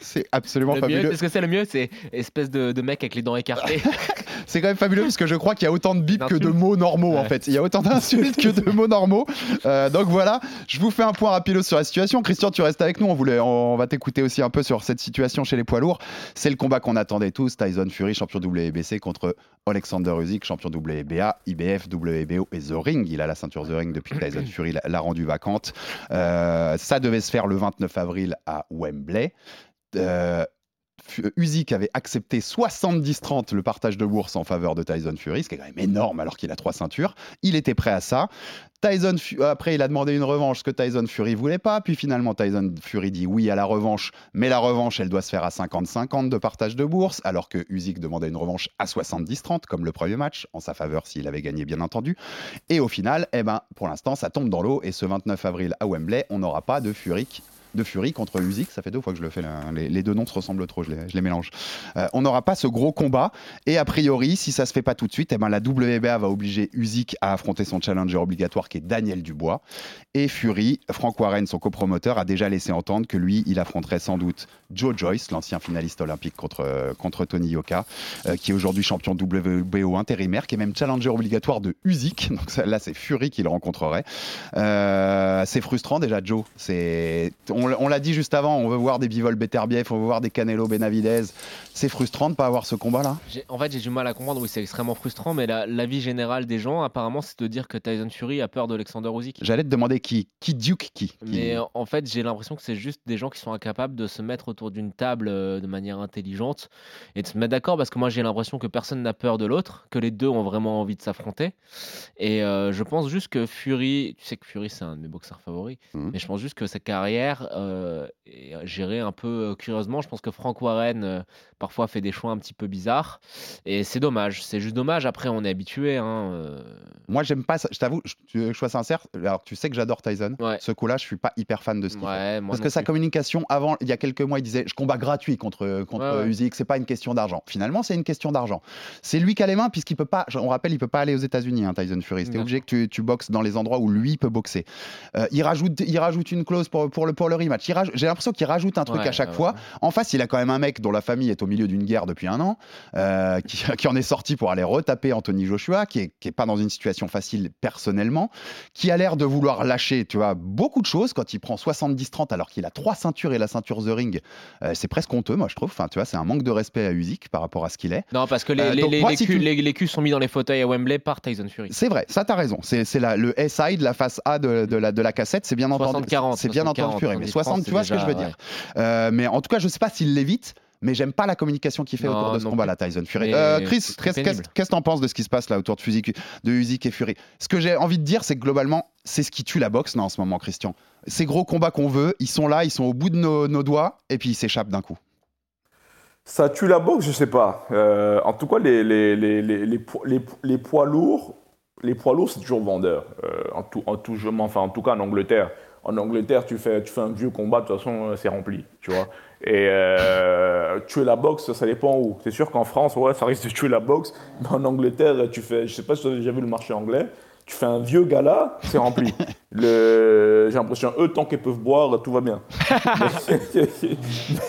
C'est 0.00 0.26
absolument 0.32 0.74
Le 0.74 0.80
mieux, 0.80 0.96
fabuleux. 0.96 1.08
parce 1.10 1.20
que 1.20 1.28
c'est 1.28 1.40
le 1.40 1.46
mieux, 1.46 1.64
c'est 1.64 1.88
espèce 2.12 2.50
de, 2.50 2.72
de 2.72 2.82
mec 2.82 3.02
avec 3.04 3.14
les 3.14 3.22
dents 3.22 3.36
écartées. 3.36 3.80
C'est 4.46 4.60
quand 4.60 4.68
même 4.68 4.76
fabuleux 4.76 5.02
parce 5.02 5.16
que 5.16 5.26
je 5.26 5.34
crois 5.34 5.54
qu'il 5.54 5.66
y 5.66 5.68
a 5.68 5.72
autant 5.72 5.94
de 5.94 6.00
bips 6.00 6.20
que 6.26 6.34
de 6.34 6.48
mots 6.48 6.76
normaux 6.76 7.16
en 7.16 7.24
fait. 7.24 7.46
Il 7.46 7.52
y 7.54 7.58
a 7.58 7.62
autant 7.62 7.82
d'insultes 7.82 8.36
que 8.36 8.48
de 8.48 8.70
mots 8.70 8.88
normaux. 8.88 9.26
Euh, 9.66 9.90
donc 9.90 10.08
voilà, 10.08 10.40
je 10.68 10.78
vous 10.80 10.90
fais 10.90 11.02
un 11.02 11.12
point 11.12 11.30
rapide 11.30 11.62
sur 11.62 11.76
la 11.76 11.84
situation. 11.84 12.22
Christian, 12.22 12.50
tu 12.50 12.62
restes 12.62 12.80
avec 12.82 13.00
nous. 13.00 13.06
On, 13.06 13.14
voulait, 13.14 13.38
on 13.40 13.76
va 13.76 13.86
t'écouter 13.86 14.22
aussi 14.22 14.42
un 14.42 14.50
peu 14.50 14.62
sur 14.62 14.82
cette 14.82 15.00
situation 15.00 15.44
chez 15.44 15.56
les 15.56 15.64
poids 15.64 15.80
lourds. 15.80 15.98
C'est 16.34 16.50
le 16.50 16.56
combat 16.56 16.80
qu'on 16.80 16.96
attendait 16.96 17.30
tous. 17.30 17.56
Tyson 17.56 17.86
Fury, 17.90 18.14
champion 18.14 18.40
WBC 18.40 18.98
contre 19.00 19.36
Alexander 19.66 20.14
Usyk, 20.20 20.44
champion 20.44 20.70
WBA, 20.70 21.38
IBF, 21.46 21.88
WBO 21.92 22.48
et 22.52 22.58
The 22.58 22.72
Ring. 22.74 23.06
Il 23.08 23.20
a 23.20 23.26
la 23.26 23.34
ceinture 23.34 23.66
The 23.66 23.72
Ring 23.72 23.92
depuis 23.92 24.18
que 24.18 24.24
Tyson 24.24 24.44
Fury 24.46 24.72
l'a- 24.84 25.00
rendue 25.00 25.24
vacante. 25.24 25.72
Euh, 26.10 26.76
ça 26.78 27.00
devait 27.00 27.20
se 27.20 27.30
faire 27.30 27.46
le 27.46 27.56
29 27.56 27.96
avril 27.98 28.36
à 28.46 28.66
Wembley. 28.70 29.32
Euh, 29.96 30.44
Usyk 31.36 31.72
avait 31.72 31.90
accepté 31.94 32.40
70-30 32.40 33.54
le 33.54 33.62
partage 33.62 33.96
de 33.98 34.06
bourse 34.06 34.36
en 34.36 34.44
faveur 34.44 34.74
de 34.74 34.82
Tyson 34.82 35.14
Fury, 35.16 35.42
ce 35.42 35.48
qui 35.48 35.56
est 35.56 35.58
quand 35.58 35.64
même 35.64 35.78
énorme 35.78 36.20
alors 36.20 36.36
qu'il 36.36 36.50
a 36.50 36.56
trois 36.56 36.72
ceintures. 36.72 37.14
Il 37.42 37.56
était 37.56 37.74
prêt 37.74 37.90
à 37.90 38.00
ça. 38.00 38.28
Tyson 38.80 39.14
Fu- 39.16 39.42
après, 39.44 39.74
il 39.76 39.82
a 39.82 39.86
demandé 39.88 40.14
une 40.16 40.24
revanche, 40.24 40.58
ce 40.58 40.64
que 40.64 40.70
Tyson 40.70 41.04
Fury 41.06 41.34
voulait 41.36 41.58
pas. 41.58 41.80
Puis 41.80 41.94
finalement, 41.94 42.34
Tyson 42.34 42.74
Fury 42.80 43.12
dit 43.12 43.26
oui 43.26 43.48
à 43.50 43.54
la 43.54 43.64
revanche, 43.64 44.10
mais 44.34 44.48
la 44.48 44.58
revanche, 44.58 44.98
elle 45.00 45.08
doit 45.08 45.22
se 45.22 45.30
faire 45.30 45.44
à 45.44 45.50
50-50 45.50 46.28
de 46.28 46.38
partage 46.38 46.74
de 46.74 46.84
bourse, 46.84 47.20
alors 47.24 47.48
que 47.48 47.64
Usyk 47.68 48.00
demandait 48.00 48.28
une 48.28 48.36
revanche 48.36 48.68
à 48.78 48.86
70-30 48.86 49.66
comme 49.68 49.84
le 49.84 49.92
premier 49.92 50.16
match, 50.16 50.46
en 50.52 50.60
sa 50.60 50.74
faveur 50.74 51.06
s'il 51.06 51.28
avait 51.28 51.42
gagné, 51.42 51.64
bien 51.64 51.80
entendu. 51.80 52.16
Et 52.70 52.80
au 52.80 52.88
final, 52.88 53.28
eh 53.32 53.42
ben, 53.44 53.60
pour 53.76 53.86
l'instant, 53.88 54.16
ça 54.16 54.30
tombe 54.30 54.48
dans 54.48 54.62
l'eau. 54.62 54.80
Et 54.82 54.90
ce 54.92 55.06
29 55.06 55.44
avril 55.44 55.74
à 55.78 55.86
Wembley, 55.86 56.26
on 56.30 56.40
n'aura 56.40 56.62
pas 56.62 56.80
de 56.80 56.92
Fury 56.92 57.28
de 57.74 57.82
Fury 57.84 58.12
contre 58.12 58.40
Usyk. 58.40 58.70
Ça 58.70 58.82
fait 58.82 58.90
deux 58.90 59.00
fois 59.00 59.12
que 59.12 59.18
je 59.18 59.22
le 59.22 59.30
fais. 59.30 59.42
là. 59.42 59.60
Les, 59.72 60.02
deux 60.02 60.14
noms 60.14 60.26
se 60.26 60.34
ressemblent 60.34 60.66
trop, 60.66 60.82
je 60.82 60.90
les, 61.12 61.20
mélange. 61.20 61.50
Euh, 61.96 62.08
on 62.12 62.22
n'aura 62.22 62.42
pas 62.42 62.54
ce 62.54 62.66
gros 62.66 62.92
combat. 62.92 63.32
Et 63.66 63.78
a 63.78 63.84
priori, 63.84 64.36
si 64.36 64.52
ça 64.52 64.66
se 64.66 64.72
fait 64.72 64.82
pas 64.82 64.94
tout 64.94 65.06
de 65.06 65.12
suite, 65.12 65.32
eh 65.32 65.38
ben, 65.38 65.48
la 65.48 65.58
WBA 65.58 66.18
va 66.18 66.28
obliger 66.28 66.70
Usyk 66.72 67.16
à 67.20 67.32
affronter 67.32 67.64
son 67.64 67.80
challenger 67.80 68.16
obligatoire 68.16 68.68
qui 68.68 68.78
est 68.78 68.82
Daniel 68.82 69.22
Dubois. 69.22 69.62
Et 70.14 70.28
Fury, 70.28 70.80
Frank 70.90 71.18
Warren, 71.18 71.46
son 71.46 71.58
copromoteur, 71.58 72.18
a 72.18 72.24
déjà 72.24 72.48
laissé 72.48 72.72
entendre 72.72 73.06
que 73.06 73.16
lui, 73.16 73.44
il 73.46 73.58
affronterait 73.58 73.98
sans 73.98 74.18
doute 74.18 74.48
Joe 74.72 74.96
Joyce, 74.96 75.30
l'ancien 75.30 75.58
finaliste 75.58 76.00
olympique 76.00 76.36
contre, 76.36 76.94
contre 76.98 77.24
Tony 77.24 77.48
Yoka, 77.48 77.84
euh, 78.26 78.36
qui 78.36 78.50
est 78.50 78.54
aujourd'hui 78.54 78.82
champion 78.82 79.12
WBO 79.12 79.96
intérimaire, 79.96 80.46
qui 80.46 80.54
est 80.54 80.58
même 80.58 80.74
challenger 80.74 81.08
obligatoire 81.08 81.60
de 81.60 81.74
Usyk. 81.84 82.30
Donc 82.30 82.56
là, 82.56 82.78
c'est 82.78 82.94
Fury 82.94 83.30
qui 83.30 83.42
le 83.42 83.48
rencontrerait. 83.48 84.04
Euh, 84.56 85.44
c'est 85.46 85.60
frustrant 85.60 85.98
déjà, 85.98 86.20
Joe. 86.22 86.44
On, 87.50 87.61
on 87.78 87.88
l'a 87.88 88.00
dit 88.00 88.14
juste 88.14 88.34
avant, 88.34 88.56
on 88.56 88.68
veut 88.68 88.76
voir 88.76 88.98
des 88.98 89.08
Bivol 89.08 89.34
Beterbiev, 89.34 89.86
on 89.92 89.98
veut 89.98 90.04
voir 90.06 90.20
des 90.20 90.30
Canelo 90.30 90.66
Benavidez. 90.68 91.22
C'est 91.74 91.88
frustrant 91.88 92.30
de 92.30 92.34
pas 92.34 92.46
avoir 92.46 92.66
ce 92.66 92.74
combat-là. 92.74 93.16
En 93.48 93.58
fait, 93.58 93.72
j'ai 93.72 93.80
du 93.80 93.90
mal 93.90 94.06
à 94.06 94.14
comprendre. 94.14 94.40
Oui, 94.40 94.48
c'est 94.48 94.60
extrêmement 94.60 94.94
frustrant, 94.94 95.32
mais 95.34 95.46
la- 95.46 95.66
l'avis 95.66 96.00
général 96.00 96.46
des 96.46 96.58
gens, 96.58 96.82
apparemment, 96.82 97.22
c'est 97.22 97.38
de 97.38 97.46
dire 97.46 97.68
que 97.68 97.78
Tyson 97.78 98.08
Fury 98.10 98.40
a 98.42 98.48
peur 98.48 98.68
d'Alexander 98.68 99.08
Usyk. 99.10 99.38
J'allais 99.42 99.64
te 99.64 99.68
demander 99.68 100.00
qui, 100.00 100.28
qui 100.40 100.54
Duke 100.54 100.90
qui. 100.94 101.08
qui- 101.08 101.16
Mais 101.26 101.56
euh, 101.56 101.62
en 101.74 101.86
fait, 101.86 102.06
j'ai 102.10 102.22
l'impression 102.22 102.56
que 102.56 102.62
c'est 102.62 102.76
juste 102.76 103.00
des 103.06 103.16
gens 103.16 103.30
qui 103.30 103.38
sont 103.40 103.52
incapables 103.52 103.94
de 103.94 104.06
se 104.06 104.22
mettre 104.22 104.48
autour 104.48 104.70
d'une 104.70 104.92
table 104.92 105.28
euh, 105.28 105.60
de 105.60 105.66
manière 105.66 105.98
intelligente 105.98 106.68
et 107.14 107.22
de 107.22 107.26
se 107.26 107.38
mettre 107.38 107.50
d'accord 107.50 107.76
parce 107.76 107.90
que 107.90 107.98
moi 107.98 108.10
j'ai 108.10 108.22
l'impression 108.22 108.58
que 108.58 108.66
personne 108.66 109.02
n'a 109.02 109.14
peur 109.14 109.38
de 109.38 109.46
l'autre, 109.46 109.86
que 109.90 109.98
les 109.98 110.10
deux 110.10 110.28
ont 110.28 110.42
vraiment 110.42 110.80
envie 110.80 110.96
de 110.96 111.02
s'affronter. 111.02 111.52
Et 112.16 112.42
euh, 112.42 112.72
je 112.72 112.82
pense 112.82 113.08
juste 113.08 113.28
que 113.28 113.46
Fury, 113.46 114.14
tu 114.18 114.24
sais 114.26 114.36
que 114.36 114.46
Fury 114.46 114.68
c'est 114.70 114.84
un 114.84 114.96
de 114.96 115.00
mes 115.02 115.08
boxeurs 115.08 115.40
favoris, 115.40 115.78
Mhm. 115.94 116.10
mais 116.12 116.18
je 116.18 116.26
pense 116.26 116.40
juste 116.40 116.54
que 116.54 116.66
sa 116.66 116.78
carrière 116.80 117.48
euh, 117.52 118.06
est 118.26 118.54
gérée 118.64 119.00
un 119.00 119.12
peu 119.12 119.28
euh, 119.28 119.54
curieusement. 119.54 120.00
Je 120.00 120.08
pense 120.08 120.20
que 120.20 120.30
Frank 120.30 120.60
Warren 120.60 121.04
euh, 121.04 121.22
parfois 121.58 121.86
fait 121.86 122.00
des 122.00 122.12
choix 122.12 122.30
un 122.30 122.38
petit 122.38 122.54
peu 122.54 122.66
bizarres 122.66 123.20
et 123.66 123.84
c'est 123.84 124.00
dommage. 124.00 124.44
C'est 124.44 124.60
juste 124.60 124.74
dommage. 124.74 125.06
Après, 125.06 125.28
on 125.28 125.44
est 125.44 125.48
habitué. 125.48 125.96
Hein, 125.96 126.30
euh, 126.32 126.58
Moi, 127.08 127.22
j'aime 127.22 127.44
pas 127.44 127.58
ça. 127.58 127.68
Je 127.72 127.78
t'avoue, 127.78 128.00
je, 128.04 128.14
tu 128.26 128.38
veux 128.38 128.46
que 128.48 128.52
je 128.52 128.58
sois 128.58 128.68
sincère. 128.68 129.06
Alors, 129.14 129.42
tu 129.44 129.56
sais 129.56 129.68
que 129.68 129.76
j'adore 129.76 130.02
Tyson. 130.02 130.36
Ouais. 130.40 130.58
Ce 130.60 130.72
coup-là, 130.72 130.96
je 130.96 131.04
suis 131.04 131.16
pas 131.16 131.32
hyper 131.36 131.62
fan 131.62 131.80
de 131.80 131.88
ce 131.88 131.96
qu'il 131.96 132.06
ouais, 132.06 132.40
Parce 132.46 132.60
que 132.60 132.68
sa 132.68 132.82
communication, 132.82 133.44
avant, 133.48 133.76
il 133.80 133.88
y 133.88 133.92
a 133.92 133.96
quelques 133.96 134.22
mois, 134.22 134.38
il 134.38 134.42
disait 134.42 134.64
Je 134.66 134.74
combat 134.74 134.98
gratuit 134.98 135.36
contre, 135.36 135.84
contre 135.84 136.02
Ouais. 136.02 136.28
Usyk, 136.28 136.54
c'est 136.54 136.64
pas 136.64 136.76
une 136.76 136.84
question 136.84 137.14
d'argent. 137.14 137.42
Finalement, 137.46 137.82
c'est 137.82 137.94
une 137.94 138.04
question 138.04 138.32
d'argent. 138.32 138.60
C'est 139.02 139.18
lui 139.18 139.34
qui 139.34 139.42
a 139.42 139.46
les 139.46 139.56
mains, 139.56 139.70
puisqu'il 139.70 139.96
peut 139.96 140.04
pas, 140.04 140.26
on 140.34 140.48
rappelle, 140.48 140.72
il 140.72 140.78
peut 140.78 140.88
pas 140.88 141.00
aller 141.00 141.14
aux 141.14 141.18
États-Unis, 141.18 141.64
hein, 141.64 141.74
Tyson 141.74 142.00
Fury. 142.00 142.22
C'était 142.22 142.32
Bien 142.32 142.42
obligé 142.42 142.60
que 142.60 142.66
tu, 142.66 142.88
tu 142.88 143.02
boxes 143.02 143.30
dans 143.30 143.42
les 143.42 143.56
endroits 143.56 143.78
où 143.78 143.88
lui 143.88 144.16
peut 144.16 144.28
boxer. 144.28 144.64
Euh, 145.16 145.26
il, 145.30 145.42
rajoute, 145.42 145.80
il 145.80 145.98
rajoute 145.98 146.32
une 146.32 146.44
clause 146.44 146.68
pour, 146.68 146.90
pour, 146.90 147.06
le, 147.06 147.12
pour 147.12 147.28
le 147.28 147.36
rematch. 147.42 147.70
J'ai 147.94 148.06
l'impression 148.06 148.32
qu'il 148.32 148.46
rajoute 148.46 148.78
un 148.78 148.84
truc 148.84 149.00
Ouais, 149.02 149.08
à 149.08 149.12
chaque 149.12 149.30
ouais, 149.30 149.34
fois. 149.34 149.54
En 149.80 149.90
face, 149.90 150.12
il 150.12 150.20
a 150.22 150.26
quand 150.26 150.38
même 150.38 150.50
un 150.50 150.58
mec 150.58 150.80
dont 150.80 150.90
la 150.92 151.00
famille 151.00 151.30
est 151.30 151.42
au 151.42 151.46
milieu 151.46 151.66
d'une 151.68 151.84
guerre 151.84 152.06
depuis 152.06 152.26
un 152.26 152.40
an, 152.40 152.58
euh, 152.96 153.40
qui, 153.40 153.64
qui 153.78 153.88
en 153.88 153.96
est 153.96 154.02
sorti 154.02 154.36
pour 154.36 154.50
aller 154.50 154.62
retaper 154.62 155.12
Anthony 155.12 155.46
Joshua, 155.46 155.86
qui 155.86 156.00
est, 156.00 156.12
qui 156.20 156.28
est 156.28 156.32
pas 156.32 156.46
dans 156.46 156.56
une 156.56 156.70
situation 156.70 157.08
facile 157.08 157.50
personnellement, 157.60 158.30
qui 158.74 158.90
a 158.90 158.96
l'air 158.96 159.16
de 159.16 159.24
vouloir 159.24 159.64
lâcher, 159.64 160.04
tu 160.04 160.16
vois, 160.16 160.34
beaucoup 160.34 160.80
de 160.80 160.86
choses 160.86 161.12
quand 161.12 161.32
il 161.32 161.38
prend 161.40 161.54
70-30 161.56 162.32
alors 162.32 162.50
qu'il 162.50 162.64
a 162.64 162.70
trois 162.70 162.94
ceintures 162.94 163.32
et 163.32 163.38
la 163.38 163.46
ceinture 163.48 163.78
The 163.84 163.88
Ring. 163.90 164.20
Euh, 164.62 164.72
c'est 164.74 164.88
presque 164.88 165.12
honteux, 165.12 165.36
moi, 165.36 165.48
je 165.48 165.54
trouve. 165.56 165.70
Enfin, 165.70 165.88
tu 165.88 165.98
vois, 165.98 166.04
c'est 166.04 166.16
un 166.16 166.24
manque 166.24 166.42
de 166.42 166.50
respect 166.50 166.86
à 166.86 166.92
Usyk 166.92 167.28
par 167.28 167.40
rapport 167.40 167.64
à 167.64 167.68
ce 167.68 167.78
qu'il 167.78 167.92
est. 167.92 168.04
Non, 168.12 168.26
parce 168.26 168.44
que 168.44 168.52
les, 168.52 168.62
Euh, 168.62 168.74
les, 168.74 168.82
donc 168.82 168.90
les, 168.90 169.00
moi, 169.00 169.10
les 169.10 169.16
si 169.16 169.26
culs, 169.26 169.38
tu- 169.38 169.44
les- 169.44 169.54
les 169.62 169.72
culs 169.72 169.88
sont 169.88 170.00
mis 170.02 170.10
dans 170.10 170.18
les 170.18 170.28
fauteuils 170.28 170.62
à 170.62 170.66
Wembley 170.66 170.98
par 170.98 171.20
Tyson 171.20 171.46
Fury. 171.48 171.68
C'est 171.72 171.88
vrai, 171.88 172.04
ça 172.08 172.24
t'as 172.24 172.34
raison. 172.34 172.58
C'est 172.62 172.84
le 173.00 173.38
S-side, 173.40 173.80
la 173.80 173.94
face 173.94 174.20
A 174.24 174.38
de, 174.38 174.66
de 174.66 174.76
la, 174.76 174.92
de 174.92 175.02
la 175.02 175.12
cassette, 175.12 175.46
c'est 175.46 175.56
bien 175.56 175.70
entendu. 175.70 176.04
60-40, 176.06 176.36
C'est 176.36 176.48
bien 176.48 176.66
entendu 176.66 176.96
60-40, 176.96 176.98
Fury. 176.98 177.16
Mais 177.18 177.26
60, 177.32 177.64
tu 177.64 177.70
vois 177.70 177.84
ce 177.84 177.92
que 177.94 177.98
je 177.98 178.06
veux 178.06 178.14
dire. 178.14 178.36
Euh, 178.76 179.10
mais 179.12 179.26
en 179.26 179.40
tout 179.40 179.48
cas, 179.48 179.58
je 179.58 179.68
sais 179.68 179.78
pas 179.78 179.90
s'il 179.90 180.14
l'évite. 180.14 180.54
Mais 180.84 180.94
j'aime 180.94 181.12
pas 181.12 181.26
la 181.26 181.36
communication 181.36 181.84
qu'il 181.84 181.96
fait 181.96 182.08
Non, 182.08 182.18
autour 182.18 182.32
de 182.32 182.40
ce 182.40 182.44
non 182.44 182.50
combat-là, 182.50 182.74
Tyson 182.74 183.04
Fury. 183.06 183.32
Euh, 183.32 183.60
Chris, 183.60 183.78
qu'est-ce 184.02 184.42
que 184.42 184.62
t'en 184.68 184.82
penses 184.82 185.00
de 185.00 185.06
ce 185.06 185.14
qui 185.14 185.22
se 185.22 185.28
passe 185.28 185.48
là 185.48 185.56
autour 185.56 185.76
de, 185.76 185.82
Usyk, 185.86 186.16
de 186.42 186.50
Usyk 186.50 186.86
et 186.86 186.90
Fury? 186.90 187.14
Ce 187.38 187.46
que 187.46 187.60
j'ai 187.60 187.76
envie 187.76 187.98
de 187.98 188.02
dire, 188.02 188.24
c'est 188.24 188.34
que 188.34 188.40
globalement, 188.40 188.88
c'est 189.04 189.22
ce 189.22 189.30
qui 189.30 189.44
tue 189.44 189.60
la 189.60 189.68
boxe 189.70 189.94
là, 189.94 190.02
en 190.02 190.08
ce 190.08 190.20
moment, 190.20 190.38
Christian. 190.38 190.74
Ces 191.06 191.24
gros 191.24 191.44
combats 191.44 191.70
qu'on 191.70 191.86
veut, 191.86 192.16
ils 192.18 192.26
sont 192.26 192.48
là, 192.48 192.64
ils 192.64 192.70
sont 192.72 192.82
au 192.82 192.94
bout 192.94 193.10
de 193.10 193.16
nos, 193.16 193.46
nos 193.46 193.62
doigts, 193.62 193.98
et 194.10 194.18
puis 194.18 194.30
ils 194.30 194.34
s'échappent 194.34 194.70
d'un 194.70 194.82
coup. 194.82 194.98
Ça 196.24 196.48
tue 196.48 196.66
la 196.66 196.80
boxe, 196.80 197.04
je 197.06 197.12
sais 197.12 197.28
pas. 197.28 197.64
Euh, 197.70 198.20
en 198.24 198.32
tout 198.32 198.48
cas, 198.48 198.58
les, 198.58 198.82
les, 198.82 199.14
les, 199.14 199.40
les, 199.40 199.64
les, 199.66 199.78
po- 199.78 200.02
les- 200.04 200.24
les 200.42 200.58
poids 200.58 200.84
lourds, 200.84 201.36
les 201.84 201.94
poids 201.94 202.12
lourds, 202.14 202.30
c'est 202.30 202.40
toujours 202.40 202.60
vendeur. 202.62 203.04
Euh, 203.22 203.44
en, 203.54 203.62
tout, 203.62 203.84
en, 203.86 203.96
tout, 203.96 204.16
enfin, 204.40 204.60
en 204.60 204.68
tout 204.68 204.82
cas, 204.82 204.96
en 204.96 205.00
Angleterre. 205.00 205.50
En 205.84 205.96
Angleterre, 205.96 206.46
tu 206.46 206.58
fais, 206.58 206.82
tu 206.82 206.92
fais 206.92 207.00
un 207.00 207.10
vieux 207.12 207.30
combat, 207.30 207.60
de 207.60 207.66
toute 207.66 207.78
façon, 207.78 208.10
euh, 208.10 208.16
c'est 208.16 208.28
rempli, 208.28 208.64
tu 208.80 208.92
vois. 208.92 209.08
Et 209.42 209.66
euh, 209.68 210.78
tuer 210.86 211.04
la 211.04 211.16
boxe, 211.16 211.52
ça 211.52 211.66
dépend 211.66 211.96
où. 211.98 212.18
C'est 212.22 212.30
sûr 212.30 212.50
qu'en 212.52 212.62
France, 212.64 212.94
ouais, 212.96 213.14
ça 213.14 213.26
risque 213.26 213.44
de 213.44 213.48
tuer 213.50 213.68
la 213.68 213.80
boxe. 213.80 214.14
Mais 214.40 214.48
en 214.48 214.64
Angleterre, 214.64 215.16
tu 215.32 215.40
fais, 215.40 215.66
je 215.66 215.74
sais 215.74 215.82
pas 215.82 215.96
si 215.96 216.02
tu 216.02 216.08
as 216.08 216.10
déjà 216.12 216.30
vu 216.30 216.40
le 216.40 216.46
marché 216.46 216.72
anglais, 216.72 217.08
tu 217.44 217.56
fais 217.56 217.66
un 217.66 217.80
vieux 217.80 218.04
gala, 218.04 218.58
c'est 218.62 218.78
rempli. 218.78 219.12
Le- 219.50 220.46
J'ai 220.50 220.54
l'impression, 220.56 220.92
eux, 220.98 221.08
tant 221.08 221.24
qu'ils 221.24 221.40
peuvent 221.40 221.58
boire, 221.58 222.00
tout 222.00 222.12
va 222.12 222.20
bien. 222.20 222.40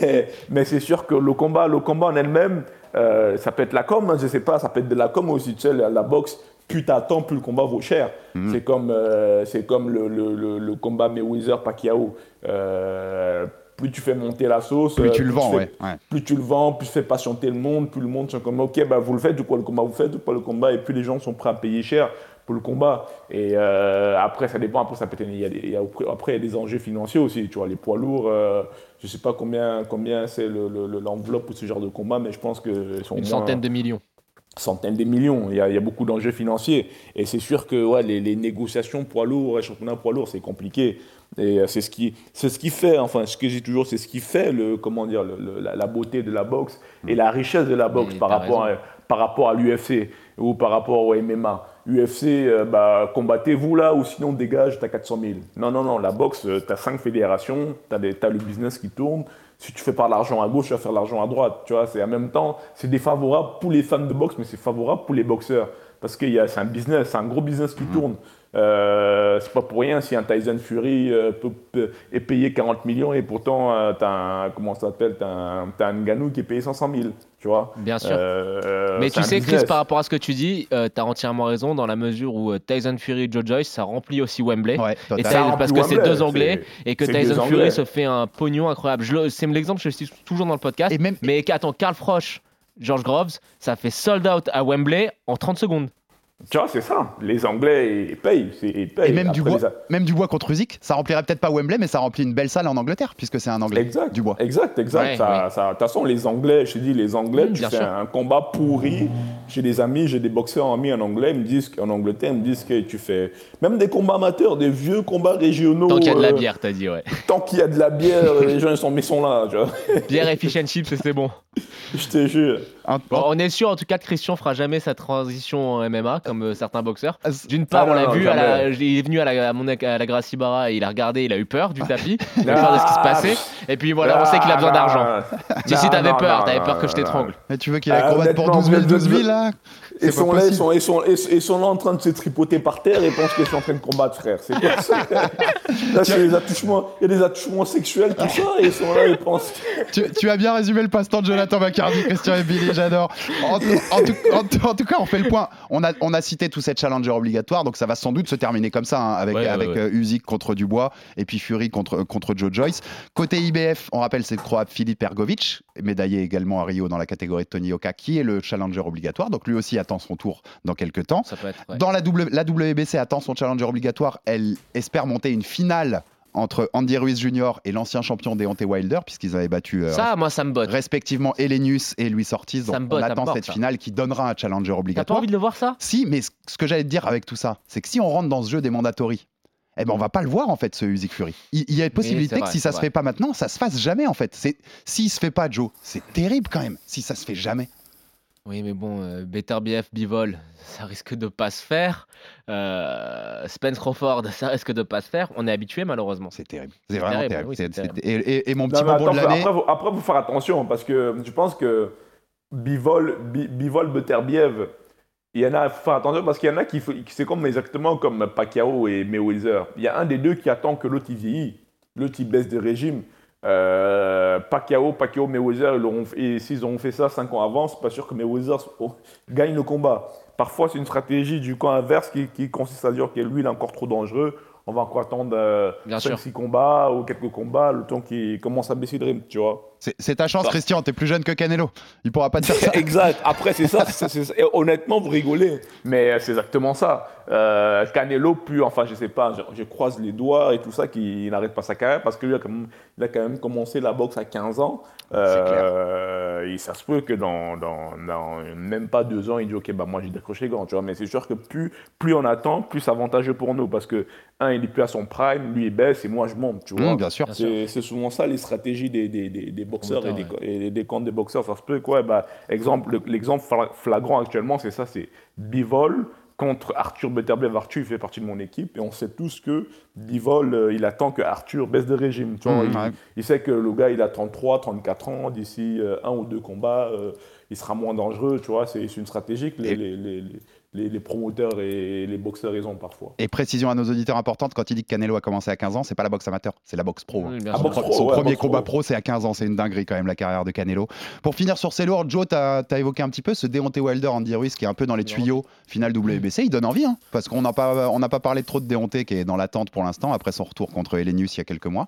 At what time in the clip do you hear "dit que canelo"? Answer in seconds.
294.75-295.15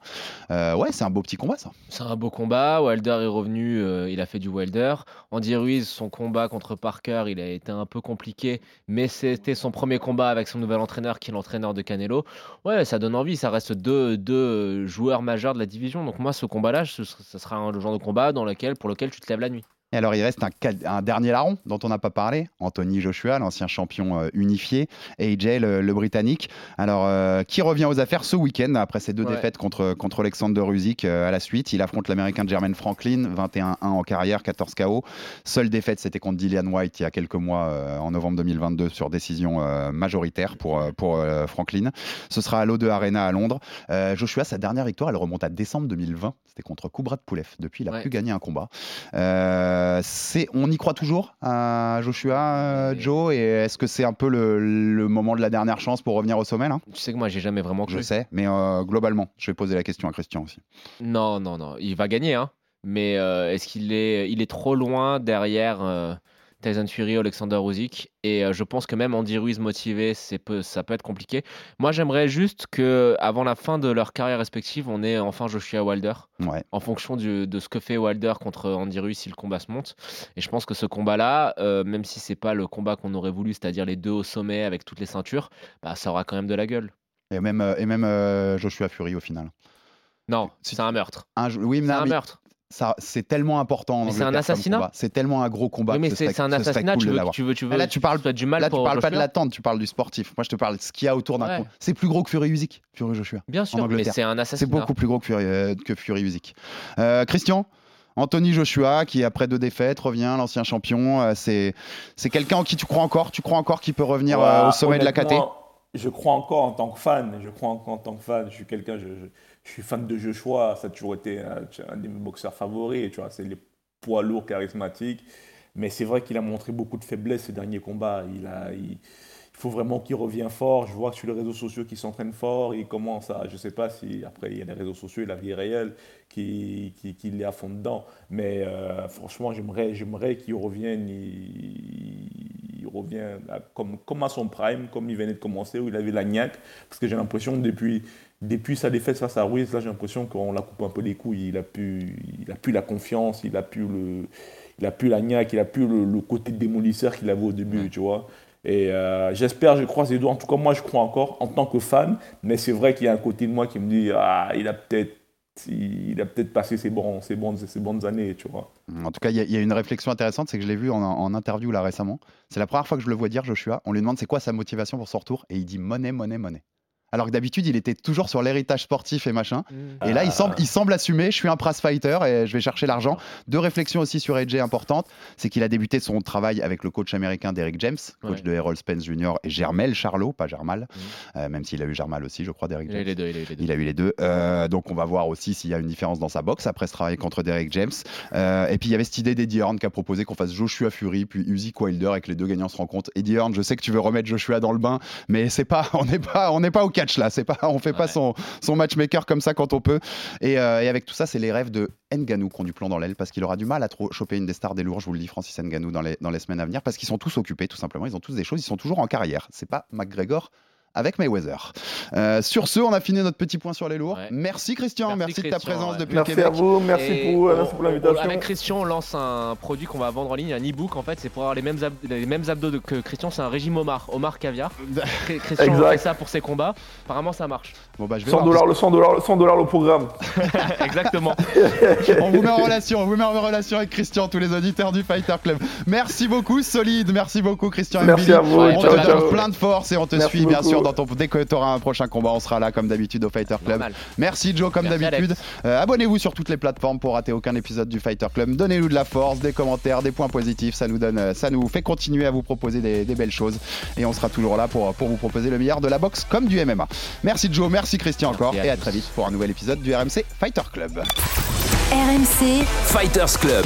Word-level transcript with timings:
Euh, 0.52 0.76
ouais, 0.76 0.90
c'est 0.92 1.04
un 1.04 1.10
beau 1.10 1.22
petit 1.22 1.38
combat 1.38 1.58
ça. 1.58 1.72
C'est 1.90 2.04
un 2.04 2.16
beau 2.16 2.30
combat. 2.30 2.82
Wilder 2.84 3.20
est 3.24 3.26
revenu, 3.28 3.80
euh, 3.82 4.10
il 4.10 4.22
a 4.22 4.26
fait 4.26 4.40
du 4.40 4.48
Wilder. 4.50 4.96
Andy 5.32 5.56
Ruiz, 5.56 5.88
son 5.88 6.10
combat 6.10 6.48
contre 6.48 6.76
Parker, 6.76 7.26
il 7.28 7.40
a 7.40 7.48
été 7.48 7.72
un 7.72 7.86
peu 7.86 8.02
compliqué, 8.02 8.62
mais 8.88 9.08
c'était 9.08 9.56
son 9.56 9.72
premier 9.72 10.00
combat 10.00 10.30
avec 10.30 10.48
son 10.48 10.60
nouvel 10.60 10.80
entraîneur 10.80 11.20
qui 11.20 11.32
est 11.32 11.34
l'entraîneur 11.34 11.74
de 11.74 11.82
Canelo. 11.82 12.24
Ouais, 12.66 12.86
ça 12.86 13.00
donne 13.00 13.16
envie. 13.16 13.38
Ça 13.38 13.50
reste 13.50 13.74
deux, 13.74 14.18
deux 14.18 14.86
joueurs 14.88 15.22
majeurs 15.22 15.54
de 15.54 15.60
la 15.60 15.66
division. 15.66 16.06
Donc 16.06 16.20
moi, 16.20 16.34
ce 16.34 16.46
combat-là, 16.46 16.86
ce, 16.86 17.04
sera- 17.04 17.56
un- 17.58 17.72
le 17.72 17.80
genre 17.80 17.94
de 17.98 18.04
combat 18.04 18.32
dans 18.34 18.46
lequel, 18.46 18.76
pour 18.76 18.90
lequel 18.90 19.10
tu 19.12 19.20
te 19.20 19.28
lèves 19.30 19.40
la 19.40 19.50
nuit. 19.50 19.64
Et 19.92 19.98
alors, 19.98 20.14
il 20.16 20.24
reste 20.24 20.40
un, 20.44 21.02
dernier 21.02 21.32
larron 21.32 21.58
dont 21.66 21.80
on 21.84 21.90
n'a 21.90 22.00
pas 22.00 22.10
parlé, 22.10 22.50
Anthony 22.60 23.00
Joshua, 23.02 23.40
l'ancien 23.40 23.68
champion 23.68 24.20
euh, 24.20 24.30
unifié, 24.34 24.90
et 25.20 25.34
AJ, 25.34 25.60
le, 25.62 25.82
le 25.82 25.94
Britannique, 25.94 26.50
alors 26.78 27.06
euh, 27.06 27.44
qui 27.44 27.62
revient 27.62 27.86
aux 27.86 28.00
affaires 28.00 28.26
ce 28.26 28.36
week-end 28.36 28.76
après 28.76 29.00
ses 29.00 29.14
deux 29.14 29.24
Ouais. 29.24 29.36
défaites 29.36 29.58
contre, 29.58 29.94
contre 29.94 30.20
Alexander 30.22 30.64
Usyk 30.70 31.06
euh, 31.06 31.28
à 31.28 31.32
la 31.32 31.40
suite? 31.40 31.72
Il 31.72 31.82
affronte 31.82 32.08
l'Américain 32.10 32.44
Jermaine 32.48 32.76
Franklin, 32.76 33.30
21-1 33.36 33.76
en 33.82 34.02
carrière, 34.04 34.44
14 34.44 34.74
KO. 34.76 35.04
Seule 35.46 35.70
défaite, 35.70 36.00
c'était 36.00 36.20
contre 36.20 36.38
Dillian 36.38 36.66
White 36.68 37.00
il 37.00 37.04
y 37.04 37.06
a 37.06 37.12
quelques 37.12 37.36
mois, 37.36 37.68
euh, 37.70 37.98
en 38.00 38.12
novembre 38.12 38.38
2022, 38.38 38.90
sur 38.90 39.10
décision 39.10 39.60
majoritaire 39.94 40.58
pour, 40.58 40.82
pour 40.98 41.24
Franklin. 41.48 41.92
Ce 42.30 42.42
sera 42.42 42.62
à 42.62 42.66
l'O2 42.66 42.90
Arena 42.90 43.26
à 43.26 43.32
Londres. 43.32 43.60
Joshua, 44.16 44.44
sa 44.44 44.58
dernière 44.58 44.86
victoire, 44.86 45.10
elle 45.10 45.16
remonte 45.16 45.44
à 45.44 45.50
décembre 45.50 45.88
2020. 45.88 46.34
C'était 46.48 46.64
contre 46.64 46.90
Kubrat 46.90 47.18
Pulev. 47.26 47.48
Depuis, 47.60 47.84
il 47.84 47.88
n'a 47.88 47.94
Ouais. 47.96 48.02
plus 48.02 48.10
gagné 48.10 48.32
un 48.32 48.40
combat. 48.40 48.70
Euh, 49.14 49.75
c'est, 50.04 50.48
on 50.54 50.70
y 50.72 50.78
croit 50.78 50.94
toujours 50.94 51.36
à 51.42 52.00
Joshua, 52.02 52.38
euh, 52.40 52.94
Et- 52.96 53.00
Joe, 53.00 53.34
et 53.34 53.38
est-ce 53.40 53.78
que 53.78 53.88
c'est 53.88 54.04
un 54.04 54.14
peu 54.14 54.28
le, 54.30 54.60
le 54.94 55.08
moment 55.08 55.36
de 55.36 55.42
la 55.42 55.50
dernière 55.50 55.80
chance 55.80 56.02
pour 56.02 56.16
revenir 56.16 56.38
au 56.38 56.44
sommet 56.44 56.70
là? 56.70 56.80
Tu 56.94 57.00
sais 57.00 57.12
que 57.14 57.18
moi, 57.18 57.30
j'ai 57.30 57.40
jamais 57.40 57.62
vraiment 57.62 57.86
Je 57.88 57.96
cru. 57.96 58.04
sais, 58.04 58.28
mais 58.32 58.48
euh, 58.48 58.84
globalement, 58.84 59.28
je 59.38 59.52
vais 59.52 59.56
poser 59.56 59.76
la 59.76 59.84
question 59.84 60.08
à 60.08 60.12
Christian 60.12 60.44
aussi. 60.44 60.60
Non, 61.02 61.40
non, 61.40 61.58
non. 61.58 61.76
Il 61.80 61.96
va 61.96 62.08
gagner, 62.08 62.34
hein. 62.36 62.50
Mais 62.84 63.18
euh, 63.18 63.52
est-ce 63.52 63.68
qu'il 63.68 63.92
est, 63.92 64.30
il 64.32 64.42
est 64.42 64.50
trop 64.50 64.76
loin 64.76 65.20
derrière 65.20 65.80
euh, 65.82 66.14
Tyson 66.66 66.88
Fury, 66.88 67.16
Alexander 67.18 67.60
Usyk 67.64 68.10
Et 68.24 68.44
euh, 68.44 68.52
je 68.52 68.64
pense 68.64 68.88
que 68.88 68.96
même 68.96 69.14
Andy 69.14 69.38
Ruiz 69.38 69.60
motivé, 69.60 70.14
peu, 70.44 70.64
ça 70.64 70.84
peut 70.84 70.96
être 70.96 71.04
compliqué. 71.04 71.44
Moi, 71.78 71.92
j'aimerais 71.92 72.28
juste 72.28 72.66
que, 72.72 73.16
avant 73.20 73.44
la 73.44 73.54
fin 73.54 73.78
de 73.78 73.88
leur 73.88 74.14
carrière 74.14 74.40
respective, 74.40 74.90
on 74.90 75.04
ait 75.04 75.20
enfin 75.20 75.48
Joshua 75.48 75.84
Wilder, 75.84 76.14
Ouais. 76.40 76.64
en 76.72 76.80
fonction 76.80 77.16
du- 77.18 77.46
de 77.46 77.60
ce 77.60 77.70
que 77.70 77.80
fait 77.80 77.98
Wilder 77.98 78.34
contre 78.42 78.72
Andy 78.72 79.00
Ruiz 79.00 79.18
si 79.18 79.30
le 79.30 79.36
combat 79.36 79.60
se 79.60 79.72
monte. 79.72 79.96
Et 80.36 80.42
je 80.42 80.50
pense 80.50 80.66
que 80.66 80.74
ce 80.74 80.88
combat-là, 80.88 81.54
euh, 81.60 81.84
même 81.84 82.04
si 82.04 82.20
c'est 82.20 82.36
pas 82.36 82.56
le 82.56 82.66
combat 82.68 82.96
qu'on 82.96 83.14
aurait 83.14 83.30
voulu, 83.32 83.54
c'est-à-dire 83.54 83.86
les 83.86 83.96
deux 83.96 84.10
au 84.12 84.24
sommet 84.24 84.64
avec 84.64 84.86
toutes 84.86 85.00
les 85.00 85.06
ceintures, 85.06 85.50
bah, 85.84 85.96
ça 85.96 86.10
aura 86.10 86.24
quand 86.24 86.36
même 86.36 86.48
de 86.48 86.56
la 86.56 86.66
gueule. 86.66 86.92
Et 87.32 87.40
même, 87.40 87.62
euh, 87.62 87.76
et 87.78 87.86
même 87.86 88.04
euh, 88.04 88.58
Joshua 88.58 88.90
Fury 88.90 89.14
au 89.16 89.20
final. 89.20 89.52
Non, 90.28 90.50
c'est 90.64 90.80
un 90.80 90.92
meurtre. 90.92 91.28
Un, 91.36 91.56
oui, 91.58 91.82
mais 91.82 91.88
C'est 91.88 91.94
non, 91.94 92.00
un 92.00 92.04
mais 92.06 92.10
meurtre. 92.10 92.42
Ça, 92.70 92.96
c'est 92.98 93.28
tellement 93.28 93.60
important. 93.60 94.10
c'est 94.12 94.24
un 94.24 94.34
assassinat. 94.34 94.90
C'est 94.94 95.10
tellement 95.14 95.44
un 95.44 95.50
gros 95.50 95.70
combat. 95.70 95.94
Oui, 95.94 96.00
mais 96.00 96.10
ce 96.10 96.16
c'est 96.16 96.34
c'est 96.34 96.42
un 96.42 96.52
assassinat. 96.52 96.94
cool 96.94 97.02
tu, 97.04 97.10
veux, 97.10 97.20
tu 97.32 97.44
veux, 97.44 97.54
tu 97.54 97.66
veux, 97.66 97.78
là, 97.78 97.88
tu 97.88 98.00
parles, 98.00 98.20
du 98.34 98.46
mal 98.46 98.62
là, 98.62 98.68
tu 98.68 98.72
pour 98.72 98.84
parles 98.84 99.00
pas 99.00 99.12
de 99.12 99.16
l'attente, 99.18 99.52
tu 99.52 99.62
parles 99.62 99.80
du 99.80 99.86
sportif. 99.88 100.34
Moi, 100.38 100.44
je 100.44 100.50
te 100.50 100.56
parle 100.56 100.78
de 100.78 100.82
ce 100.82 100.92
qu'il 100.92 101.06
y 101.06 101.10
a 101.10 101.16
autour 101.16 101.38
d'un 101.40 101.48
Ouais. 101.48 101.58
combat. 101.58 101.70
C'est 101.80 101.94
plus 101.94 102.08
gros 102.08 102.24
que 102.24 102.30
Fury 102.30 102.50
Usyk, 102.50 102.82
Fury 102.96 103.14
Joshua. 103.16 103.40
Bien 103.48 103.66
sûr, 103.66 103.88
mais 103.88 104.04
c'est 104.04 104.24
un 104.24 104.34
C'est 104.36 104.42
assassinat. 104.42 104.70
beaucoup 104.80 104.94
plus 104.96 105.08
gros 105.08 105.20
que 105.20 105.26
Fury, 105.26 105.44
euh, 105.46 105.76
que 105.86 105.94
Fury 105.96 106.22
Usyk. 106.24 106.56
Euh, 106.98 107.24
Christian, 107.26 107.66
Anthony 108.16 108.52
Joshua, 108.54 109.06
qui 109.06 109.24
après 109.24 109.48
deux 109.48 109.60
défaites 109.60 110.00
revient, 110.00 110.34
l'ancien 110.38 110.64
champion. 110.64 111.22
euh, 111.22 111.34
c'est 111.36 111.76
c'est 112.16 112.30
quelqu'un 112.30 112.58
en 112.58 112.64
qui 112.64 112.76
tu 112.78 112.86
crois 112.86 113.04
encore 113.04 113.32
Tu 113.32 113.42
crois 113.42 113.58
encore 113.58 113.80
qu'il 113.82 113.94
peut 113.94 114.04
revenir 114.04 114.40
euh, 114.40 114.64
Ouais, 114.64 114.68
au 114.70 114.72
sommet 114.72 114.98
de 115.00 115.06
la 115.06 115.12
KT 115.14 115.34
Je 115.94 116.10
crois 116.10 116.34
encore 116.34 116.64
en 116.64 116.72
tant 116.72 116.90
que 116.90 117.00
fan. 117.00 117.40
Je 117.44 117.50
crois 117.50 117.70
encore 117.70 117.94
en 117.94 117.98
tant 117.98 118.16
que 118.16 118.24
fan. 118.24 118.48
Je 118.50 118.56
suis 118.56 118.66
quelqu'un, 118.66 118.98
je, 118.98 119.04
je- 119.08 119.30
je 119.66 119.72
suis 119.72 119.82
fan 119.82 120.08
de 120.08 120.18
Joshua. 120.18 120.78
Ça 120.80 120.88
a 120.88 120.90
toujours 120.90 121.16
été 121.16 121.40
un, 121.40 121.68
un 121.90 121.98
de 121.98 122.08
mes 122.08 122.20
boxeurs 122.20 122.54
favoris. 122.54 123.12
Tu 123.12 123.20
vois, 123.20 123.30
c'est 123.30 123.44
les 123.44 123.58
poids 124.00 124.24
lourds 124.24 124.46
charismatiques. 124.46 125.24
Mais 125.76 125.90
c'est 125.90 126.06
vrai 126.06 126.22
qu'il 126.22 126.38
a 126.38 126.42
montré 126.42 126.72
beaucoup 126.72 126.98
de 126.98 127.04
faiblesses 127.04 127.44
ces 127.44 127.54
derniers 127.54 127.80
combats. 127.80 128.24
Il 128.34 128.48
a, 128.48 128.72
il, 128.74 128.98
faut 129.58 129.70
vraiment 129.70 130.02
qu'il 130.02 130.16
revienne 130.16 130.50
fort. 130.50 130.86
Je 130.86 130.94
vois 130.94 131.12
que 131.12 131.18
sur 131.18 131.28
les 131.28 131.34
réseaux 131.34 131.54
sociaux 131.54 131.86
qu'il 131.86 131.98
s'entraîne 131.98 132.34
fort. 132.34 132.76
Il 132.76 132.88
commence 132.88 133.30
à, 133.30 133.48
je 133.50 133.58
sais 133.58 133.72
pas 133.72 133.90
si 133.90 134.24
après 134.26 134.52
il 134.52 134.58
y 134.60 134.62
a 134.62 134.66
les 134.66 134.74
réseaux 134.74 134.94
sociaux 134.94 135.24
et 135.24 135.26
la 135.26 135.36
vie 135.36 135.54
réelle 135.54 135.96
qui, 136.30 136.94
qui, 136.98 137.16
qui 137.16 137.30
est 137.30 137.44
à 137.44 137.52
fond 137.52 137.70
dedans. 137.70 138.06
Mais 138.30 138.64
euh, 138.64 139.08
franchement, 139.08 139.54
j'aimerais, 139.54 139.96
j'aimerais 139.96 140.38
qu'il 140.38 140.56
revienne. 140.56 141.08
Il, 141.10 142.30
il 142.86 142.88
revient 142.88 143.38
comme, 143.74 143.98
comme 144.00 144.24
à 144.24 144.30
son 144.30 144.48
prime, 144.48 144.88
comme 144.92 145.10
il 145.10 145.18
venait 145.18 145.34
de 145.34 145.40
commencer, 145.40 145.80
où 145.80 145.88
il 145.88 145.96
avait 145.96 146.12
la 146.12 146.24
niaque. 146.24 146.60
Parce 146.90 147.00
que 147.00 147.08
j'ai 147.08 147.16
l'impression, 147.16 147.58
depuis, 147.58 148.04
depuis 148.48 148.76
sa 148.78 148.90
défaite 148.90 149.18
face 149.18 149.38
à 149.38 149.44
Ruiz, 149.44 149.72
là, 149.74 149.80
j'ai 149.80 149.88
l'impression 149.90 150.26
qu'on 150.26 150.52
la 150.54 150.62
coupe 150.62 150.82
un 150.84 150.90
peu 150.90 151.02
les 151.02 151.16
couilles. 151.16 151.50
Il 151.50 151.58
a 151.58 151.64
plus, 151.64 152.16
il 152.42 152.52
a 152.52 152.56
plus 152.56 152.72
la 152.72 152.82
confiance, 152.82 153.44
il 153.44 153.56
a 153.58 153.62
plus 153.62 153.88
le, 153.88 154.28
il 154.80 154.86
a 154.86 154.92
plus 154.92 155.10
la 155.10 155.22
niaque, 155.22 155.54
il 155.54 155.60
a 155.60 155.66
plus 155.66 155.88
le, 155.88 156.06
le 156.06 156.22
côté 156.22 156.52
démolisseur 156.52 157.16
qu'il 157.16 157.30
avait 157.30 157.44
au 157.46 157.52
début, 157.54 157.90
tu 157.90 158.00
vois. 158.00 158.28
Et 158.64 158.90
euh, 158.92 159.34
j'espère, 159.36 159.78
je 159.78 159.84
croise 159.86 160.10
les 160.12 160.18
doigts. 160.20 160.32
En 160.32 160.36
tout 160.38 160.48
cas, 160.48 160.56
moi, 160.58 160.74
je 160.74 160.82
crois 160.82 161.02
encore 161.02 161.38
en 161.42 161.48
tant 161.48 161.66
que 161.68 161.80
fan. 161.80 162.18
Mais 162.44 162.58
c'est 162.58 162.72
vrai 162.72 162.96
qu'il 162.96 163.06
y 163.06 163.10
a 163.10 163.14
un 163.14 163.18
côté 163.18 163.48
de 163.48 163.52
moi 163.54 163.68
qui 163.68 163.80
me 163.80 163.90
dit, 163.90 164.12
ah, 164.14 164.52
il 164.56 164.68
a 164.68 164.74
peut-être, 164.74 165.16
il 165.68 166.20
a 166.20 166.26
peut-être 166.26 166.52
passé 166.52 166.76
ses, 166.78 166.90
bons, 166.90 167.22
ses, 167.22 167.36
bonnes, 167.36 167.58
ses 167.58 167.80
bonnes 167.80 168.06
années, 168.06 168.36
tu 168.36 168.48
vois. 168.50 168.72
En 169.04 169.12
tout 169.12 169.20
cas, 169.22 169.30
il 169.30 169.38
y, 169.38 169.40
a- 169.40 169.44
il 169.44 169.52
y 169.52 169.58
a 169.58 169.62
une 169.62 169.72
réflexion 169.74 170.12
intéressante, 170.12 170.50
c'est 170.50 170.58
que 170.58 170.64
je 170.64 170.68
l'ai 170.68 170.76
vu 170.76 170.92
en, 170.92 171.02
en 171.02 171.34
interview 171.34 171.72
là 171.72 171.82
récemment. 171.82 172.20
C'est 172.50 172.60
la 172.60 172.68
première 172.68 172.88
fois 172.88 172.98
que 172.98 173.04
je 173.04 173.10
le 173.10 173.16
vois 173.16 173.30
dire, 173.30 173.44
Joshua. 173.46 173.82
On 173.86 173.94
lui 173.94 174.02
demande 174.02 174.18
c'est 174.20 174.26
quoi 174.26 174.40
sa 174.40 174.52
motivation 174.52 174.98
pour 174.98 175.08
son 175.08 175.20
retour? 175.20 175.46
Et 175.50 175.58
il 175.58 175.66
dit 175.66 175.78
monnaie, 175.78 176.12
monnaie, 176.12 176.38
monnaie. 176.38 176.64
Alors 177.16 177.28
que 177.28 177.32
d'habitude, 177.32 177.66
il 177.66 177.78
était 177.78 177.94
toujours 177.96 178.28
sur 178.28 178.42
l'héritage 178.44 178.84
sportif 178.84 179.26
et 179.26 179.32
machin. 179.32 179.64
Et 180.06 180.12
là, 180.12 180.26
il 180.26 180.34
semble, 180.34 180.54
il 180.58 180.68
semble 180.68 180.92
assumer 180.92 181.32
je 181.32 181.38
suis 181.38 181.48
un 181.48 181.56
prize 181.56 181.80
fighter 181.80 182.20
et 182.28 182.46
je 182.46 182.52
vais 182.52 182.60
chercher 182.60 182.88
l'argent. 182.88 183.16
Deux 183.48 183.58
réflexions 183.60 184.02
aussi 184.02 184.20
sur 184.20 184.36
AJ 184.36 184.56
importantes 184.56 185.08
c'est 185.38 185.48
qu'il 185.50 185.64
a 185.64 185.70
débuté 185.70 186.02
son 186.02 186.20
travail 186.20 186.62
avec 186.62 186.84
le 186.84 186.92
coach 186.92 187.14
américain 187.14 187.54
d'Eric 187.54 187.80
James, 187.80 187.96
coach 188.22 188.32
Ouais. 188.38 188.42
de 188.42 188.52
Errol 188.52 188.76
Spence 188.76 189.06
Jr. 189.06 189.36
et 189.46 189.50
Germel 189.50 189.96
Charlot, 189.96 190.34
pas 190.34 190.48
Germal, 190.48 190.90
euh, 191.38 191.48
même 191.48 191.64
s'il 191.64 191.82
a 191.82 191.86
eu 191.86 191.96
Germal 191.96 192.26
aussi, 192.26 192.44
je 192.44 192.52
crois, 192.52 192.68
d'Eric 192.68 192.90
Il 192.92 192.96
a 192.98 193.00
James. 193.00 193.04
eu 193.04 193.06
les 193.06 193.16
deux, 193.16 193.28
il 193.30 193.38
a 193.38 193.40
eu 193.40 193.46
les 193.48 193.56
deux. 193.56 193.64
Il 193.64 193.72
a 193.72 193.76
eu 193.76 193.84
les 193.86 193.94
deux. 193.94 194.14
Euh, 194.20 194.68
donc 194.68 194.92
on 194.92 194.94
va 194.96 195.06
voir 195.06 195.30
aussi 195.30 195.54
s'il 195.54 195.70
y 195.70 195.74
a 195.74 195.78
une 195.78 195.88
différence 195.88 196.20
dans 196.20 196.28
sa 196.28 196.42
boxe 196.42 196.68
après 196.68 196.88
ce 196.88 196.92
travail 196.94 197.16
contre 197.16 197.44
Derek 197.44 197.72
James. 197.72 197.92
Euh, 198.34 198.68
et 198.68 198.78
puis 198.78 198.90
il 198.90 198.92
y 198.92 198.96
avait 198.96 199.06
cette 199.06 199.20
idée 199.20 199.36
d'Eddie 199.36 199.60
Hearn 199.60 199.80
qui 199.80 199.86
a 199.86 199.90
proposé 199.90 200.26
qu'on 200.26 200.36
fasse 200.36 200.52
Joshua 200.52 200.90
Fury 200.90 201.26
puis 201.26 201.44
Usyk 201.48 201.80
Wilder 201.80 202.12
et 202.18 202.22
que 202.22 202.28
les 202.28 202.36
deux 202.36 202.48
gagnants 202.48 202.68
se 202.70 202.78
rencontrent. 202.78 203.10
Eddie 203.16 203.36
Hearn, 203.36 203.54
je 203.54 203.62
sais 203.62 203.78
que 203.78 203.82
tu 203.84 203.92
veux 203.92 204.00
remettre 204.02 204.28
Joshua 204.28 204.60
dans 204.60 204.74
le 204.74 204.80
bain, 204.80 205.00
mais 205.30 205.48
c'est 205.50 205.66
pas, 205.66 205.88
on 205.94 206.04
n'est 206.06 206.20
pas, 206.20 206.52
on 206.52 206.60
n'est 206.60 206.72
pas 206.72 206.84
au 206.84 206.90
catch 207.06 207.18
là. 207.18 207.30
C'est 207.30 207.44
pas, 207.44 207.58
on 207.64 207.80
fait 207.80 207.94
pas 207.94 208.08
son, 208.08 208.34
son 208.62 208.76
matchmaker 208.76 209.26
comme 209.26 209.42
ça 209.42 209.54
quand 209.54 209.74
on 209.74 209.82
peut. 209.82 210.00
Et, 210.42 210.60
euh, 210.60 210.82
et 210.82 210.88
avec 210.88 211.06
tout 211.06 211.14
ça, 211.14 211.26
c'est 211.26 211.40
les 211.40 211.52
rêves 211.52 211.72
de 211.72 211.92
Nganou 212.14 212.50
qui 212.50 212.62
ont 212.62 212.64
du 212.64 212.74
plomb 212.74 212.90
dans 212.90 213.00
l'aile 213.00 213.16
parce 213.16 213.32
qu'il 213.32 213.44
aura 213.44 213.58
du 213.58 213.66
mal 213.66 213.84
à 213.84 213.88
trop 213.88 214.12
choper 214.12 214.38
une 214.38 214.46
des 214.46 214.54
stars 214.54 214.76
des 214.76 214.84
lourds. 214.84 215.00
Je 215.00 215.06
vous 215.06 215.14
le 215.14 215.20
dis, 215.20 215.28
Francis 215.28 215.58
Nganou 215.58 215.92
dans 215.92 216.02
les, 216.02 216.18
dans 216.22 216.32
les 216.32 216.40
semaines 216.40 216.60
à 216.60 216.66
venir 216.66 216.82
parce 216.82 216.98
qu'ils 216.98 217.08
sont 217.08 217.18
tous 217.18 217.38
occupés 217.38 217.68
tout 217.68 217.78
simplement. 217.78 218.06
Ils 218.06 218.16
ont 218.16 218.20
tous 218.20 218.36
des 218.36 218.44
choses. 218.44 218.60
Ils 218.60 218.64
sont 218.64 218.78
toujours 218.78 219.00
en 219.00 219.08
carrière. 219.08 219.48
C'est 219.52 219.70
pas 219.70 219.88
McGregor 219.92 220.52
avec 220.96 221.20
Mayweather. 221.20 221.74
Euh, 222.16 222.42
sur 222.42 222.68
ce, 222.68 222.80
on 222.80 222.94
a 222.94 223.00
fini 223.02 223.22
notre 223.22 223.38
petit 223.38 223.58
point 223.58 223.74
sur 223.74 223.88
les 223.90 223.98
lourds. 223.98 224.18
Merci 224.32 224.74
Christian, 224.76 225.16
merci, 225.16 225.42
de 225.42 225.50
ta 225.50 225.60
présence 225.60 225.94
ouais. 225.94 226.00
depuis 226.00 226.16
Merci 226.16 226.32
le 226.32 226.36
Québec. 226.38 226.46
à 226.54 226.56
vous, 226.56 226.80
merci 226.80 227.12
Et 227.12 227.32
pour, 227.34 227.42
on- 227.44 227.48
merci 227.56 227.70
pour 227.72 227.80
on- 227.80 227.84
l'invitation. 227.84 228.24
Avec 228.24 228.40
Christian, 228.40 228.78
on 228.80 228.84
lance 228.86 229.14
un 229.14 229.56
produit 229.60 229.86
qu'on 229.86 230.00
va 230.00 230.10
vendre 230.10 230.32
en 230.32 230.36
ligne, 230.36 230.54
un 230.54 230.58
e-book 230.60 230.96
en 230.96 231.02
fait, 231.04 231.20
c'est 231.20 231.30
pour 231.30 231.44
avoir 231.44 231.56
les 231.56 231.62
mêmes, 231.62 231.84
ab- 231.84 231.94
les 232.10 232.26
mêmes 232.26 232.44
abdos 232.50 232.72
de- 232.72 232.78
que 232.80 232.96
Christian, 233.02 233.30
c'est 233.30 233.42
un 233.42 233.50
régime 233.50 233.78
Omar, 233.78 234.08
Omar 234.12 234.40
caviar. 234.40 234.72
Chr- 235.28 235.38
Christian 235.40 235.66
Exact. 235.74 235.90
fait 235.92 235.98
ça 235.98 236.14
pour 236.14 236.30
ses 236.30 236.42
combats, 236.42 236.74
apparemment 237.06 237.34
ça 237.34 237.48
marche. 237.48 237.74
Bon 238.00 238.06
bah 238.06 238.18
je 238.20 238.26
vais 238.26 238.32
100 238.32 238.38
voir, 238.38 238.46
dollars, 238.48 238.66
le 238.66 238.74
100 238.74 238.92
dollars, 238.92 239.22
100 239.22 239.38
dollars 239.38 239.56
le 239.58 239.66
programme. 239.66 240.08
Exactement. 240.80 241.34
on 242.22 242.30
vous 242.32 242.42
met 242.42 242.50
en 242.50 242.58
relation, 242.58 243.00
on 243.02 243.06
vous 243.06 243.16
met 243.16 243.24
en 243.24 243.32
relation 243.42 243.78
avec 243.78 243.90
Christian, 243.90 244.28
tous 244.28 244.40
les 244.40 244.54
auditeurs 244.54 244.92
du 244.92 245.04
Fighter 245.04 245.36
Club. 245.42 245.58
Merci 245.88 246.28
beaucoup, 246.28 246.62
solide, 246.62 247.12
merci 247.14 247.42
beaucoup 247.42 247.70
Christian. 247.70 248.02
Merci 248.04 248.24
Mbili. 248.24 248.34
à 248.38 248.42
vous, 248.42 248.60
On 248.60 248.82
ciao, 248.82 248.92
te 248.96 249.02
ciao. 249.02 249.20
donne 249.20 249.30
plein 249.30 249.50
de 249.50 249.56
force 249.56 249.92
et 249.92 249.98
on 249.98 250.08
te 250.08 250.16
Merci 250.16 250.38
suit 250.38 250.46
bien 250.46 250.62
sûr 250.62 250.82
dans 250.86 250.94
ton 250.94 251.06
dès 251.16 251.28
que 251.28 251.44
tu 251.44 251.56
auras 251.56 251.74
un 251.74 251.80
prochain 251.80 252.08
combat, 252.08 252.32
on 252.32 252.40
sera 252.40 252.60
là 252.60 252.72
comme 252.72 252.88
d'habitude 252.88 253.24
au 253.26 253.30
Fighter 253.30 253.56
Club. 253.58 253.80
Normal. 253.80 253.94
Merci 254.18 254.56
Joe 254.56 254.72
comme 254.72 254.88
d'habitude. 254.88 255.36
Euh, 255.66 255.82
Abonnez-vous 255.82 256.18
sur 256.18 256.34
toutes 256.34 256.50
les 256.50 256.58
plateformes 256.58 257.00
pour 257.00 257.14
rater 257.14 257.32
aucun 257.32 257.56
épisode 257.56 257.90
du 257.90 258.00
Fighter 258.00 258.28
Club. 258.34 258.56
Donnez-nous 258.56 258.90
de 258.90 258.94
la 258.94 259.06
force, 259.06 259.40
des 259.40 259.52
commentaires, 259.54 260.02
des 260.02 260.12
points 260.12 260.30
positifs, 260.30 260.76
ça 260.76 260.88
nous 260.88 260.98
donne, 260.98 261.18
euh, 261.18 261.34
ça 261.34 261.50
nous 261.50 261.68
fait 261.68 261.82
continuer 261.82 262.26
à 262.26 262.32
vous 262.32 262.44
proposer 262.44 262.82
des, 262.82 263.04
des 263.06 263.16
belles 263.16 263.32
choses 263.32 263.58
et 263.98 264.06
on 264.06 264.14
sera 264.14 264.30
toujours 264.30 264.58
là 264.58 264.68
pour, 264.68 264.94
pour 264.94 265.08
vous 265.08 265.18
proposer 265.18 265.50
le 265.50 265.58
meilleur 265.58 265.82
de 265.82 265.88
la 265.88 265.98
boxe 265.98 266.26
comme 266.30 266.48
du 266.48 266.64
MMA. 266.64 266.88
Merci 267.24 267.50
Joe, 267.52 267.70
merci 267.72 267.98
Christian 267.98 268.32
encore 268.32 268.54
Merci 268.54 268.68
à 268.70 268.72
et 268.72 268.74
à 268.74 268.76
tous. 268.76 268.82
très 268.82 268.92
vite 268.92 269.06
pour 269.16 269.28
un 269.28 269.32
nouvel 269.32 269.50
épisode 269.52 269.82
du 269.82 269.94
RMC 269.96 270.24
Fighter 270.40 270.62
Club. 270.72 271.04
RMC, 271.92 272.66
Fighters 272.86 273.40
Club. 273.40 273.66